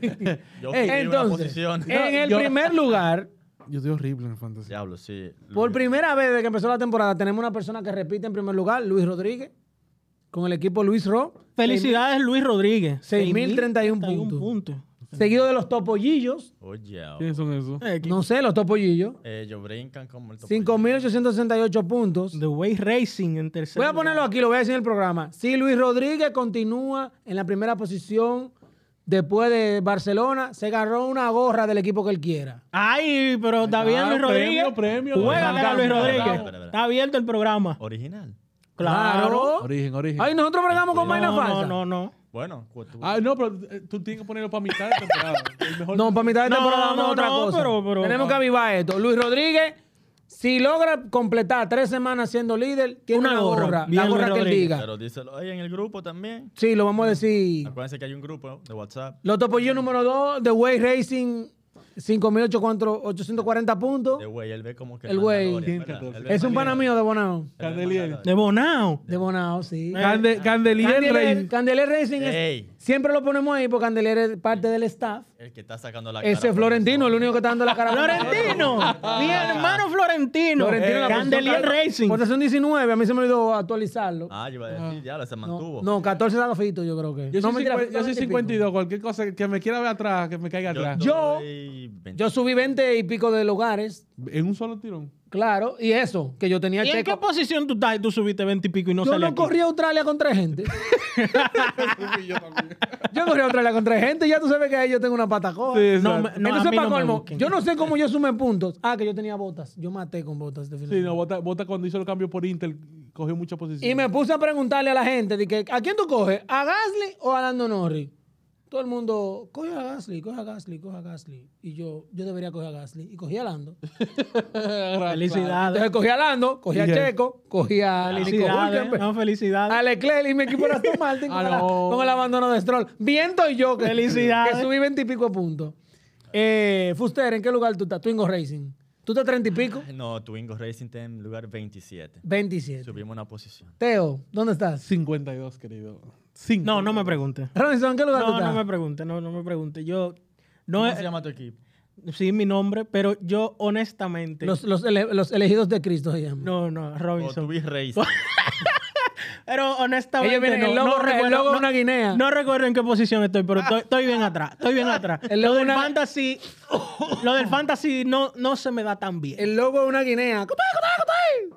Yo 0.62 0.70
entonces, 0.74 1.38
posición. 1.46 1.82
en 1.90 2.14
el 2.14 2.30
yo- 2.30 2.38
primer 2.38 2.74
lugar, 2.74 3.28
Yo 3.68 3.78
estoy 3.78 3.92
horrible 3.92 4.26
en 4.26 4.32
el 4.32 4.36
fantasy. 4.38 4.68
Diablo, 4.68 4.96
sí. 4.96 5.30
por 5.54 5.72
primera 5.72 6.14
vez 6.14 6.28
desde 6.28 6.40
que 6.42 6.46
empezó 6.48 6.68
la 6.68 6.78
temporada, 6.78 7.16
tenemos 7.16 7.38
una 7.40 7.52
persona 7.52 7.82
que 7.82 7.90
repite 7.92 8.26
en 8.26 8.32
primer 8.32 8.54
lugar, 8.54 8.84
Luis 8.84 9.04
Rodríguez, 9.04 9.50
con 10.30 10.46
el 10.46 10.52
equipo 10.52 10.84
Luis 10.84 11.06
Ro. 11.06 11.34
Felicidades, 11.56 12.20
Luis 12.20 12.44
Rodríguez. 12.44 13.00
6.031 13.10 14.28
puntos. 14.38 14.76
Seguido 15.12 15.46
de 15.46 15.52
los 15.54 15.68
topollillos. 15.68 16.52
Oye, 16.60 17.00
¿Quiénes 17.16 17.36
son 17.38 17.52
esos? 17.54 17.80
Eh, 17.80 18.02
No 18.06 18.22
sé, 18.22 18.42
los 18.42 18.52
topollillos. 18.52 19.14
ellos 19.24 19.62
brincan 19.62 20.06
como 20.08 20.32
el 20.32 20.38
topo. 20.38 20.52
5.868 20.52 21.86
puntos. 21.86 22.38
The 22.38 22.46
Way 22.46 22.74
Racing 22.76 23.36
en 23.38 23.50
tercer 23.50 23.80
Voy 23.80 23.88
a 23.88 23.92
ponerlo 23.94 24.22
aquí, 24.22 24.40
lo 24.40 24.48
voy 24.48 24.56
a 24.56 24.58
decir 24.58 24.72
en 24.72 24.78
el 24.78 24.82
programa. 24.82 25.32
Si 25.32 25.56
Luis 25.56 25.78
Rodríguez 25.78 26.30
continúa 26.32 27.12
en 27.24 27.36
la 27.36 27.44
primera 27.46 27.76
posición 27.76 28.52
después 29.06 29.48
de 29.50 29.80
Barcelona, 29.82 30.52
se 30.52 30.66
agarró 30.66 31.06
una 31.06 31.30
gorra 31.30 31.66
del 31.66 31.78
equipo 31.78 32.04
que 32.04 32.10
él 32.10 32.20
quiera. 32.20 32.62
Ay, 32.72 33.38
pero 33.40 33.64
está 33.64 33.82
bien 33.84 34.08
Luis 34.10 34.20
Rodríguez. 34.20 34.64
premio, 34.74 34.74
premio. 35.14 35.24
Juégale 35.24 35.60
a 35.60 35.74
Luis 35.74 35.88
Rodríguez. 35.88 36.40
Está 36.66 36.84
abierto 36.84 37.16
el 37.16 37.24
programa. 37.24 37.76
Original. 37.80 38.34
Claro. 38.74 39.60
Origen, 39.62 39.94
origen. 39.94 40.20
Ay, 40.20 40.34
nosotros 40.34 40.64
bregamos 40.64 40.94
con 40.94 41.04
No, 41.04 41.08
vaina 41.10 41.28
No, 41.28 41.36
falsa. 41.36 41.66
no, 41.66 41.84
no, 41.84 41.86
no. 41.86 42.12
Bueno, 42.30 42.66
cu- 42.74 42.84
tú- 42.84 42.98
Ah, 43.00 43.18
no, 43.22 43.34
pero 43.34 43.56
eh, 43.70 43.80
tú 43.88 44.02
tienes 44.02 44.20
que 44.20 44.26
ponerlo 44.26 44.50
para 44.50 44.60
mitad 44.60 44.90
de 44.90 44.96
temporada. 44.98 45.38
Mejor- 45.78 45.96
No, 45.96 46.12
para 46.12 46.24
mitad 46.24 46.42
de 46.44 46.50
No, 46.50 46.56
temporada 46.56 46.86
vamos 46.88 46.98
a 46.98 47.06
no, 47.06 47.12
otra 47.12 47.26
no, 47.28 47.44
cosa. 47.46 47.56
pero- 47.58 47.82
pero- 47.84 48.02
Tenemos 48.02 48.28
que 48.28 48.34
avivar 48.34 48.74
esto. 48.74 48.98
Luis 48.98 49.16
Rodríguez, 49.16 49.74
si 50.26 50.58
logra 50.58 51.04
completar 51.10 51.68
tres 51.68 51.88
semanas 51.90 52.30
siendo 52.30 52.56
líder, 52.56 53.00
tiene 53.04 53.20
Una 53.20 53.30
una, 53.32 53.40
gorra. 53.40 53.64
gorra. 53.64 53.86
La 53.88 54.06
gorra 54.08 54.32
que 54.32 54.40
él 54.40 54.48
diga. 54.50 54.78
pero 54.78 54.96
díselo 54.96 55.36
ahí 55.36 55.50
en 55.50 55.58
el 55.60 55.68
grupo 55.70 56.02
también. 56.02 56.50
Sí, 56.56 56.74
lo 56.74 56.84
vamos 56.84 57.06
a 57.06 57.10
decir. 57.10 57.66
Acuérdense 57.68 57.98
que 57.98 58.04
hay 58.04 58.14
un 58.14 58.20
grupo 58.20 58.60
de 58.66 58.74
WhatsApp. 58.74 59.18
Los 59.22 59.38
topollos 59.38 59.74
número 59.74 60.02
2, 60.04 60.42
The 60.42 60.50
Way 60.50 60.78
Racing, 60.78 61.46
5.840 61.96 63.78
puntos. 63.78 64.18
De 64.18 64.26
güey, 64.26 64.50
él 64.52 64.62
ve 64.62 64.74
como 64.74 64.98
que. 64.98 65.06
El 65.08 65.18
güey. 65.18 65.52
Mandalorian, 65.52 65.78
¿verdad? 65.80 65.98
114. 66.00 66.18
Él 66.18 66.24
ve 66.24 66.34
Es 66.34 66.44
un 66.44 66.54
pana 66.54 66.74
mío 66.74 66.94
de 66.94 67.02
Bonao. 67.02 67.46
Candelier. 67.56 68.22
De 68.22 68.34
Bonao. 68.34 69.02
De 69.06 69.16
Bonao, 69.16 69.62
sí. 69.62 69.92
Cande- 69.92 70.40
Candelier 70.42 71.12
Rey. 71.12 71.46
Candelier 71.48 71.88
Racing 71.88 72.20
es-. 72.22 72.64
Siempre 72.86 73.12
lo 73.12 73.20
ponemos 73.20 73.52
ahí 73.56 73.66
porque 73.66 73.84
Candelier 73.84 74.16
es 74.16 74.36
parte 74.36 74.68
del 74.68 74.84
staff. 74.84 75.24
El 75.38 75.52
que 75.52 75.60
está 75.60 75.76
sacando 75.76 76.12
la 76.12 76.20
cara. 76.20 76.32
Ese 76.32 76.48
es 76.48 76.54
Florentino, 76.54 77.08
el 77.08 77.14
único 77.14 77.32
que 77.32 77.38
está 77.38 77.48
dando 77.48 77.64
la 77.64 77.74
cara. 77.74 77.90
Florentino. 77.90 78.76
Mi 79.18 79.28
hermano 79.28 79.90
Florentino. 79.90 80.66
Florentino, 80.68 81.00
la 81.00 81.08
Candelier 81.08 81.62
Racing. 81.62 82.08
Posición 82.08 82.38
19, 82.38 82.92
a 82.92 82.94
mí 82.96 83.04
se 83.04 83.12
me 83.12 83.20
olvidó 83.20 83.54
actualizarlo. 83.54 84.28
Ah, 84.30 84.48
yo 84.48 84.54
iba 84.54 84.68
a 84.68 84.70
decir, 84.70 85.02
ya, 85.02 85.26
se 85.26 85.34
mantuvo. 85.34 85.82
no, 85.82 86.00
14 86.00 86.36
dado 86.36 86.54
fito, 86.54 86.84
yo 86.84 86.96
creo 86.96 87.12
que. 87.12 87.32
Yo 87.32 87.40
no, 87.40 87.48
soy, 87.52 87.64
mentira, 87.64 87.74
50 87.74 87.92
yo 87.92 88.04
soy 88.04 88.14
20 88.14 88.20
y 88.22 88.26
pico. 88.26 88.38
52. 88.38 88.72
Cualquier 88.72 89.00
cosa 89.00 89.32
que 89.32 89.48
me 89.48 89.58
quiera 89.58 89.80
ver 89.80 89.88
atrás, 89.88 90.28
que 90.28 90.38
me 90.38 90.48
caiga 90.48 90.70
atrás. 90.70 90.98
Yo- 90.98 91.40
doy 91.40 91.88
20. 91.88 92.14
Yo 92.14 92.30
subí 92.30 92.54
20 92.54 92.96
y 92.98 93.02
pico 93.02 93.32
de 93.32 93.44
lugares, 93.44 94.06
En 94.28 94.46
un 94.46 94.54
solo 94.54 94.78
tirón. 94.78 95.10
Claro, 95.28 95.76
y 95.78 95.92
eso, 95.92 96.34
que 96.38 96.48
yo 96.48 96.60
tenía 96.60 96.84
¿Y 96.84 96.88
en 96.90 96.96
qué 96.96 97.04
checo. 97.04 97.20
posición 97.20 97.66
tú 97.66 97.74
estás 97.74 97.96
y 97.96 97.98
tú 98.00 98.10
subiste 98.10 98.44
20 98.44 98.68
y 98.68 98.70
pico 98.70 98.90
y 98.90 98.94
no 98.94 99.04
Yo 99.04 99.18
no 99.18 99.26
aquí? 99.26 99.34
corrí 99.34 99.60
a 99.60 99.64
Australia 99.64 100.04
con 100.04 100.18
tres 100.18 100.36
gente. 100.36 100.64
yo 103.12 103.24
corrí 103.26 103.40
a 103.40 103.44
Australia 103.44 103.72
con 103.72 103.84
tres 103.84 104.00
gente 104.04 104.26
y 104.26 104.30
ya 104.30 104.40
tú 104.40 104.48
sabes 104.48 104.68
que 104.68 104.76
ahí 104.76 104.90
yo 104.90 105.00
tengo 105.00 105.14
una 105.14 105.28
pata 105.28 105.52
coja. 105.52 105.78
Sí, 105.78 106.02
No, 106.02 106.20
no, 106.20 106.28
Entonces, 106.28 106.70
para 106.70 106.88
no 106.88 106.90
colmo, 106.90 107.24
yo 107.36 107.48
no 107.48 107.60
sé 107.60 107.76
cómo 107.76 107.96
yo 107.96 108.08
sumé 108.08 108.32
puntos. 108.34 108.78
Ah, 108.82 108.96
que 108.96 109.04
yo 109.06 109.14
tenía 109.14 109.36
botas. 109.36 109.74
Yo 109.76 109.90
maté 109.90 110.24
con 110.24 110.38
botas 110.38 110.64
este 110.64 110.76
fin 110.78 110.88
de 110.88 110.96
Sí, 110.96 111.02
no, 111.02 111.14
Bota, 111.14 111.38
Bota 111.38 111.64
cuando 111.64 111.86
hizo 111.86 111.98
el 111.98 112.04
cambio 112.04 112.28
por 112.28 112.44
Intel 112.44 112.76
cogió 113.12 113.34
mucha 113.34 113.56
posición. 113.56 113.90
Y 113.90 113.94
me 113.94 114.08
puse 114.10 114.32
a 114.32 114.38
preguntarle 114.38 114.90
a 114.90 114.94
la 114.94 115.04
gente, 115.04 115.36
de 115.36 115.46
que, 115.46 115.64
¿a 115.70 115.80
quién 115.80 115.96
tú 115.96 116.06
coges? 116.06 116.42
¿A 116.48 116.64
Gasly 116.64 117.16
o 117.20 117.32
a 117.32 117.40
Lando 117.42 117.66
Norris? 117.68 118.10
Todo 118.68 118.80
el 118.80 118.88
mundo, 118.88 119.48
coge 119.52 119.72
a 119.72 119.80
Gasly, 119.82 120.20
coge 120.20 120.40
a 120.40 120.44
Gasly, 120.44 120.80
coge 120.80 120.96
a 120.96 121.00
Gasly. 121.00 121.48
Y 121.62 121.74
yo, 121.74 122.06
yo 122.12 122.24
debería 122.26 122.50
coger 122.50 122.68
a 122.68 122.72
Gasly. 122.72 123.04
Y 123.12 123.16
cogí 123.16 123.36
a 123.38 123.44
Lando. 123.44 123.76
Felicidades. 124.52 125.76
Entonces 125.76 125.90
cogí 125.90 126.08
a 126.08 126.16
Lando, 126.16 126.60
cogí 126.60 126.80
a 126.80 126.86
Checo, 126.86 127.42
cogí 127.48 127.80
a 127.80 128.06
Felicidades. 128.12 128.98
No, 128.98 129.14
felicidades. 129.14 129.72
a 129.72 129.82
Leclerc 129.82 130.28
y 130.28 130.34
mi 130.34 130.44
equipo 130.44 130.66
era 130.66 130.76
Aston 130.76 130.98
Martin 130.98 131.30
Ah, 131.32 131.42
con, 131.42 131.50
la- 131.50 131.58
no. 131.58 131.90
con 131.92 132.02
el 132.02 132.08
abandono 132.08 132.50
de 132.50 132.60
Stroll. 132.60 132.86
Viento 132.98 133.48
y 133.48 133.56
yo 133.56 133.76
que, 133.76 133.86
Felicidades. 133.86 134.56
que 134.56 134.62
subí 134.62 134.78
20 134.78 135.00
y 135.02 135.04
pico 135.04 135.30
puntos. 135.30 135.74
Eh, 136.32 136.92
Fuster, 136.96 137.32
¿en 137.34 137.42
qué 137.42 137.50
lugar 137.52 137.76
tú 137.76 137.84
estás? 137.84 138.00
Twingo 138.00 138.26
Racing. 138.26 138.70
¿Tú 139.04 139.12
estás 139.12 139.24
30 139.24 139.48
y 139.48 139.52
pico? 139.52 139.82
No, 139.94 140.20
Twingo 140.24 140.56
Racing 140.56 140.86
está 140.86 141.04
en 141.04 141.22
lugar 141.22 141.46
27. 141.46 142.20
27. 142.24 142.82
Subimos 142.82 143.12
una 143.12 143.26
posición. 143.28 143.72
Teo, 143.78 144.20
¿dónde 144.32 144.52
estás? 144.54 144.82
52, 144.82 145.58
querido. 145.60 146.00
Cinco. 146.38 146.66
No, 146.66 146.82
no 146.82 146.92
me 146.92 147.04
pregunte. 147.04 147.48
Robinson, 147.54 147.92
¿en 147.92 147.96
qué 147.96 148.04
lugar 148.04 148.22
tú 148.24 148.28
No, 148.32 148.36
estás? 148.38 148.52
no 148.52 148.58
me 148.58 148.66
pregunte, 148.66 149.04
no, 149.06 149.20
no 149.22 149.32
me 149.32 149.42
pregunte. 149.42 149.84
Yo, 149.84 150.14
no 150.66 150.78
¿Cómo 150.80 150.86
es, 150.90 150.96
se 150.96 151.02
llama 151.02 151.22
tu 151.22 151.30
equipo? 151.30 151.56
sí, 152.12 152.30
mi 152.30 152.44
nombre, 152.44 152.84
pero 152.84 153.16
yo 153.22 153.54
honestamente, 153.58 154.44
Los, 154.44 154.62
los, 154.64 154.84
ele- 154.84 155.12
los 155.14 155.32
elegidos 155.32 155.68
de 155.70 155.80
Cristo 155.80 156.12
se 156.12 156.20
llaman. 156.22 156.44
no, 156.44 156.70
no, 156.70 156.88
O 156.88 156.98
Robinson. 156.98 157.46
Twin 157.46 157.64
Racing. 157.66 158.02
Pero 159.46 159.76
honestamente, 159.76 160.34
Ellos 160.36 160.42
vienen- 160.42 160.60
no, 160.60 160.66
el 160.66 160.74
logo- 160.74 160.88
no 160.88 160.96
el 160.96 161.02
recuerdo, 161.06 161.30
logo 161.36 161.48
es 161.50 161.52
no- 161.52 161.58
una 161.60 161.70
guinea. 161.70 162.16
No 162.16 162.30
recuerdo 162.32 162.66
en 162.66 162.74
qué 162.74 162.82
posición 162.82 163.22
estoy, 163.22 163.44
pero 163.44 163.60
estoy, 163.60 163.78
estoy 163.80 164.04
bien 164.06 164.22
atrás. 164.22 164.52
Estoy 164.52 164.74
bien 164.74 164.88
atrás. 164.88 165.20
El 165.30 165.40
lo 165.40 165.48
logo 165.48 165.58
del 165.60 165.64
una- 165.66 165.74
fantasy, 165.82 166.40
lo 167.22 167.32
del 167.34 167.46
fantasy 167.46 168.04
no, 168.04 168.32
no 168.34 168.56
se 168.56 168.72
me 168.72 168.82
da 168.82 168.96
tan 168.96 169.20
bien. 169.20 169.38
El 169.38 169.54
logo 169.56 169.82
es 169.82 169.88
una 169.88 170.02
guinea. 170.02 170.44
¡Cotay, 170.46 170.66
cotay, 170.74 170.90
cotay! 171.50 171.55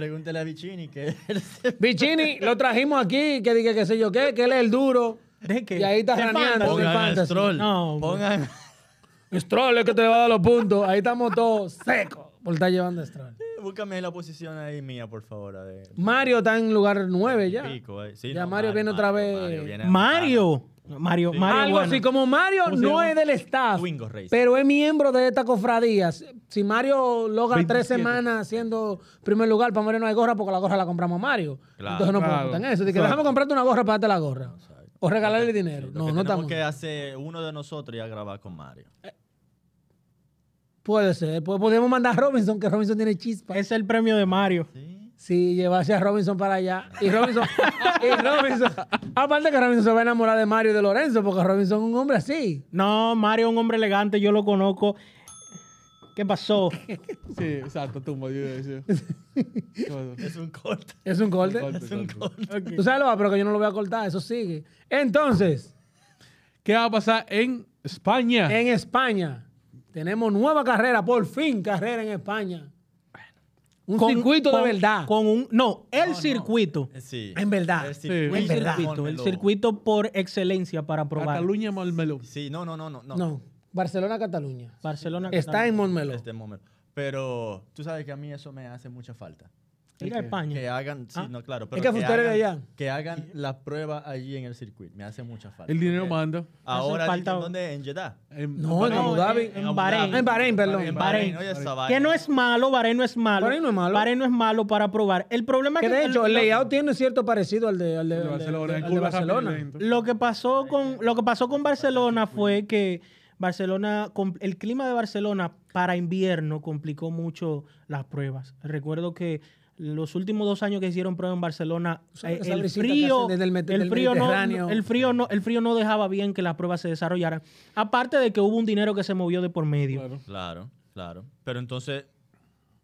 Pregúntale 0.00 0.38
a 0.38 0.44
Vicini 0.44 0.88
que 0.88 1.14
Vicini, 1.78 2.38
lo 2.40 2.56
trajimos 2.56 3.04
aquí, 3.04 3.42
que 3.42 3.52
diga 3.52 3.74
que 3.74 3.84
sé 3.84 3.98
yo 3.98 4.10
qué, 4.10 4.32
que 4.32 4.44
él 4.44 4.52
es 4.52 4.60
el 4.60 4.70
duro. 4.70 5.18
¿De 5.42 5.62
qué? 5.62 5.78
Y 5.78 5.82
ahí 5.82 6.00
está 6.00 6.16
raneando. 6.16 6.68
Pongan 6.68 6.94
fantasy. 6.94 7.26
Stroll. 7.26 7.58
No. 7.58 7.98
Pongan. 8.00 8.48
Stroll 9.34 9.76
es 9.76 9.84
que 9.84 9.92
te 9.92 10.06
va 10.06 10.14
a 10.14 10.18
dar 10.20 10.28
los 10.30 10.40
puntos. 10.40 10.88
Ahí 10.88 10.98
estamos 10.98 11.34
todos 11.34 11.74
secos 11.84 12.28
por 12.42 12.54
estar 12.54 12.70
llevando 12.70 13.02
a 13.02 13.06
Stroll. 13.06 13.36
Búscame 13.62 14.00
la 14.00 14.10
posición 14.10 14.56
ahí 14.56 14.80
mía, 14.80 15.06
por 15.06 15.22
favor. 15.22 15.54
A 15.54 15.64
ver. 15.64 15.82
Mario 15.96 16.38
está 16.38 16.56
en 16.56 16.72
lugar 16.72 17.04
9 17.06 17.50
ya. 17.50 17.64
Pico, 17.64 18.02
eh. 18.02 18.16
Sí, 18.16 18.32
Ya 18.32 18.44
no, 18.44 18.48
Mario 18.48 18.72
viene 18.72 18.90
otra 18.90 19.12
vez. 19.12 19.66
viene 19.66 19.84
a 19.84 19.86
Mario. 20.98 21.32
Mario, 21.32 21.40
Mario, 21.40 21.60
Algo 21.62 21.72
bueno. 21.78 21.88
así 21.92 22.00
como 22.00 22.26
Mario 22.26 22.64
¿Cómo 22.64 22.76
se 22.76 22.82
no 22.82 23.02
es 23.02 23.14
del 23.14 23.30
staff, 23.30 23.80
pero 24.30 24.56
es 24.56 24.64
miembro 24.64 25.12
de 25.12 25.28
esta 25.28 25.44
cofradía. 25.44 26.10
Si 26.12 26.64
Mario 26.64 27.28
logra 27.28 27.56
27. 27.56 27.66
tres 27.66 27.86
semanas 27.86 28.48
siendo 28.48 29.00
primer 29.22 29.48
lugar, 29.48 29.72
para 29.72 29.84
Mario 29.84 30.00
no 30.00 30.06
hay 30.06 30.14
gorra 30.14 30.34
porque 30.34 30.52
la 30.52 30.58
gorra 30.58 30.76
la 30.76 30.86
compramos 30.86 31.16
a 31.16 31.20
Mario. 31.20 31.58
Claro. 31.76 31.92
Entonces 31.94 32.12
no 32.12 32.18
Claro. 32.20 32.32
podemos 32.34 32.54
estar 32.56 32.60
en 32.68 32.72
eso. 32.74 32.84
Que 32.84 32.90
Exacto. 32.90 33.04
déjame 33.08 33.22
comprarte 33.24 33.52
una 33.52 33.62
gorra 33.62 33.84
para 33.84 33.92
darte 33.98 34.08
la 34.08 34.18
gorra. 34.18 34.52
O 35.02 35.08
regalarle 35.08 35.52
dinero. 35.52 35.88
Lo 35.92 36.00
no, 36.00 36.06
que 36.06 36.12
no 36.12 36.22
tenemos 36.24 36.24
estamos. 36.24 36.46
que 36.46 36.60
hacer 36.62 37.16
uno 37.16 37.40
de 37.42 37.52
nosotros 37.52 37.96
y 37.96 38.00
a 38.00 38.06
grabar 38.06 38.38
con 38.40 38.54
Mario. 38.54 38.86
Puede 40.82 41.14
ser. 41.14 41.42
Pues 41.42 41.58
podemos 41.60 41.88
mandar 41.88 42.12
a 42.12 42.20
Robinson, 42.20 42.58
que 42.58 42.68
Robinson 42.68 42.96
tiene 42.96 43.14
chispa. 43.16 43.56
Es 43.56 43.70
el 43.72 43.84
premio 43.86 44.16
de 44.16 44.26
Mario. 44.26 44.66
Sí. 44.72 44.99
Sí, 45.20 45.54
llevarse 45.54 45.92
a 45.92 46.00
Robinson 46.00 46.38
para 46.38 46.54
allá. 46.54 46.88
Y 46.98 47.10
Robinson, 47.10 47.44
y 48.02 48.22
Robinson, 48.22 48.72
aparte 49.14 49.50
que 49.50 49.60
Robinson 49.60 49.84
se 49.84 49.92
va 49.92 49.98
a 49.98 50.02
enamorar 50.02 50.38
de 50.38 50.46
Mario 50.46 50.72
y 50.72 50.74
de 50.74 50.80
Lorenzo, 50.80 51.22
porque 51.22 51.44
Robinson 51.44 51.82
es 51.82 51.84
un 51.90 51.94
hombre 51.94 52.16
así. 52.16 52.64
No, 52.70 53.14
Mario 53.14 53.48
es 53.48 53.52
un 53.52 53.58
hombre 53.58 53.76
elegante, 53.76 54.18
yo 54.18 54.32
lo 54.32 54.46
conozco. 54.46 54.96
¿Qué 56.16 56.24
pasó? 56.24 56.70
Sí, 57.36 57.44
exacto, 57.44 58.00
tumba. 58.00 58.30
Yo. 58.30 58.40
Es 60.16 60.36
un 60.36 60.48
corte. 60.48 60.94
Es 61.04 61.20
un 61.20 61.30
corte. 61.30 61.58
Es 61.76 61.90
un 61.90 62.06
corte. 62.06 62.76
Tú 62.76 62.82
sabes 62.82 63.00
lo 63.00 63.14
pero 63.18 63.30
que 63.30 63.38
yo 63.38 63.44
no 63.44 63.52
lo 63.52 63.58
voy 63.58 63.68
a 63.68 63.72
cortar, 63.72 64.08
eso 64.08 64.20
sigue. 64.20 64.64
Entonces, 64.88 65.76
¿Qué 66.62 66.72
va 66.72 66.86
a 66.86 66.90
pasar 66.90 67.26
en 67.28 67.66
España? 67.84 68.58
en 68.58 68.68
España, 68.68 69.46
tenemos 69.92 70.32
nueva 70.32 70.64
carrera, 70.64 71.04
por 71.04 71.26
fin 71.26 71.62
carrera 71.62 72.02
en 72.02 72.08
España. 72.08 72.72
Un 73.90 73.98
Con- 73.98 74.14
circuito 74.14 74.50
con- 74.50 74.62
de 74.64 74.72
verdad. 74.72 75.06
Con 75.06 75.26
un, 75.26 75.48
no, 75.50 75.86
el 75.90 76.14
circuito. 76.14 76.88
Eh, 76.94 77.00
Sí. 77.00 77.34
En 77.36 77.50
verdad. 77.50 77.88
El 77.88 77.94
Sí. 77.94 78.02
circuito 78.02 78.36
En 78.36 78.48
verdad. 78.48 78.76
circuito, 78.76 79.06
el 79.08 79.18
circuito 79.18 79.84
por 79.84 80.10
excelencia 80.14 80.82
para 80.86 81.08
probar. 81.08 81.28
Cataluña 81.28 81.72
Malmelo. 81.72 82.20
Sí, 82.22 82.50
no, 82.50 82.64
no, 82.64 82.76
no, 82.76 82.88
no. 82.88 83.02
no. 83.02 83.16
no, 83.16 83.40
Barcelona-Cataluña. 83.72 84.78
Barcelona. 84.82 85.28
Está 85.32 85.66
en 85.66 85.76
Montmeló. 85.76 86.14
Este 86.14 86.32
momento. 86.32 86.70
Pero 86.94 87.64
tú 87.74 87.82
sabes 87.84 88.04
que 88.04 88.12
a 88.12 88.16
mí 88.16 88.32
eso 88.32 88.52
me 88.52 88.66
hace 88.66 88.88
mucha 88.88 89.14
falta. 89.14 89.50
Ir 90.06 90.14
a 90.16 90.20
España. 90.20 90.54
Que 90.54 90.68
hagan, 90.68 91.06
sí, 91.08 91.20
Ah. 91.22 91.28
no, 91.30 91.42
claro. 91.42 91.64
Es 91.66 91.70
Pero 91.70 91.82
que 91.92 91.98
de 91.98 92.04
hagan, 92.04 92.26
allá. 92.28 92.58
que 92.76 92.90
hagan 92.90 93.26
la 93.34 93.58
prueba 93.60 94.02
allí 94.06 94.36
en 94.36 94.44
el 94.44 94.54
circuito. 94.54 94.94
Me 94.96 95.04
hace 95.04 95.22
mucha 95.22 95.50
falta. 95.50 95.70
El 95.72 95.78
dinero 95.80 96.06
manda. 96.06 96.44
Ahora, 96.64 97.06
falta- 97.06 97.32
dicen, 97.32 97.42
¿dónde? 97.42 97.72
En 97.74 97.84
Jeddah. 97.84 98.16
En- 98.30 98.60
No, 98.60 98.86
en 98.86 98.92
Abu 98.92 99.14
Dhabi. 99.14 99.50
en- 99.54 99.66
en 99.68 99.74
Bahrein. 99.74 100.14
En 100.14 100.24
Bahrein, 100.24 100.56
perdón. 100.56 100.82
En 100.82 100.94
Bahrein. 100.94 101.36
Que 101.88 102.00
no 102.00 102.12
es 102.12 102.28
malo, 102.28 102.70
Bahrein 102.70 102.96
no 102.96 103.04
es 103.04 103.16
malo. 103.16 103.46
Bahrein 103.46 103.62
no 103.62 103.68
es 103.68 103.74
malo. 103.74 103.94
Bahrein 103.94 104.18
no 104.18 104.24
es 104.24 104.30
malo 104.30 104.66
para 104.66 104.90
probar. 104.90 105.26
El 105.30 105.44
problema 105.44 105.80
Que 105.80 105.86
es 105.86 105.92
de 105.92 105.98
que 106.00 106.06
hecho, 106.06 106.26
el 106.26 106.34
layout 106.34 106.68
tiene 106.68 106.94
cierto 106.94 107.24
parecido 107.24 107.68
al 107.68 107.78
de, 107.78 107.96
al 107.98 108.08
de, 108.08 108.16
de 108.16 108.20
al 108.22 108.26
de- 108.26 108.30
Barcelona. 108.34 108.74
al 108.76 108.84
En 108.84 108.94
de 108.94 109.00
Barcelona. 109.00 109.70
Lo 109.78 110.02
que 110.02 110.14
pasó 110.14 110.66
con 110.66 110.96
lo 111.00 111.14
que 111.14 111.22
pasó 111.22 111.48
con 111.48 111.62
Barcelona 111.62 112.26
fue 112.26 112.66
que 112.66 113.00
Barcelona 113.38 114.12
el 114.40 114.58
clima 114.58 114.86
de 114.86 114.92
Barcelona 114.92 115.52
para 115.72 115.96
invierno 115.96 116.60
complicó 116.60 117.10
mucho 117.10 117.64
las 117.88 118.04
pruebas. 118.04 118.54
Recuerdo 118.62 119.14
que 119.14 119.40
los 119.82 120.14
últimos 120.14 120.46
dos 120.46 120.62
años 120.62 120.80
que 120.80 120.88
hicieron 120.88 121.16
pruebas 121.16 121.36
en 121.36 121.40
Barcelona, 121.40 122.02
eh, 122.22 122.38
el 122.44 122.68
frío, 122.68 123.26
desde 123.28 123.44
el 123.44 123.88
frío 123.88 124.14
no, 124.14 124.68
el 124.70 124.84
frío 124.84 125.12
no, 125.14 125.26
el 125.30 125.40
frío 125.40 125.60
no 125.62 125.74
dejaba 125.74 126.06
bien 126.06 126.34
que 126.34 126.42
las 126.42 126.56
pruebas 126.56 126.82
se 126.82 126.88
desarrollaran. 126.88 127.42
Aparte 127.74 128.18
de 128.18 128.30
que 128.32 128.40
hubo 128.42 128.56
un 128.56 128.66
dinero 128.66 128.94
que 128.94 129.02
se 129.04 129.14
movió 129.14 129.40
de 129.40 129.48
por 129.48 129.64
medio. 129.64 130.00
Claro. 130.00 130.20
Claro, 130.26 130.70
claro. 130.92 131.24
Pero 131.44 131.58
entonces 131.60 132.04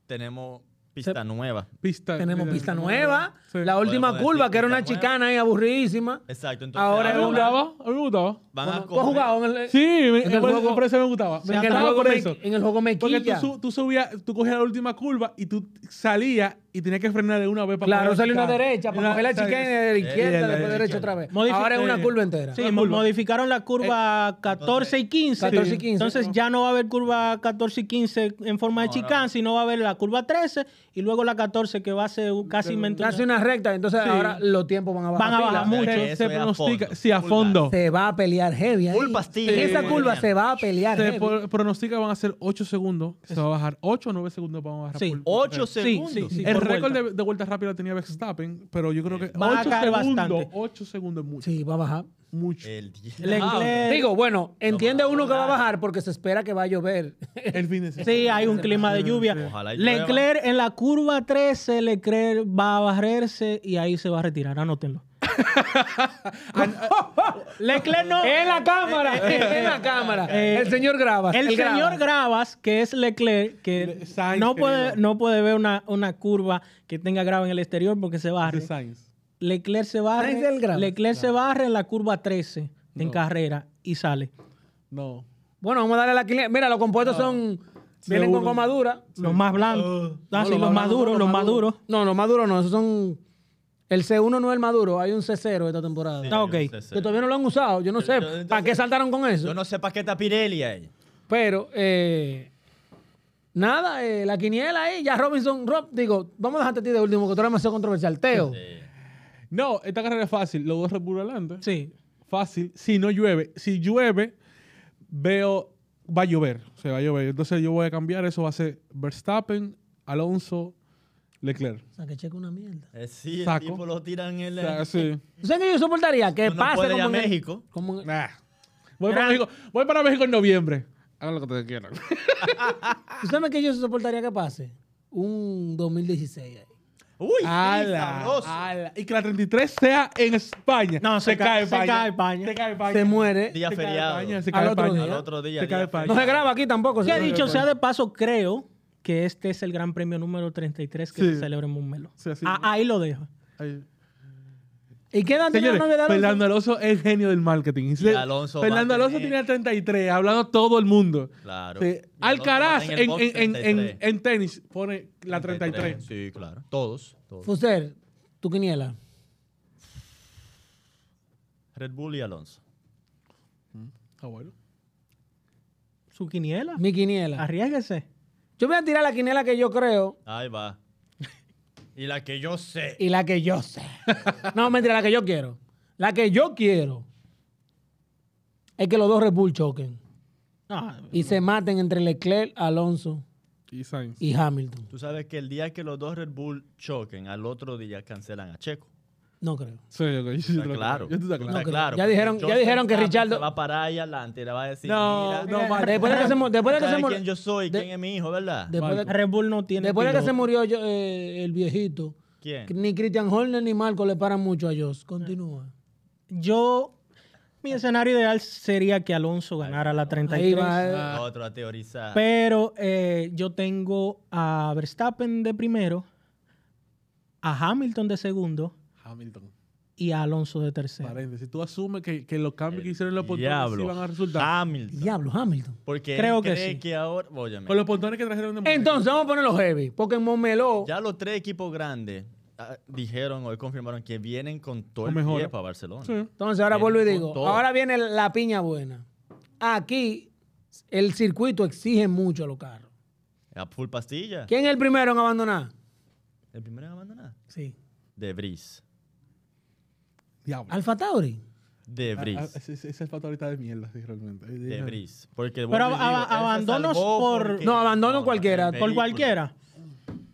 tenemos 0.06 0.62
pista 0.94 1.24
nueva. 1.24 1.66
Pista. 1.82 2.16
Tenemos 2.16 2.48
pista 2.48 2.74
nueva. 2.74 3.34
Sí. 3.52 3.58
La 3.64 3.78
última 3.78 4.16
curva, 4.18 4.44
decir 4.44 4.50
que 4.52 4.58
era 4.58 4.66
una 4.66 4.80
nueva. 4.80 4.86
chicana 4.94 5.26
ahí 5.26 5.36
aburridísima. 5.36 6.22
Exacto. 6.26 6.64
Entonces, 6.64 6.88
Ahora 6.88 7.10
A 7.10 7.12
mí 7.12 7.18
es 7.18 7.22
me 7.22 7.26
gustaba. 7.26 7.60
A 7.60 7.88
mí 7.88 7.94
me 7.94 8.00
gustaba. 8.00 8.32
van 8.54 8.66
Bueno, 8.66 8.70
a 8.72 8.74
¿Tú 8.74 8.80
has 8.80 8.88
coger- 8.88 9.04
jugado 9.04 9.44
en 9.44 9.56
el, 9.60 9.68
Sí, 9.68 9.78
me- 9.78 10.22
en 10.24 10.32
el 10.32 10.40
por, 10.40 10.50
juego- 10.52 10.74
por 10.74 10.84
eso 10.84 10.98
me 10.98 11.04
gustaba. 11.04 11.42
en 11.44 11.64
el 11.64 11.72
juego, 11.72 11.96
por 11.96 12.08
me- 12.08 12.14
eso. 12.16 12.36
en 12.42 12.54
el 12.54 12.60
juego 12.62 12.80
Porque 12.80 12.96
tú, 12.96 13.08
mequilla? 13.10 13.40
su- 13.40 13.58
tú 13.58 13.70
subías, 13.70 14.08
tú 14.24 14.32
cogías 14.32 14.56
la 14.56 14.62
última 14.62 14.94
curva 14.96 15.34
y 15.36 15.44
tú 15.44 15.68
salías 15.90 16.56
y 16.76 16.82
tenía 16.82 16.98
que 16.98 17.10
frenar 17.10 17.40
de 17.40 17.48
una 17.48 17.64
vez 17.64 17.78
para 17.78 17.86
Claro, 17.86 18.16
salió 18.16 18.34
una 18.34 18.46
derecha, 18.46 18.92
para 18.92 19.08
coger 19.10 19.22
la 19.22 19.30
chicane 19.34 19.68
de 19.68 19.92
la 19.92 19.98
izquierda, 19.98 20.48
después 20.48 20.58
derecha 20.72 20.74
izquierda. 20.84 20.98
otra 20.98 21.14
vez. 21.14 21.30
Modifi- 21.32 21.52
Ahora 21.52 21.74
es 21.76 21.80
una 21.80 21.94
eh, 21.96 22.02
curva 22.02 22.22
entera. 22.22 22.54
Sí, 22.54 22.62
mo- 22.70 22.86
modificaron 22.86 23.48
la 23.48 23.60
curva 23.60 24.38
14 24.40 24.98
y 24.98 25.08
15. 25.08 25.40
14 25.46 25.74
y 25.74 25.78
15. 25.78 25.92
Entonces 25.92 26.28
ya 26.32 26.50
no 26.50 26.62
va 26.62 26.68
a 26.68 26.70
haber 26.70 26.88
curva 26.88 27.40
14 27.40 27.80
y 27.80 27.84
15 27.86 28.34
en 28.44 28.58
forma 28.58 28.82
de 28.82 28.88
chicane, 28.90 29.28
sino 29.28 29.54
va 29.54 29.60
a 29.60 29.62
haber 29.64 29.78
la 29.78 29.94
curva 29.94 30.26
13 30.26 30.66
y 30.94 31.02
luego 31.02 31.24
la 31.24 31.34
14 31.34 31.82
que 31.82 31.92
va 31.92 32.04
a 32.04 32.08
ser 32.08 32.32
casi 32.48 32.76
Casi 32.96 33.22
una 33.22 33.38
recta, 33.38 33.74
entonces 33.74 34.00
ahora 34.00 34.38
los 34.40 34.66
tiempos 34.66 34.94
van 34.94 35.06
a 35.06 35.10
bajar. 35.12 35.30
Van 35.30 35.40
a 35.42 35.44
bajar 35.44 35.66
mucho. 35.66 35.90
Se, 35.90 36.16
se 36.16 36.24
a 36.24 36.28
pronostica, 36.28 36.86
fondo. 36.86 36.94
sí, 36.96 37.10
a 37.10 37.22
fondo. 37.22 37.68
Se 37.70 37.90
va 37.90 38.08
a 38.08 38.16
pelear 38.16 38.52
heavy 38.54 38.88
ahí. 38.88 38.96
Full 38.96 39.12
pastilla. 39.12 39.52
En 39.52 39.58
esa 39.60 39.80
Sí. 39.82 39.86
curva 39.86 40.16
se 40.16 40.34
va 40.34 40.52
a 40.52 40.56
pelear 40.56 40.96
Se 40.96 41.04
heavy. 41.04 41.18
pro- 41.18 41.48
pronostica 41.48 41.98
van 41.98 42.10
a 42.10 42.16
ser 42.16 42.34
8 42.38 42.64
segundos. 42.64 43.14
Se 43.24 43.34
va 43.34 43.46
a 43.46 43.48
bajar 43.50 43.78
8 43.80 44.10
o 44.10 44.12
9 44.12 44.30
segundos. 44.30 44.62
Van 44.62 44.74
a 44.74 44.76
bajar 44.82 44.98
Sí. 44.98 45.10
por- 45.10 45.20
8 45.24 45.66
Sí, 45.66 45.82
segundos. 45.82 46.12
sí, 46.12 46.26
sí. 46.30 46.42
el 46.46 46.56
récord 46.66 46.92
vuelta. 46.92 47.10
de, 47.10 47.14
de 47.16 47.22
vuelta 47.22 47.44
rápida 47.44 47.74
tenía 47.74 47.94
Verstappen, 47.94 48.68
pero 48.70 48.92
yo 48.92 49.02
creo 49.02 49.18
que 49.18 49.28
Va 49.38 49.58
a 49.58 49.60
8 49.60 49.70
caer 49.70 49.92
segundos, 49.94 50.28
bastante. 50.28 50.48
8 50.52 50.84
segundos 50.84 51.24
es 51.24 51.30
mucho. 51.30 51.50
Sí, 51.50 51.62
va 51.64 51.74
a 51.74 51.76
bajar. 51.78 52.04
Mucho. 52.32 52.68
El. 52.68 52.92
Leclerc- 52.92 53.90
Digo, 53.90 54.14
bueno, 54.16 54.56
entiende 54.60 55.06
uno 55.06 55.26
que 55.26 55.32
va 55.32 55.44
a 55.44 55.48
bajar 55.48 55.80
porque 55.80 56.00
se 56.02 56.10
espera 56.10 56.42
que 56.44 56.52
va 56.52 56.64
a 56.64 56.66
llover. 56.66 57.14
El 57.36 57.68
fin 57.68 57.82
de 57.84 57.92
semana. 57.92 58.04
Sí, 58.12 58.28
hay 58.28 58.46
un 58.46 58.58
clima 58.58 58.92
de 58.92 59.04
lluvia. 59.04 59.36
Ojalá 59.46 59.74
y 59.74 59.78
Leclerc 59.78 60.40
en 60.44 60.56
la 60.56 60.70
curva 60.70 61.24
13, 61.24 61.80
Leclerc 61.82 62.44
va 62.46 62.76
a 62.78 62.80
barrerse 62.80 63.60
y 63.64 63.76
ahí 63.76 63.96
se 63.96 64.08
va 64.10 64.18
a 64.18 64.22
retirar. 64.22 64.58
Anótenlo. 64.58 65.02
Leclerc 67.58 68.06
no. 68.06 68.24
en 68.24 68.48
la 68.48 68.64
cámara, 68.64 69.28
en 69.58 69.64
la 69.64 69.82
cámara. 69.82 70.26
Eh, 70.30 70.58
el 70.60 70.70
señor 70.70 70.98
Gravas. 70.98 71.34
El, 71.34 71.48
señor 71.48 71.68
Gravas. 71.68 71.98
Gravas, 71.98 72.56
que 72.56 72.82
es 72.82 72.92
Leclerc, 72.92 73.60
que 73.62 74.06
Sainz, 74.06 74.40
no 74.40 74.54
puede, 74.54 74.96
no 74.96 75.18
puede 75.18 75.42
ver 75.42 75.54
una, 75.54 75.82
una 75.86 76.12
curva 76.14 76.62
que 76.86 76.98
tenga 76.98 77.24
grava 77.24 77.46
en 77.46 77.52
el 77.52 77.58
exterior 77.58 77.98
porque 78.00 78.18
se 78.18 78.30
barre. 78.30 78.62
Leclerc 79.38 79.86
se 79.86 80.00
barre. 80.00 80.78
Leclerc 80.78 81.16
se 81.16 81.30
barre 81.30 81.66
en 81.66 81.72
la 81.72 81.84
curva 81.84 82.22
13 82.22 82.70
en 82.96 83.10
carrera 83.10 83.66
y 83.82 83.94
sale. 83.94 84.30
No. 84.90 85.24
Bueno, 85.60 85.82
vamos 85.82 85.96
a 85.96 85.98
darle 85.98 86.14
la 86.14 86.24
quiniela. 86.24 86.48
Mira, 86.48 86.68
los 86.68 86.78
compuestos 86.78 87.16
son. 87.16 87.60
Vienen 88.06 88.30
con 88.30 88.40
Seguro. 88.40 88.50
goma 88.50 88.66
dura. 88.66 89.02
Los 89.16 89.34
más 89.34 89.52
blancos. 89.52 90.12
Ah, 90.30 90.44
sí, 90.44 90.52
No, 90.52 90.58
los 90.58 90.72
más 90.72 90.88
duros, 90.88 91.18
los 91.18 91.28
más 91.28 91.44
duros. 91.44 91.74
No, 91.88 92.04
los 92.04 92.14
más 92.14 92.28
duros 92.28 92.48
no. 92.48 92.60
Esos 92.60 92.70
son. 92.70 93.18
El 93.88 94.02
C1 94.02 94.40
no 94.40 94.50
es 94.50 94.54
el 94.54 94.58
más 94.58 94.72
duro. 94.72 94.98
Hay 94.98 95.12
un 95.12 95.20
C0 95.22 95.66
esta 95.68 95.80
temporada. 95.80 96.22
Sí, 96.22 96.28
Ah, 96.32 96.42
ok. 96.42 96.50
Que 96.50 97.00
todavía 97.00 97.20
no 97.20 97.28
lo 97.28 97.34
han 97.36 97.44
usado. 97.44 97.80
Yo 97.82 97.92
no 97.92 98.00
sé 98.00 98.20
para 98.48 98.62
qué 98.62 98.74
saltaron 98.74 99.10
con 99.10 99.28
eso. 99.28 99.46
Yo 99.46 99.54
no 99.54 99.64
sé 99.64 99.78
para 99.78 99.92
qué 99.92 100.00
está 100.00 100.16
Pirelli 100.16 100.62
ahí. 100.62 100.90
Pero, 101.28 101.68
eh, 101.74 102.50
nada, 103.54 104.04
eh, 104.04 104.26
la 104.26 104.36
quiniela 104.38 104.82
ahí. 104.84 105.02
Ya 105.04 105.16
Robinson, 105.16 105.66
Rob, 105.66 105.88
digo, 105.92 106.30
vamos 106.38 106.56
a 106.56 106.64
dejarte 106.64 106.80
a 106.80 106.82
ti 106.82 106.90
de 106.90 107.00
último, 107.00 107.28
que 107.28 107.34
tú 107.34 107.40
eres 107.40 107.50
demasiado 107.50 107.72
controversial. 107.74 108.18
Teo. 108.18 108.52
No, 109.50 109.80
esta 109.84 110.02
carrera 110.02 110.24
es 110.24 110.30
fácil. 110.30 110.62
Los 110.66 110.78
dos 110.78 110.92
Red 110.92 111.00
Bull 111.00 111.20
adelante. 111.20 111.56
Sí. 111.60 111.92
Fácil. 112.28 112.72
Si 112.74 112.98
no 112.98 113.10
llueve. 113.10 113.52
Si 113.56 113.78
llueve, 113.78 114.34
veo. 115.08 115.72
Va 116.08 116.22
a 116.22 116.24
llover. 116.24 116.60
O 116.76 116.80
sea, 116.80 116.92
va 116.92 116.98
a 116.98 117.00
llover. 117.02 117.28
Entonces 117.28 117.60
yo 117.62 117.72
voy 117.72 117.86
a 117.86 117.90
cambiar. 117.90 118.24
Eso 118.24 118.42
va 118.42 118.48
a 118.50 118.52
ser 118.52 118.80
Verstappen, 118.92 119.76
Alonso, 120.04 120.74
Leclerc. 121.46 121.82
O 121.90 121.94
sea, 121.94 122.06
que 122.06 122.16
checa 122.16 122.36
una 122.36 122.50
mierda. 122.50 122.88
Eh, 122.92 123.06
sí, 123.08 123.38
el 123.40 123.44
Saco. 123.46 123.64
tipo 123.66 123.86
lo 123.86 124.02
tiran 124.02 124.38
en 124.40 124.58
O 124.58 124.60
el. 124.60 124.66
sea, 124.66 124.84
sí. 124.84 125.20
¿Tú 125.40 125.46
sabes 125.46 125.62
que 125.64 125.72
yo 125.72 125.78
soportaría? 125.78 126.34
Que 126.34 126.48
Tú 126.48 126.54
no 126.54 126.58
pase 126.58 126.76
puedes 126.76 126.90
ir 126.96 127.02
como 127.02 127.04
a 127.04 127.08
en 127.08 127.14
el- 127.24 127.30
México. 127.30 127.64
como 127.70 128.00
en- 128.00 128.06
Nah. 128.06 128.28
Voy, 128.98 129.12
para 129.12 129.26
México, 129.28 129.48
voy 129.72 129.84
para 129.86 130.02
México 130.02 130.24
en 130.24 130.30
noviembre. 130.30 130.86
Hagan 131.18 131.34
lo 131.34 131.40
que 131.40 131.44
ustedes 131.44 131.64
quieran. 131.66 131.92
¿Tú 133.20 133.26
sabes 133.28 133.50
que 133.50 133.62
yo 133.62 133.72
soportaría 133.74 134.20
que 134.22 134.32
pase? 134.32 134.72
Un 135.10 135.76
2016 135.76 136.58
ahí. 136.58 136.62
Uy, 137.18 137.30
sí, 137.40 137.46
Ala, 137.46 137.98
sabroso. 137.98 138.48
ala. 138.48 138.92
Y 138.94 139.04
que 139.06 139.14
la 139.14 139.22
33 139.22 139.74
sea 139.80 140.10
en 140.18 140.34
España. 140.34 141.00
No, 141.02 141.18
se 141.18 141.34
cae- 141.36 141.64
se 141.66 141.70
cae 141.86 142.10
España. 142.10 142.46
Se 142.46 142.54
cae 142.54 142.72
España. 142.72 142.92
Se 142.92 143.04
muere. 143.06 143.52
Día 143.52 143.70
Se 143.70 143.76
cae 143.76 143.86
feriado. 143.86 144.20
España, 144.20 144.42
se 144.42 144.50
Al 144.50 144.52
cae 144.52 144.68
otro 144.68 144.84
España. 144.84 145.04
día. 145.04 145.12
Al 145.14 145.18
otro 145.20 145.42
día. 145.42 145.60
Se 145.62 145.68
cae 145.68 145.82
España. 145.84 146.06
No 146.06 146.14
se 146.14 146.26
graba 146.26 146.50
aquí 146.50 146.66
tampoco. 146.66 147.02
Se- 147.02 147.18
dicho 147.20 147.48
sea 147.48 147.64
de 147.64 147.74
paso, 147.76 148.12
creo 148.12 148.68
que 149.06 149.24
este 149.24 149.50
es 149.50 149.62
el 149.62 149.72
gran 149.72 149.94
premio 149.94 150.18
número 150.18 150.50
33 150.52 151.12
que 151.12 151.22
Sí. 151.22 151.28
se 151.34 151.38
celebra 151.38 151.64
en 151.68 151.72
Montmeló. 151.72 152.10
Sí, 152.16 152.30
Ah, 152.44 152.58
ahí 152.72 152.84
lo 152.84 152.98
dejo. 152.98 153.28
Ay. 153.56 153.84
¿Y 155.12 155.22
qué 155.22 155.34
edad 155.36 155.52
tiene 155.52 155.68
Señores, 155.68 155.78
de 155.88 155.94
Alonso? 155.94 156.12
Fernando 156.12 156.44
Alonso 156.44 156.78
es 156.80 156.90
el 156.90 157.00
genio 157.02 157.28
del 157.28 157.40
marketing. 157.40 157.94
Y 158.00 158.08
Alonso 158.08 158.60
Fernando 158.60 158.94
Alonso 158.94 159.18
tenía 159.18 159.46
33, 159.46 160.10
hablando 160.10 160.48
todo 160.48 160.80
el 160.80 160.86
mundo. 160.86 161.30
Claro. 161.42 161.80
Sí. 161.80 162.00
Alcaraz 162.18 162.88
en, 162.90 162.98
en- 162.98 163.10
en- 163.12 163.36
en- 163.36 163.52
33. 163.52 163.96
en 164.00 164.20
tenis 164.22 164.62
pone 164.72 165.08
la 165.22 165.40
33. 165.40 166.04
Sí, 166.04 166.32
claro. 166.34 166.64
Todos. 166.68 167.16
todos. 167.28 167.46
Fuster, 167.46 167.94
tu 168.40 168.50
quiniela. 168.50 168.96
Red 171.76 171.92
Bull 171.92 172.16
y 172.16 172.20
Alonso. 172.22 172.60
Ah, 174.20 174.26
bueno. 174.26 174.50
Su 176.10 176.26
quiniela. 176.26 176.76
Mi 176.78 176.92
quiniela. 176.92 177.40
Arriesguese. 177.42 178.04
Yo 178.58 178.66
voy 178.68 178.76
a 178.76 178.82
tirar 178.84 179.02
la 179.02 179.12
quiniela 179.12 179.44
que 179.44 179.56
yo 179.56 179.70
creo 179.70 180.18
Ahí 180.24 180.48
va. 180.48 180.78
Y 181.94 182.06
la 182.06 182.22
que 182.24 182.40
yo 182.40 182.58
sé. 182.58 182.94
y 182.98 183.08
la 183.08 183.24
que 183.24 183.40
yo 183.42 183.62
sé. 183.62 183.82
No, 184.54 184.68
mentira, 184.70 184.94
la 184.94 185.02
que 185.02 185.10
yo 185.10 185.24
quiero. 185.24 185.56
La 185.96 186.12
que 186.12 186.30
yo 186.30 186.54
quiero 186.54 187.04
es 188.76 188.88
que 188.88 188.98
los 188.98 189.08
dos 189.08 189.22
Red 189.22 189.32
Bull 189.32 189.52
choquen 189.52 189.98
Ah, 190.68 190.98
y 191.12 191.22
se 191.22 191.40
maten 191.40 191.78
entre 191.78 192.00
Leclerc, 192.00 192.52
Alonso 192.56 193.22
Y 193.70 193.84
Sainz. 193.84 194.20
y 194.20 194.34
Hamilton. 194.34 194.86
Tú 194.88 194.98
sabes 194.98 195.26
que 195.26 195.38
el 195.38 195.48
día 195.48 195.72
que 195.72 195.84
los 195.84 195.98
dos 195.98 196.16
Red 196.16 196.30
Bull 196.30 196.64
choquen, 196.76 197.28
al 197.28 197.46
otro 197.46 197.78
día 197.78 198.02
cancelan 198.02 198.50
a 198.50 198.58
Checo. 198.58 198.88
No 199.38 199.54
creo. 199.56 199.78
Sí, 199.88 200.02
yo, 200.04 200.10
yo, 200.10 200.24
yo, 200.24 200.36
Está 200.38 200.52
yo- 200.64 200.72
claro. 200.74 201.08
yo- 201.10 201.18
yo- 201.18 201.26
yo- 201.28 201.34
Está 201.34 201.60
creo. 201.60 201.62
claro. 201.64 201.96
Ya 201.96 202.06
dijeron- 202.06 202.38
ya 202.38 202.56
dijeron 202.56 202.86
que 202.86 202.96
Richardo- 202.96 203.38
va 203.38 203.48
a 203.48 203.54
parar 203.54 203.84
ahí 203.84 203.98
adelante 203.98 204.40
y 204.40 204.44
le 204.46 204.50
va 204.52 204.64
a 204.64 204.68
decir, 204.68 204.90
No, 204.90 205.26
mira, 205.44 205.44
no, 205.44 205.68
Marco. 205.68 205.86
después 205.86 206.12
de 206.14 206.18
que 206.22 206.28
se, 206.28 206.34
mu- 206.34 206.48
después 206.50 206.74
de 206.74 206.78
que 206.80 206.84
se 206.86 206.90
¿sabes 206.90 207.02
murió, 207.02 207.16
quién 207.18 207.24
yo 207.26 207.36
soy? 207.36 207.70
de- 207.70 207.78
¿Quién 207.80 207.90
es 207.92 207.98
mi 207.98 208.16
hijo, 208.16 208.30
verdad? 208.30 208.66
después 208.68 208.96
de, 208.96 209.04
Red 209.04 209.28
Bull 209.28 209.50
no 209.50 209.64
tiene 209.66 209.88
después 209.88 210.06
de 210.10 210.18
que 210.18 210.24
se 210.24 210.32
murió 210.32 210.64
yo- 210.64 210.78
eh, 210.82 211.44
el 211.44 211.52
viejito, 211.52 212.14
¿Quién? 212.40 212.66
ni 212.74 212.94
Christian 212.94 213.28
Horner 213.28 213.62
ni 213.62 213.74
Marco 213.74 214.06
le 214.06 214.16
paran 214.16 214.40
mucho 214.40 214.68
a 214.68 214.72
Joss. 214.76 215.04
Continúa. 215.04 215.68
Yo, 216.30 216.94
mi 217.62 217.72
escenario 217.72 218.18
ideal 218.18 218.40
sería 218.40 219.00
que 219.00 219.14
Alonso 219.14 219.58
ganara 219.58 219.92
la 219.92 220.08
33. 220.08 220.54
Ahí 220.54 220.54
va. 220.54 220.86
eh. 220.86 220.94
Ah. 220.96 221.18
Otro 221.20 221.44
a 221.44 221.52
teorizar. 221.52 222.14
Pero 222.14 222.72
eh, 222.78 223.30
yo 223.34 223.52
tengo 223.52 224.22
a 224.30 224.72
Verstappen 224.74 225.42
de 225.42 225.52
primero, 225.52 226.04
a 227.42 227.68
Hamilton 227.70 228.08
de 228.08 228.16
segundo 228.16 228.74
Hamilton. 229.10 229.50
y 229.98 230.12
Alonso 230.12 230.60
de 230.60 230.72
tercero. 230.72 231.08
Paréntesis. 231.08 231.48
Tú 231.48 231.62
asumes 231.62 232.02
que, 232.02 232.26
que 232.26 232.38
los 232.38 232.52
cambios 232.54 232.82
que 232.82 232.90
hicieron 232.90 233.12
en 233.12 233.16
los 233.16 233.24
pontones 233.24 233.78
sí 233.78 233.82
van 233.86 233.98
a 233.98 234.06
resultar. 234.06 234.42
Hamilton. 234.60 235.00
Diablo, 235.00 235.30
Hamilton. 235.32 235.76
Porque 235.84 236.16
Creo 236.16 236.38
él 236.38 236.42
que 236.44 236.50
cree 236.52 236.72
sí. 236.72 236.78
que 236.78 236.94
ahora... 236.94 237.28
Óyeme. 237.34 237.66
Con 237.66 237.76
los 237.76 237.86
pontones 237.86 238.18
que 238.18 238.26
trajeron 238.26 238.62
de. 238.62 238.74
Entonces 238.74 239.06
vamos 239.06 239.24
a 239.24 239.26
ponerlo 239.28 239.56
heavy, 239.56 239.90
porque 239.90 240.16
en 240.16 240.22
Momeló 240.22 240.84
Ya 240.86 241.00
los 241.00 241.16
tres 241.16 241.36
equipos 241.36 241.72
grandes 241.72 242.26
ah, 242.58 242.76
dijeron 242.86 243.44
hoy 243.46 243.56
confirmaron 243.56 244.02
que 244.02 244.18
vienen 244.18 244.58
con 244.60 244.82
todo 244.82 245.08
el 245.08 245.14
mejora. 245.14 245.44
pie 245.44 245.48
para 245.48 245.62
Barcelona. 245.62 246.04
Sí. 246.04 246.12
Entonces 246.12 246.62
ahora 246.62 246.76
vuelvo 246.76 247.00
y 247.00 247.04
digo, 247.06 247.48
ahora 247.48 247.72
viene 247.72 247.96
la 247.96 248.32
piña 248.32 248.60
buena. 248.60 249.06
Aquí 249.58 250.30
el 250.90 251.14
circuito 251.14 251.64
exige 251.64 252.06
mucho 252.06 252.44
a 252.44 252.46
los 252.46 252.58
carros. 252.58 252.90
A 253.54 253.64
full 253.64 253.88
pastilla. 253.88 254.44
¿Quién 254.44 254.66
es 254.66 254.70
el 254.72 254.76
primero 254.76 255.12
en 255.12 255.18
abandonar? 255.18 255.70
El 256.52 256.62
primero 256.62 256.86
en 256.88 256.92
abandonar. 256.92 257.32
Sí. 257.46 257.74
De 258.14 258.34
Brice. 258.34 258.82
Diablo. 260.46 260.72
Alfa 260.72 260.96
Tauri. 260.96 261.42
De 261.86 262.12
Ah, 262.12 262.16
ah, 262.16 262.20
Brice. 262.22 262.58
ese, 262.72 262.88
es 262.88 263.00
el 263.00 263.06
fatalista 263.08 263.48
de 263.50 263.56
mierda, 263.58 263.88
sí, 263.92 264.00
realmente. 264.00 264.46
De 264.46 264.82
Brice. 264.82 265.28
Porque, 265.36 265.68
Pero 265.68 265.84
ab- 265.84 266.26
abandonos 266.30 266.96
por- 266.96 267.46
porque- 267.48 267.64
No, 267.64 267.78
abandono 267.78 268.20
no, 268.20 268.24
cualquiera, 268.24 268.72
por 268.72 268.92
cualquiera. 268.94 269.54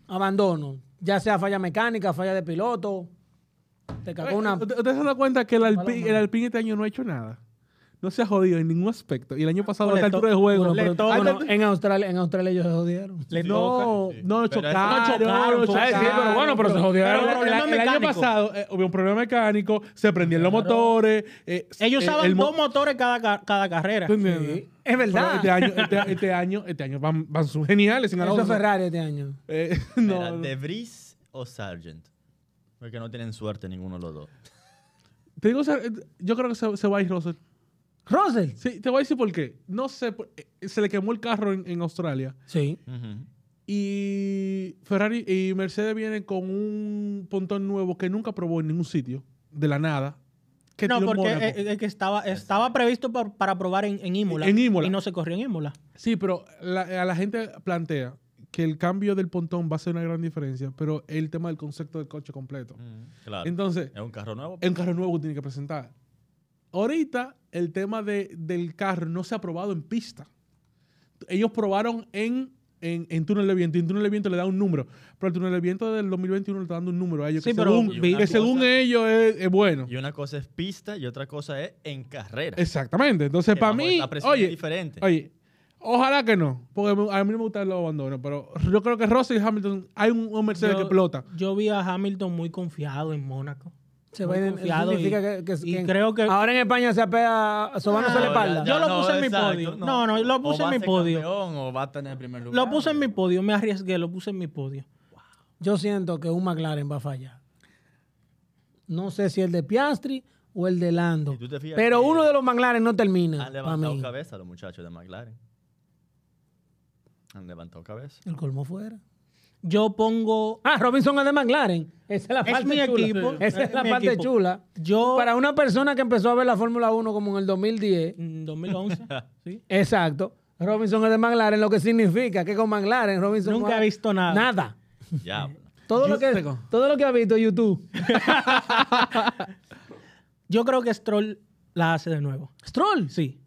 Abandono. 0.06 0.76
Ya 1.00 1.18
sea 1.20 1.38
falla 1.38 1.58
mecánica, 1.58 2.12
falla 2.12 2.32
de 2.34 2.42
piloto. 2.42 3.08
Te 4.04 4.14
cagó 4.14 4.36
una. 4.38 4.54
¿Ustedes 4.54 4.78
¿Ustedes 4.78 4.96
se 4.98 5.04
dan 5.04 5.16
cuenta 5.16 5.44
que 5.44 5.56
el, 5.56 5.62
Alpi- 5.64 6.06
el 6.06 6.14
Alpine 6.16 6.46
este 6.46 6.58
año 6.58 6.76
no 6.76 6.84
ha 6.84 6.88
hecho 6.88 7.04
nada? 7.04 7.38
No 8.03 8.11
se 8.11 8.20
ha 8.20 8.26
jodido 8.26 8.59
en 8.59 8.66
ningún 8.66 8.88
aspecto. 8.88 9.36
Y 9.36 9.44
el 9.44 9.48
año 9.48 9.64
pasado, 9.64 9.94
a 9.94 9.98
to- 10.00 10.05
altura 10.07 10.30
de 10.30 10.34
juego... 10.34 10.64
Bueno, 10.74 10.74
pero- 10.82 10.94
toca. 10.96 11.16
bueno, 11.18 11.38
en 11.46 11.62
Australia, 11.62 12.11
en 12.11 12.16
Australia 12.16 12.50
ellos 12.50 12.66
se 12.66 12.72
jodieron. 12.72 13.24
Le 13.28 13.44
no, 13.44 13.55
toca. 13.55 14.14
sí. 14.16 14.20
no, 14.24 14.46
chocaron, 14.48 14.74
no 14.74 15.07
chocaron, 15.18 15.66
chocaron. 15.66 15.94
Ah, 15.94 16.00
sí, 16.00 16.07
pero 16.20 16.34
bueno, 16.34 16.57
pero 16.57 16.68
se 16.74 16.78
jodieron. 16.80 17.24
Pero 17.24 17.44
el, 17.44 17.88
año 17.88 18.00
pasado 18.00 18.53
eh, 18.57 18.66
hubo 18.70 18.84
un 18.86 18.90
problema 18.90 19.20
mecánico, 19.20 19.82
se 19.94 20.12
prendían 20.12 20.42
los 20.42 20.50
motores. 20.50 21.24
eh, 21.46 21.68
Ellos 21.78 22.03
eh, 22.03 22.07
usaban 22.09 22.26
el 22.26 22.34
mo- 22.34 22.46
dos 22.46 22.57
motores 22.57 22.96
cada, 22.96 23.20
ca- 23.20 23.42
cada 23.46 23.68
carrera. 23.68 24.07
Es 24.07 24.98
verdad. 24.98 25.28
Pero 25.30 25.36
Este 25.36 25.50
año, 25.53 25.66
este, 25.76 26.12
este 26.12 26.32
año, 26.32 26.64
este 26.66 26.82
año 26.82 26.98
van, 26.98 27.24
van 27.32 27.46
sus 27.46 27.64
geniales 27.68 28.11
sin 28.11 28.20
Eso 28.20 28.40
es. 28.40 28.48
Ferrari 28.48 28.84
este 28.84 28.98
año. 28.98 29.32
Eh, 29.46 29.78
no, 29.96 30.28
no. 30.32 30.38
¿De 30.38 30.57
Brice 30.57 31.16
o 31.30 31.46
Sargent? 31.46 32.05
Porque 32.80 32.98
no 32.98 33.09
tienen 33.09 33.32
suerte 33.32 33.68
ninguno 33.68 33.94
de 33.94 34.03
los 34.03 34.12
dos. 34.14 34.28
Te 35.40 35.48
digo, 35.48 35.61
yo 36.18 36.36
creo 36.36 36.48
que 36.48 36.57
se, 36.57 36.76
se 36.76 36.88
va 36.88 36.98
a 36.98 37.03
ir 37.03 37.09
Russell. 37.09 37.34
Russell. 38.07 38.50
Sí, 38.57 38.80
te 38.80 38.90
voy 38.90 38.98
a 38.98 39.00
decir 39.00 39.16
por 39.16 39.30
qué. 39.32 39.57
No 39.66 39.88
sé, 39.88 40.14
eh, 40.36 40.68
se 40.68 40.80
le 40.80 40.88
quemó 40.88 41.12
el 41.12 41.20
carro 41.20 41.53
en, 41.53 41.64
en 41.66 41.80
Australia. 41.82 42.34
Sí. 42.46 42.78
Y 43.66 44.76
Ferrari 44.82 45.24
y 45.26 45.55
Mercedes 45.55 45.94
vienen 45.94 46.24
con 46.24 46.38
un 46.50 47.26
pontón 47.30 47.68
nuevo 47.68 47.96
que 47.96 48.11
nunca 48.11 48.32
probó 48.34 48.61
en 48.61 48.66
ningún 48.68 48.84
sitio, 48.84 49.22
de 49.50 49.68
la 49.68 49.78
nada. 49.78 50.18
que 50.76 50.88
no, 50.88 51.00
porque 51.05 51.55
eh, 51.57 51.76
que 51.76 51.86
estaba, 51.86 52.22
estaba 52.22 52.72
previsto 52.72 53.12
por- 53.12 53.34
para 53.36 53.57
probar 53.57 53.84
en, 53.84 54.00
en 54.05 54.16
Imola. 54.16 54.48
En 54.48 54.59
Imola. 54.59 54.86
Y 54.86 54.90
no 54.90 55.00
se 55.00 55.12
corrió 55.12 55.34
en 55.34 55.42
Imola. 55.42 55.72
Sí, 55.94 56.16
pero 56.16 56.44
la- 56.61 57.03
a 57.03 57.05
la 57.05 57.14
gente 57.14 57.50
plantea 57.62 58.16
que 58.50 58.64
el 58.64 58.78
cambio 58.78 59.14
del 59.14 59.28
pontón 59.28 59.70
va 59.70 59.76
a 59.76 59.78
ser 59.78 59.94
una 59.94 60.03
gran 60.03 60.20
diferencia, 60.20 60.72
pero 60.76 61.05
el 61.07 61.30
tema 61.30 61.48
del 61.48 61.57
concepto 61.57 61.98
del 61.98 62.09
coche 62.09 62.32
completo. 62.32 62.74
Mm, 62.76 63.24
claro. 63.24 63.48
Entonces, 63.48 63.92
es 63.94 64.00
un 64.00 64.11
carro 64.11 64.34
nuevo. 64.34 64.59
es 64.61 64.68
un 64.68 64.74
carro 64.74 64.92
nuevo 64.92 65.12
que 65.14 65.20
tiene 65.20 65.34
que 65.34 65.42
presentar. 65.42 65.92
Ahorita, 66.72 67.36
el 67.50 67.72
tema 67.72 68.02
de- 68.02 68.30
del 68.36 68.74
carro 68.74 69.06
no 69.08 69.24
se 69.24 69.34
ha 69.34 69.40
probado 69.40 69.72
en 69.72 69.82
pista. 69.82 70.26
Ellos 71.28 71.50
probaron 71.52 72.06
en, 72.12 72.50
en, 72.80 73.06
en 73.10 73.24
túnel 73.26 73.46
de 73.46 73.54
viento 73.54 73.78
y 73.78 73.80
en 73.82 73.86
túnel 73.86 74.02
de 74.02 74.10
viento 74.10 74.28
le 74.28 74.36
da 74.36 74.44
un 74.46 74.58
número, 74.58 74.86
pero 75.18 75.28
el 75.28 75.32
túnel 75.34 75.52
de 75.52 75.60
viento 75.60 75.92
del 75.92 76.10
2021 76.10 76.58
le 76.58 76.64
está 76.64 76.74
dando 76.74 76.90
un 76.90 76.98
número 76.98 77.24
a 77.24 77.30
ellos 77.30 77.44
Sí, 77.44 77.50
que, 77.50 77.56
pero 77.56 77.70
según, 78.26 78.62
ellos 78.64 79.06
es, 79.08 79.36
es 79.38 79.48
bueno. 79.50 79.86
Y 79.88 79.96
una 79.96 80.12
cosa 80.12 80.38
es 80.38 80.48
pista 80.48 80.96
y 80.96 81.06
otra 81.06 81.26
cosa 81.26 81.62
es 81.62 81.74
en 81.84 82.02
carrera. 82.04 82.56
Exactamente. 82.60 83.26
Entonces, 83.26 83.54
Que 83.54 83.60
para 83.60 83.72
mí, 83.74 84.00
presión 84.10 84.32
es 84.32 84.38
oye, 84.40 84.48
diferente. 84.48 84.98
oye, 85.04 85.30
ojalá 85.78 86.24
que 86.24 86.36
no, 86.36 86.66
porque 86.72 86.90
a 87.12 87.22
mí 87.24 87.30
no 87.32 87.38
me 87.38 87.44
gusta 87.44 87.64
los 87.64 87.78
abandonos, 87.78 88.18
pero 88.22 88.52
yo 88.72 88.82
creo 88.82 88.96
que 88.98 89.06
Russell 89.06 89.36
y 89.36 89.40
Hamilton, 89.40 89.88
hay 89.94 90.10
un, 90.10 90.26
un 90.32 90.44
Mercedes 90.46 90.72
Yo- 90.72 90.78
que 90.78 90.82
explota. 90.84 91.24
Yo 91.36 91.54
vi 91.54 91.68
a 91.68 91.80
Hamilton 91.80 92.32
muy 92.34 92.50
confiado 92.50 93.12
en 93.14 93.24
Mónaco. 93.24 93.72
Se 94.12 94.26
va 94.26 94.34
a 94.36 94.40
confiado 94.50 94.92
y- 94.92 95.02
que, 95.04 95.42
que- 95.44 95.54
y 95.64 95.74
que- 95.74 95.86
creo 95.86 96.12
que- 96.14 96.22
ahora 96.22 96.52
en 96.52 96.58
España 96.58 96.92
se 96.92 97.00
apea 97.00 97.72
sobándose 97.78 98.14
la 98.16 98.20
No, 98.20 98.26
espalda. 98.26 98.64
ya- 98.64 98.64
Yo 98.74 98.78
lo 98.78 98.88
no, 98.88 99.00
puse 99.00 99.12
en 99.14 99.20
mi 99.22 99.26
exacto, 99.28 99.46
podio. 99.48 99.76
No, 99.76 100.06
no, 100.06 100.22
lo 100.22 100.42
puse 100.42 100.62
O 100.62 100.66
en 100.66 100.66
va 100.66 100.70
mi 100.70 100.76
a 100.76 100.78
ser 100.80 100.86
podio. 100.86 101.18
campeón 101.22 101.56
o 101.56 101.72
va 101.72 101.82
a 101.84 101.92
tener 101.92 102.18
primer 102.18 102.42
lugar. 102.42 102.54
Lo 102.56 102.70
puse 102.70 102.90
en 102.90 102.98
mi 102.98 103.08
podio, 103.08 103.42
me 103.42 103.54
arriesgué, 103.54 103.96
lo 103.96 104.10
puse 104.10 104.28
en 104.30 104.38
mi 104.38 104.48
podio. 104.48 104.84
Yo 105.60 105.78
siento 105.78 106.20
que 106.20 106.28
un 106.28 106.44
McLaren 106.44 106.90
va 106.92 106.96
a 106.96 107.00
fallar. 107.00 107.40
No 108.86 109.10
sé 109.10 109.30
si 109.30 109.40
el 109.40 109.50
de 109.50 109.62
Piastri 109.62 110.24
o 110.52 110.68
el 110.68 110.78
de 110.78 110.92
Lando. 110.92 111.38
Pero 111.74 112.02
uno 112.02 112.22
de 112.24 112.32
los 112.34 112.42
McLaren 112.42 112.82
no 112.84 112.94
termina. 112.94 113.46
Han 113.46 113.52
levantado 113.54 113.94
mí. 113.94 114.02
cabeza 114.02 114.36
los 114.36 114.46
muchachos 114.46 114.84
de 114.84 114.90
McLaren. 114.90 115.34
Han 117.34 117.46
levantado 117.46 117.82
cabeza. 117.82 118.20
El 118.26 118.36
colmo 118.36 118.64
fuera. 118.66 118.98
Yo 119.62 119.94
pongo. 119.94 120.60
Ah, 120.64 120.76
Robinson 120.78 121.16
es 121.20 121.24
de 121.24 121.32
McLaren. 121.32 121.92
Esa 122.08 122.24
es 122.24 122.28
la 122.34 122.40
Es 122.40 122.52
parte 122.52 122.68
mi 122.68 122.76
chula. 122.84 123.02
equipo. 123.04 123.32
Esa 123.40 123.62
es, 123.62 123.68
Es 123.68 123.74
la 123.74 123.84
parte 123.84 124.06
equipo. 124.08 124.22
chula. 124.22 124.60
Yo. 124.74 125.14
Para 125.16 125.36
una 125.36 125.54
persona 125.54 125.94
que 125.94 126.02
empezó 126.02 126.30
a 126.30 126.34
ver 126.34 126.46
la 126.46 126.56
Fórmula 126.56 126.90
1 126.92 127.12
como 127.12 127.32
en 127.32 127.38
el 127.38 127.46
2010. 127.46 128.18
en 128.18 128.44
2011. 128.44 129.02
¿sí? 129.44 129.62
Exacto. 129.68 130.34
Robinson 130.58 131.02
es 131.04 131.10
de 131.10 131.18
McLaren, 131.18 131.60
lo 131.60 131.70
que 131.70 131.80
significa 131.80 132.44
que 132.44 132.54
con 132.54 132.68
McLaren 132.70 133.20
Robinson 133.20 133.54
Nunca 133.54 133.70
no 133.70 133.76
ha- 133.76 133.80
visto 133.80 134.12
nada. 134.12 134.34
Nada. 134.34 134.76
Ya. 135.24 135.48
Todo 135.86 136.08
lo, 136.08 136.18
que, 136.18 136.32
tengo- 136.32 136.58
todo 136.70 136.88
lo 136.88 136.96
que 136.96 137.04
ha 137.04 137.10
visto 137.12 137.36
YouTube. 137.36 137.86
Yo 140.48 140.64
creo 140.64 140.82
que 140.82 140.92
Stroll 140.92 141.38
la 141.74 141.94
hace 141.94 142.10
de 142.10 142.20
nuevo. 142.20 142.52
Stroll. 142.66 143.08
Sí. 143.10 143.40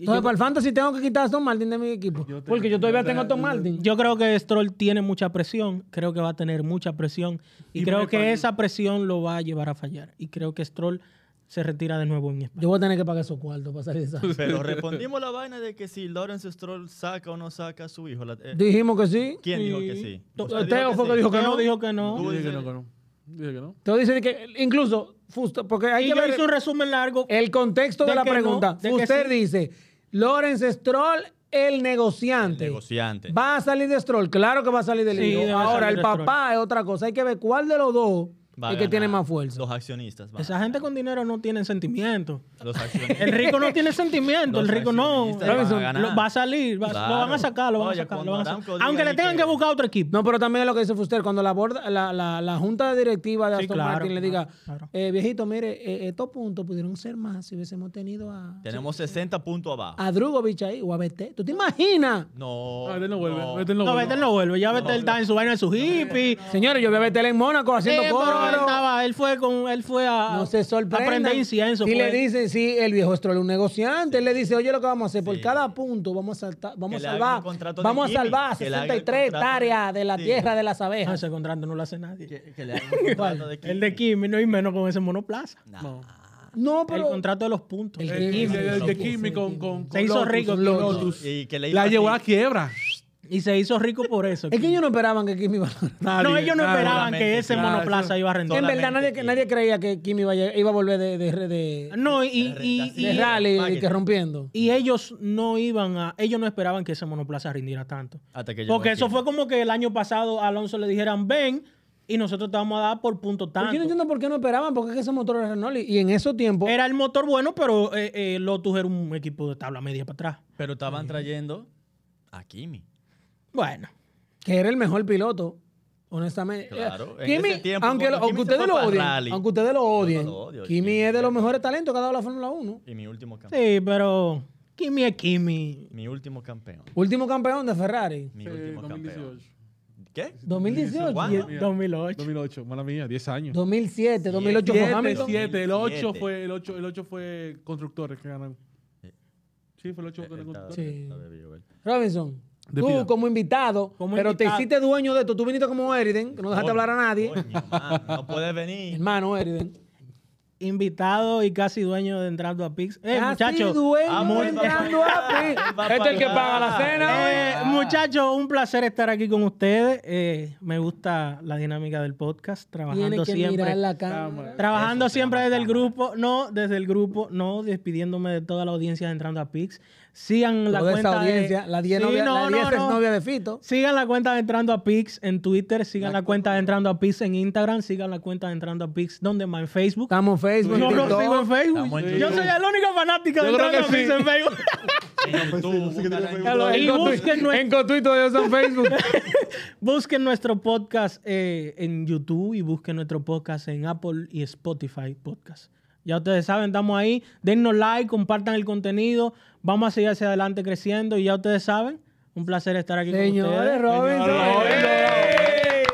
Entonces, 0.00 0.18
yo, 0.18 0.22
para 0.22 0.32
el 0.32 0.38
Fantasy 0.38 0.72
tengo 0.72 0.92
que 0.94 1.00
quitar 1.02 1.22
a 1.22 1.26
Aston 1.26 1.44
Martin 1.44 1.70
de 1.70 1.78
mi 1.78 1.88
equipo. 1.90 2.26
Yo 2.26 2.42
porque 2.42 2.68
yo 2.70 2.80
todavía 2.80 3.04
tengo 3.04 3.20
a 3.20 3.22
Aston 3.22 3.40
Martin. 3.40 3.82
yo 3.82 3.96
creo 3.96 4.16
que 4.16 4.38
Stroll 4.38 4.72
tiene 4.72 5.02
mucha 5.02 5.28
presión. 5.30 5.84
Creo 5.90 6.12
que 6.12 6.20
va 6.20 6.30
a 6.30 6.34
tener 6.34 6.62
mucha 6.62 6.94
presión. 6.94 7.40
Y, 7.72 7.80
Y 7.80 7.84
creo 7.84 8.06
que 8.06 8.32
esa 8.32 8.56
presión 8.56 9.06
lo 9.06 9.22
va 9.22 9.36
a 9.36 9.40
llevar 9.42 9.68
a 9.68 9.74
fallar. 9.74 10.14
Y 10.18 10.28
creo 10.28 10.54
que 10.54 10.64
Stroll 10.64 11.00
se 11.46 11.62
retira 11.64 11.98
de 11.98 12.06
nuevo 12.06 12.30
en 12.30 12.42
España. 12.42 12.60
Yo 12.62 12.68
voy 12.68 12.76
a 12.76 12.80
tener 12.80 12.96
que 12.96 13.04
pagar 13.04 13.22
esos 13.22 13.38
cuartos 13.38 13.72
para 13.74 13.82
salir 13.84 14.08
de 14.08 14.16
esa. 14.16 14.20
Pero 14.36 14.62
respondimos 14.62 15.20
la 15.20 15.30
vaina 15.32 15.58
de 15.60 15.74
que 15.74 15.88
si 15.88 16.08
Lawrence 16.08 16.50
Stroll 16.52 16.88
saca 16.88 17.30
o 17.32 17.36
no 17.36 17.50
saca 17.50 17.84
a 17.86 17.88
su 17.88 18.08
hijo. 18.08 18.24
La- 18.24 18.34
eh, 18.42 18.54
Dijimos 18.56 18.98
que 19.00 19.06
sí. 19.08 19.36
¿Quién 19.42 19.58
dijo 19.60 19.80
que 19.80 19.96
sí? 19.96 20.22
To- 20.36 20.44
¿Usted 20.44 20.68
Teo 20.68 20.94
fue 20.94 21.08
que 21.08 21.16
dijo 21.16 21.30
que 21.30 21.42
no. 21.42 21.56
dijo 21.56 21.78
que 21.78 21.92
no. 21.92 22.14
Tú 22.16 22.30
Dije 22.30 22.42
que 22.44 22.48
dices- 22.50 22.54
no, 22.54 22.64
que 22.64 22.72
no. 22.72 22.84
Dije 23.26 23.52
que 23.52 23.60
no. 23.60 23.74
Te 23.82 23.96
dice 23.98 24.20
que, 24.20 24.46
incluso, 24.58 25.16
Fuster, 25.28 25.64
porque 25.64 25.86
hay 25.86 26.04
Y 26.06 26.08
que 26.08 26.14
yo 26.16 26.20
ver 26.20 26.30
hice 26.30 26.42
un 26.42 26.48
resumen 26.48 26.90
largo. 26.90 27.26
el 27.28 27.50
contexto 27.50 28.04
de, 28.04 28.10
de 28.10 28.16
la 28.16 28.24
que 28.24 28.30
no, 28.30 28.34
pregunta. 28.34 28.78
de 28.80 28.90
Fuster 28.90 29.28
sí. 29.28 29.34
dice, 29.34 29.70
Lawrence 30.12 30.72
Stroll, 30.72 31.20
el 31.50 31.82
negociante. 31.82 32.64
El 32.64 32.70
negociante. 32.70 33.32
¿Va 33.32 33.56
a 33.56 33.60
salir 33.60 33.88
de 33.88 34.00
Stroll? 34.00 34.30
Claro 34.30 34.62
que 34.62 34.70
va 34.70 34.80
a 34.80 34.82
salir 34.84 35.04
del 35.04 35.16
Sí, 35.18 35.32
debe 35.34 35.50
Ahora, 35.52 35.72
salir 35.86 35.88
el 35.90 35.96
de 35.96 36.02
Stroll. 36.02 36.18
papá 36.18 36.52
es 36.52 36.58
otra 36.58 36.84
cosa. 36.84 37.06
Hay 37.06 37.12
que 37.12 37.24
ver 37.24 37.38
cuál 37.38 37.68
de 37.68 37.78
los 37.78 37.92
dos 37.94 38.28
Va 38.62 38.68
a 38.68 38.72
es 38.72 38.78
que 38.78 38.88
tiene 38.88 39.08
más 39.08 39.26
fuerza. 39.26 39.58
Los 39.58 39.70
accionistas. 39.70 40.28
a 40.34 40.40
Esa 40.40 40.60
gente 40.60 40.80
con 40.80 40.94
dinero 40.94 41.24
no 41.24 41.40
tiene 41.40 41.64
sentimiento. 41.64 42.42
ganar. 42.58 42.66
Los 42.66 42.76
accionistas. 42.82 43.20
El 43.20 43.32
rico 43.32 43.58
no 43.58 43.72
tiene 43.72 43.92
sentimiento, 43.92 44.60
el 44.60 44.68
rico 44.68 44.92
no. 44.92 45.36
a 45.40 45.46
Robinson, 45.46 45.82
va 46.18 46.26
a 46.26 46.30
salir, 46.30 46.82
va- 46.82 46.90
Claro. 46.90 47.14
lo 47.14 47.20
van 47.20 47.32
a 47.32 47.38
sacar, 47.38 47.72
lo 47.72 47.78
van 47.80 47.88
Oye, 47.88 48.00
a 48.00 48.04
sacar. 48.04 48.24
lo 48.24 48.32
van 48.32 48.46
a 48.46 48.58
Aunque 48.84 49.04
le 49.04 49.14
tengan 49.14 49.32
que 49.36 49.42
que- 49.42 49.48
buscar 49.48 49.68
otro 49.68 49.86
equipo. 49.86 50.10
No, 50.12 50.22
pero 50.22 50.38
también 50.38 50.62
es 50.62 50.66
lo 50.66 50.74
que 50.74 50.80
dice 50.80 50.94
Fuster, 50.94 51.22
cuando 51.22 51.42
la, 51.42 51.54
borda- 51.54 51.88
la, 51.88 52.12
la, 52.12 52.40
la 52.42 52.58
junta 52.58 52.94
directiva 52.94 53.48
de 53.50 53.56
Sí, 53.56 53.62
Aston 53.62 53.74
claro, 53.76 53.92
Martin 53.92 54.14
le 54.14 54.20
diga, 54.20 54.48
claro, 54.64 54.88
eh, 54.92 55.10
viejito, 55.10 55.46
mire, 55.46 55.70
eh, 55.72 56.08
estos 56.08 56.28
puntos 56.30 56.66
pudieron 56.66 56.96
ser 56.96 57.16
más 57.16 57.46
si 57.46 57.54
hubiésemos 57.54 57.90
tenido 57.92 58.30
a, 58.30 58.60
Tenemos 58.62 58.96
60 58.96 59.42
puntos 59.42 59.72
abajo. 59.72 59.96
a 59.98 60.12
Drugovich 60.12 60.62
ahí 60.62 60.80
o 60.84 60.92
a 60.92 60.96
BT. 60.98 61.32
¿Tú 61.34 61.44
te 61.44 61.52
imaginas? 61.52 62.26
No. 62.36 62.88
Ah, 62.88 62.94
Vettel 62.94 63.10
no 63.10 63.18
vuelve. 63.18 63.38
no. 63.38 63.54
Vettel 63.54 64.20
no 64.20 64.30
vuelve. 64.32 64.60
Ya 64.60 64.72
Vettel 64.72 64.98
está 64.98 65.18
en 65.18 65.26
su 65.26 65.34
vaina, 65.34 65.52
en 65.52 65.58
su 65.58 65.72
hippie. 65.74 66.36
Señores, 66.52 66.82
yo 66.82 66.90
vi 66.90 66.96
a 66.96 67.00
Betel 67.00 67.26
en 67.26 67.36
Mónaco 67.36 67.74
haciendo 67.74 68.02
Eh, 68.02 68.06
pero 68.10 68.49
él, 68.50 68.54
coro. 68.56 68.66
estaba, 68.68 69.04
él 69.04 69.14
fue 69.14 69.36
con, 69.38 69.68
él 69.68 69.82
fue 69.82 70.06
a 70.06 70.30
No 70.36 70.46
se 70.46 70.64
incienso. 71.34 71.84
Fue. 71.84 71.94
le 71.94 72.12
dicen, 72.12 72.48
sí, 72.48 72.76
el 72.78 72.92
viejo 72.92 73.14
Stroll 73.16 73.36
es 73.36 73.40
un 73.40 73.46
negociante, 73.46 74.18
él 74.18 74.24
le 74.24 74.34
dice, 74.34 74.54
oye, 74.56 74.70
lo 74.72 74.80
que 74.80 74.86
vamos 74.86 75.04
a 75.04 75.06
hacer, 75.06 75.24
por 75.24 75.34
Sí. 75.36 75.40
cada 75.40 75.72
punto 75.72 76.12
vamos 76.14 76.36
a 76.38 76.40
saltar, 76.46 76.74
vamos 76.76 77.02
a 77.04 77.10
salvar, 77.10 77.42
vamos 77.82 78.10
a 78.10 78.12
salvar 78.12 78.56
que 78.58 78.70
le 78.70 78.76
hagan 78.76 78.90
el 78.90 78.96
63 78.98 79.30
contrato 79.30 79.40
de- 79.40 79.66
hectáreas 79.66 79.94
de 79.94 80.04
la 80.04 80.16
Sí. 80.18 80.24
tierra 80.24 80.54
de 80.54 80.62
las 80.62 80.80
No, 80.80 80.86
abejas. 80.86 81.14
ese 81.14 81.30
contrato 81.30 81.66
no 81.66 81.74
lo 81.74 81.82
hace 81.82 81.98
nadie. 81.98 82.26
Que, 82.26 82.42
que 82.54 82.64
le 82.64 82.74
hagan 82.74 82.88
un 83.00 83.06
contrato 83.14 83.48
de 83.48 83.58
El 83.62 83.80
de 83.80 83.94
Kimi, 83.94 84.28
no 84.28 84.38
y 84.40 84.46
menos 84.46 84.72
con 84.72 84.88
ese 84.88 85.00
monoplaza. 85.00 85.58
Nah. 85.66 85.82
No. 85.82 86.00
No, 86.52 86.84
El 86.92 87.02
contrato 87.04 87.44
de 87.44 87.48
los 87.48 87.60
puntos. 87.60 88.02
El 88.02 88.10
El, 88.10 88.22
el, 88.24 88.30
Kimi. 88.32 88.56
el 88.56 88.80
de 88.86 88.96
Kimi 88.98 89.32
con, 89.32 89.54
con, 89.56 89.88
Se 89.92 90.02
hizo 90.02 90.24
rico 90.24 90.52
con 90.56 90.64
Lotus. 90.64 91.24
Y 91.24 91.46
que 91.46 91.60
le 91.60 91.72
La 91.72 91.86
llevó 91.86 92.08
a 92.10 92.18
quiebra. 92.18 92.72
Y 93.32 93.42
se 93.42 93.56
hizo 93.56 93.78
rico 93.78 94.02
por 94.10 94.26
eso. 94.26 94.48
es 94.50 94.60
que 94.60 94.66
ellos 94.66 94.80
no 94.80 94.88
esperaban 94.88 95.24
que 95.24 95.36
Kimi 95.36 95.58
iba 95.58 95.68
a 95.68 95.70
Nadie, 96.00 96.28
no, 96.28 96.36
ellos 96.36 96.56
no 96.56 96.64
esperaban 96.68 97.12
que 97.12 97.38
ese 97.38 97.56
monoplaza 97.56 98.18
iba 98.18 98.28
a 98.30 98.34
rendir. 98.34 98.58
En 98.58 98.66
verdad, 98.66 98.90
nadie, 98.90 99.12
Kimi. 99.12 99.26
nadie 99.26 99.46
creía 99.46 99.78
que 99.78 100.00
Kimi 100.02 100.22
iba 100.22 100.32
a, 100.32 100.34
iba 100.56 100.68
a 100.68 100.72
volver 100.72 100.98
de, 100.98 101.16
de, 101.16 101.32
de, 101.48 101.92
No, 101.96 102.24
y, 102.24 102.28
y, 102.28 102.90
Sí, 102.90 103.04
de 103.04 103.12
y- 103.14 103.18
rally 103.18 103.56
paquete. 103.58 103.78
y 103.78 103.80
que 103.80 103.88
rompiendo. 103.88 104.50
y 104.52 104.70
ellos 104.72 105.14
no 105.20 105.58
iban 105.58 105.96
a, 105.96 106.14
ellos 106.18 106.40
no 106.40 106.46
esperaban 106.48 106.82
que 106.82 106.92
ese 106.92 107.06
monoplaza 107.06 107.52
rindiera 107.52 107.84
tanto. 107.86 108.18
Hasta 108.32 108.52
que 108.54 108.64
Porque 108.66 108.90
eso 108.90 109.08
fue 109.08 109.22
como 109.24 109.46
que 109.46 109.62
el 109.62 109.70
año 109.70 109.92
pasado 109.92 110.40
a 110.42 110.48
Alonso 110.48 110.76
le 110.76 110.88
dijeran, 110.88 111.28
ven, 111.28 111.62
y 112.08 112.18
nosotros 112.18 112.50
te 112.50 112.56
vamos 112.56 112.78
a 112.78 112.82
dar 112.82 113.00
por 113.00 113.20
punto 113.20 113.48
tanto. 113.48 113.70
yo 113.72 113.78
no 113.78 113.82
entiendo 113.84 114.08
por 114.08 114.18
qué 114.18 114.28
no 114.28 114.34
esperaban, 114.34 114.74
porque 114.74 114.90
es 114.90 114.94
que 114.96 115.00
ese 115.02 115.12
motor 115.12 115.36
era 115.36 115.50
Renault 115.50 115.76
y, 115.76 115.82
y 115.82 115.98
en 115.98 116.10
esos 116.10 116.36
tiempos... 116.36 116.68
Era 116.68 116.84
el 116.84 116.94
motor 116.94 117.24
bueno, 117.26 117.54
pero 117.54 117.94
eh, 117.96 118.10
eh, 118.12 118.38
Lotus 118.40 118.76
era 118.76 118.88
un 118.88 119.14
equipo 119.14 119.48
de 119.48 119.54
tabla 119.54 119.80
media 119.80 120.04
para 120.04 120.14
atrás. 120.14 120.36
Pero 120.56 120.72
estaban 120.72 121.06
trayendo 121.06 121.68
a 122.32 122.42
Kimi. 122.42 122.82
Bueno, 123.52 123.88
que 124.44 124.56
era 124.56 124.68
el 124.68 124.76
mejor 124.76 125.04
piloto, 125.04 125.58
honestamente. 126.08 126.68
Claro, 126.68 127.20
en 127.20 127.26
Kimi, 127.26 127.48
ese 127.50 127.60
tiempo, 127.60 127.86
aunque, 127.86 128.10
lo- 128.10 128.16
aunque 128.18 128.40
ustedes 128.42 128.66
lo 128.66 128.74
odien, 128.76 129.32
aunque 129.32 129.48
ustedes 129.48 129.74
lo 129.74 129.80
yo 129.80 129.88
no 129.88 129.98
odien, 129.98 130.26
lo 130.26 130.36
odio, 130.36 130.62
Kimi 130.64 130.80
Kimi 130.80 130.98
es 131.00 131.12
de 131.12 131.22
los 131.22 131.32
mejores 131.32 131.60
talentos 131.60 131.92
que 131.92 131.98
ha 131.98 132.00
dado 132.02 132.12
la 132.12 132.22
Fórmula 132.22 132.48
1. 132.50 132.82
Y 132.86 132.94
mi 132.94 133.06
último 133.06 133.38
campeón. 133.38 133.62
sí, 133.62 133.80
pero 133.80 134.42
Kimi 134.76 135.04
es 135.04 135.16
Kimi. 135.16 135.88
Mi 135.90 136.08
último 136.08 136.42
campeón. 136.42 136.82
Último 136.94 137.26
campeón 137.26 137.66
de 137.66 137.74
Ferrari. 137.74 138.30
Mi 138.34 138.44
Sí, 138.44 138.50
último 138.50 138.82
2018. 138.82 139.14
campeón. 139.20 139.40
¿Qué? 140.12 140.34
2018. 140.42 141.12
¿Cuándo? 141.12 141.50
Y- 141.50 141.54
2008. 141.56 142.16
2008, 142.18 142.64
mala 142.64 142.82
mía, 142.82 143.06
10 143.06 143.28
años. 143.28 143.54
2007, 143.54 144.30
2008 144.30 144.72
fue 144.72 144.80
7, 144.80 144.94
Hamilton. 144.94 145.26
7, 145.28 145.62
el 145.64 145.70
8 145.70 145.80
2007. 145.82 146.18
fue, 146.18 146.44
el 146.44 146.50
8, 146.50 146.76
el 146.78 146.84
8 146.84 147.04
fue 147.04 147.56
constructores 147.62 148.18
que 148.20 148.28
ganaron. 148.28 148.56
Sí, 149.80 149.92
fue 149.92 150.02
el 150.02 150.08
8 150.08 150.22
de 150.22 150.26
Él 150.28 150.32
estaba- 150.40 150.64
constructores. 150.66 151.62
Sí. 151.64 151.74
Robinson, 151.84 152.42
tú 152.74 153.06
como 153.06 153.26
invitado, 153.26 153.92
Como 153.98 154.14
pero 154.16 154.30
invitado. 154.30 154.50
te 154.56 154.56
hiciste 154.62 154.80
dueño 154.80 155.14
de 155.14 155.20
esto. 155.20 155.34
Tú 155.36 155.44
viniste 155.44 155.66
como 155.66 155.94
Eriden, 155.94 156.34
que 156.36 156.42
no 156.42 156.50
dejaste 156.50 156.70
Coño, 156.70 156.80
hablar 156.82 156.98
a 156.98 157.02
nadie. 157.08 157.28
coño, 157.30 157.44
hermano, 157.54 158.00
no 158.08 158.26
puedes 158.26 158.54
venir. 158.54 158.94
Hermano 159.00 159.36
Eriden. 159.36 159.72
Invitado 160.62 161.42
y 161.42 161.52
casi 161.52 161.80
dueño 161.80 162.20
de 162.20 162.28
entrando 162.28 162.66
a 162.66 162.74
Pix. 162.74 163.00
Eh, 163.02 163.16
Casi 163.18 163.44
muchachos. 163.54 163.74
dueño 163.74 164.12
amor, 164.12 164.44
entrando 164.46 165.02
a 165.02 165.06
pi. 165.28 165.46
Él 165.46 165.56
va 165.78 165.86
Este 165.86 166.02
es 166.02 166.06
el 166.14 166.18
que 166.18 166.26
paga 166.26 166.60
la 166.60 166.76
cena. 166.76 167.32
Eh, 167.32 167.54
Ah. 167.56 167.64
muchachos, 167.64 168.36
un 168.36 168.46
placer 168.46 168.84
estar 168.84 169.08
aquí 169.08 169.26
con 169.26 169.42
ustedes. 169.42 170.00
Eh, 170.04 170.56
me 170.60 170.78
gusta 170.78 171.40
la 171.42 171.56
dinámica 171.56 172.02
del 172.02 172.14
podcast, 172.14 172.70
trabajando 172.70 173.24
que 173.24 173.32
siempre. 173.32 173.62
mirar 173.64 173.76
la 173.78 173.96
cámara. 173.96 174.54
Trabajando 174.56 175.06
Eso 175.06 175.12
se 175.14 175.18
siempre 175.20 175.40
desde 175.40 175.56
el 175.56 175.66
grupo, 175.66 176.12
no 176.16 176.50
desde 176.52 176.76
el 176.76 176.86
grupo, 176.86 177.28
no 177.30 177.62
despidiéndome 177.62 178.30
de 178.30 178.40
toda 178.42 178.66
la 178.66 178.72
audiencia 178.72 179.06
de 179.06 179.12
entrando 179.14 179.40
a 179.40 179.46
Pix. 179.50 179.80
Sigan 180.12 180.72
la 180.72 180.80
cuenta 180.80 180.98
esa 181.00 181.20
audiencia, 181.20 181.62
de... 181.62 181.68
la 181.68 181.82
10 181.82 182.00
Sí, 182.00 182.04
novia, 182.06 182.24
no, 182.24 182.34
la 182.34 182.50
no, 182.50 182.56
10 182.56 182.72
es 182.72 182.78
no. 182.78 182.90
novia 182.90 183.12
de 183.12 183.20
Fito. 183.20 183.58
Sigan 183.62 183.94
la 183.94 184.06
cuenta 184.06 184.34
de 184.34 184.40
Entrando 184.40 184.72
a 184.72 184.84
Pix 184.84 185.18
en 185.22 185.40
Twitter, 185.40 185.84
sigan 185.84 186.12
la, 186.12 186.22
cuenta 186.22 186.52
de 186.52 186.58
Entrando 186.58 186.90
a 186.90 186.98
Pix 186.98 187.20
en 187.22 187.34
Instagram, 187.34 187.82
sigan 187.82 188.10
la 188.10 188.18
cuenta 188.18 188.48
de 188.48 188.54
Entrando 188.54 188.84
a 188.84 188.92
Pix 188.92 189.18
donde 189.20 189.46
más 189.46 189.62
en 189.62 189.68
Facebook. 189.68 190.04
Estamos 190.04 190.34
en 190.42 190.50
Facebook, 190.50 190.78
Yo 190.78 190.88
TikTok. 190.88 191.20
sigo 191.20 191.40
en 191.40 191.46
Facebook. 191.46 191.84
Estamos 191.84 192.02
en 192.02 192.18
Yo 192.18 192.28
soy 192.30 192.46
el 192.48 192.64
único 192.64 192.94
fanático 192.94 193.42
de 193.42 193.50
Entrando 193.50 193.78
sí. 193.78 193.96
en 193.96 194.24
Facebook. 194.24 194.58
En 195.26 195.34
En 196.74 196.82
Y 196.82 196.90
busquen 196.90 197.42
nuestro- 197.42 198.44
En 198.44 198.50
Facebook. 198.50 198.88
Busquen 199.80 200.24
nuestro 200.24 200.60
podcast 200.60 201.20
eh, 201.24 201.74
en 201.78 202.06
YouTube 202.06 202.54
y 202.54 202.62
busquen 202.62 202.96
nuestro 202.96 203.24
podcast 203.24 203.68
en 203.68 203.86
Apple 203.86 204.26
y 204.30 204.42
Spotify 204.42 205.14
Podcast. 205.14 205.70
Ya 206.04 206.18
ustedes 206.18 206.46
saben, 206.46 206.66
estamos 206.66 206.98
ahí. 206.98 207.22
Dennos 207.42 207.74
like, 207.74 208.08
compartan 208.08 208.54
el 208.54 208.64
contenido. 208.64 209.34
Vamos 209.62 209.88
a 209.88 209.90
seguir 209.90 210.10
hacia 210.10 210.28
adelante 210.28 210.62
creciendo 210.62 211.18
y 211.18 211.24
ya 211.24 211.34
ustedes 211.34 211.62
saben, 211.62 212.00
un 212.34 212.44
placer 212.44 212.76
estar 212.76 212.98
aquí 212.98 213.10
con 213.10 213.20
Señores, 213.20 213.58
ustedes. 213.58 213.80
Robinson. 213.80 214.28
Robinson. 214.28 215.19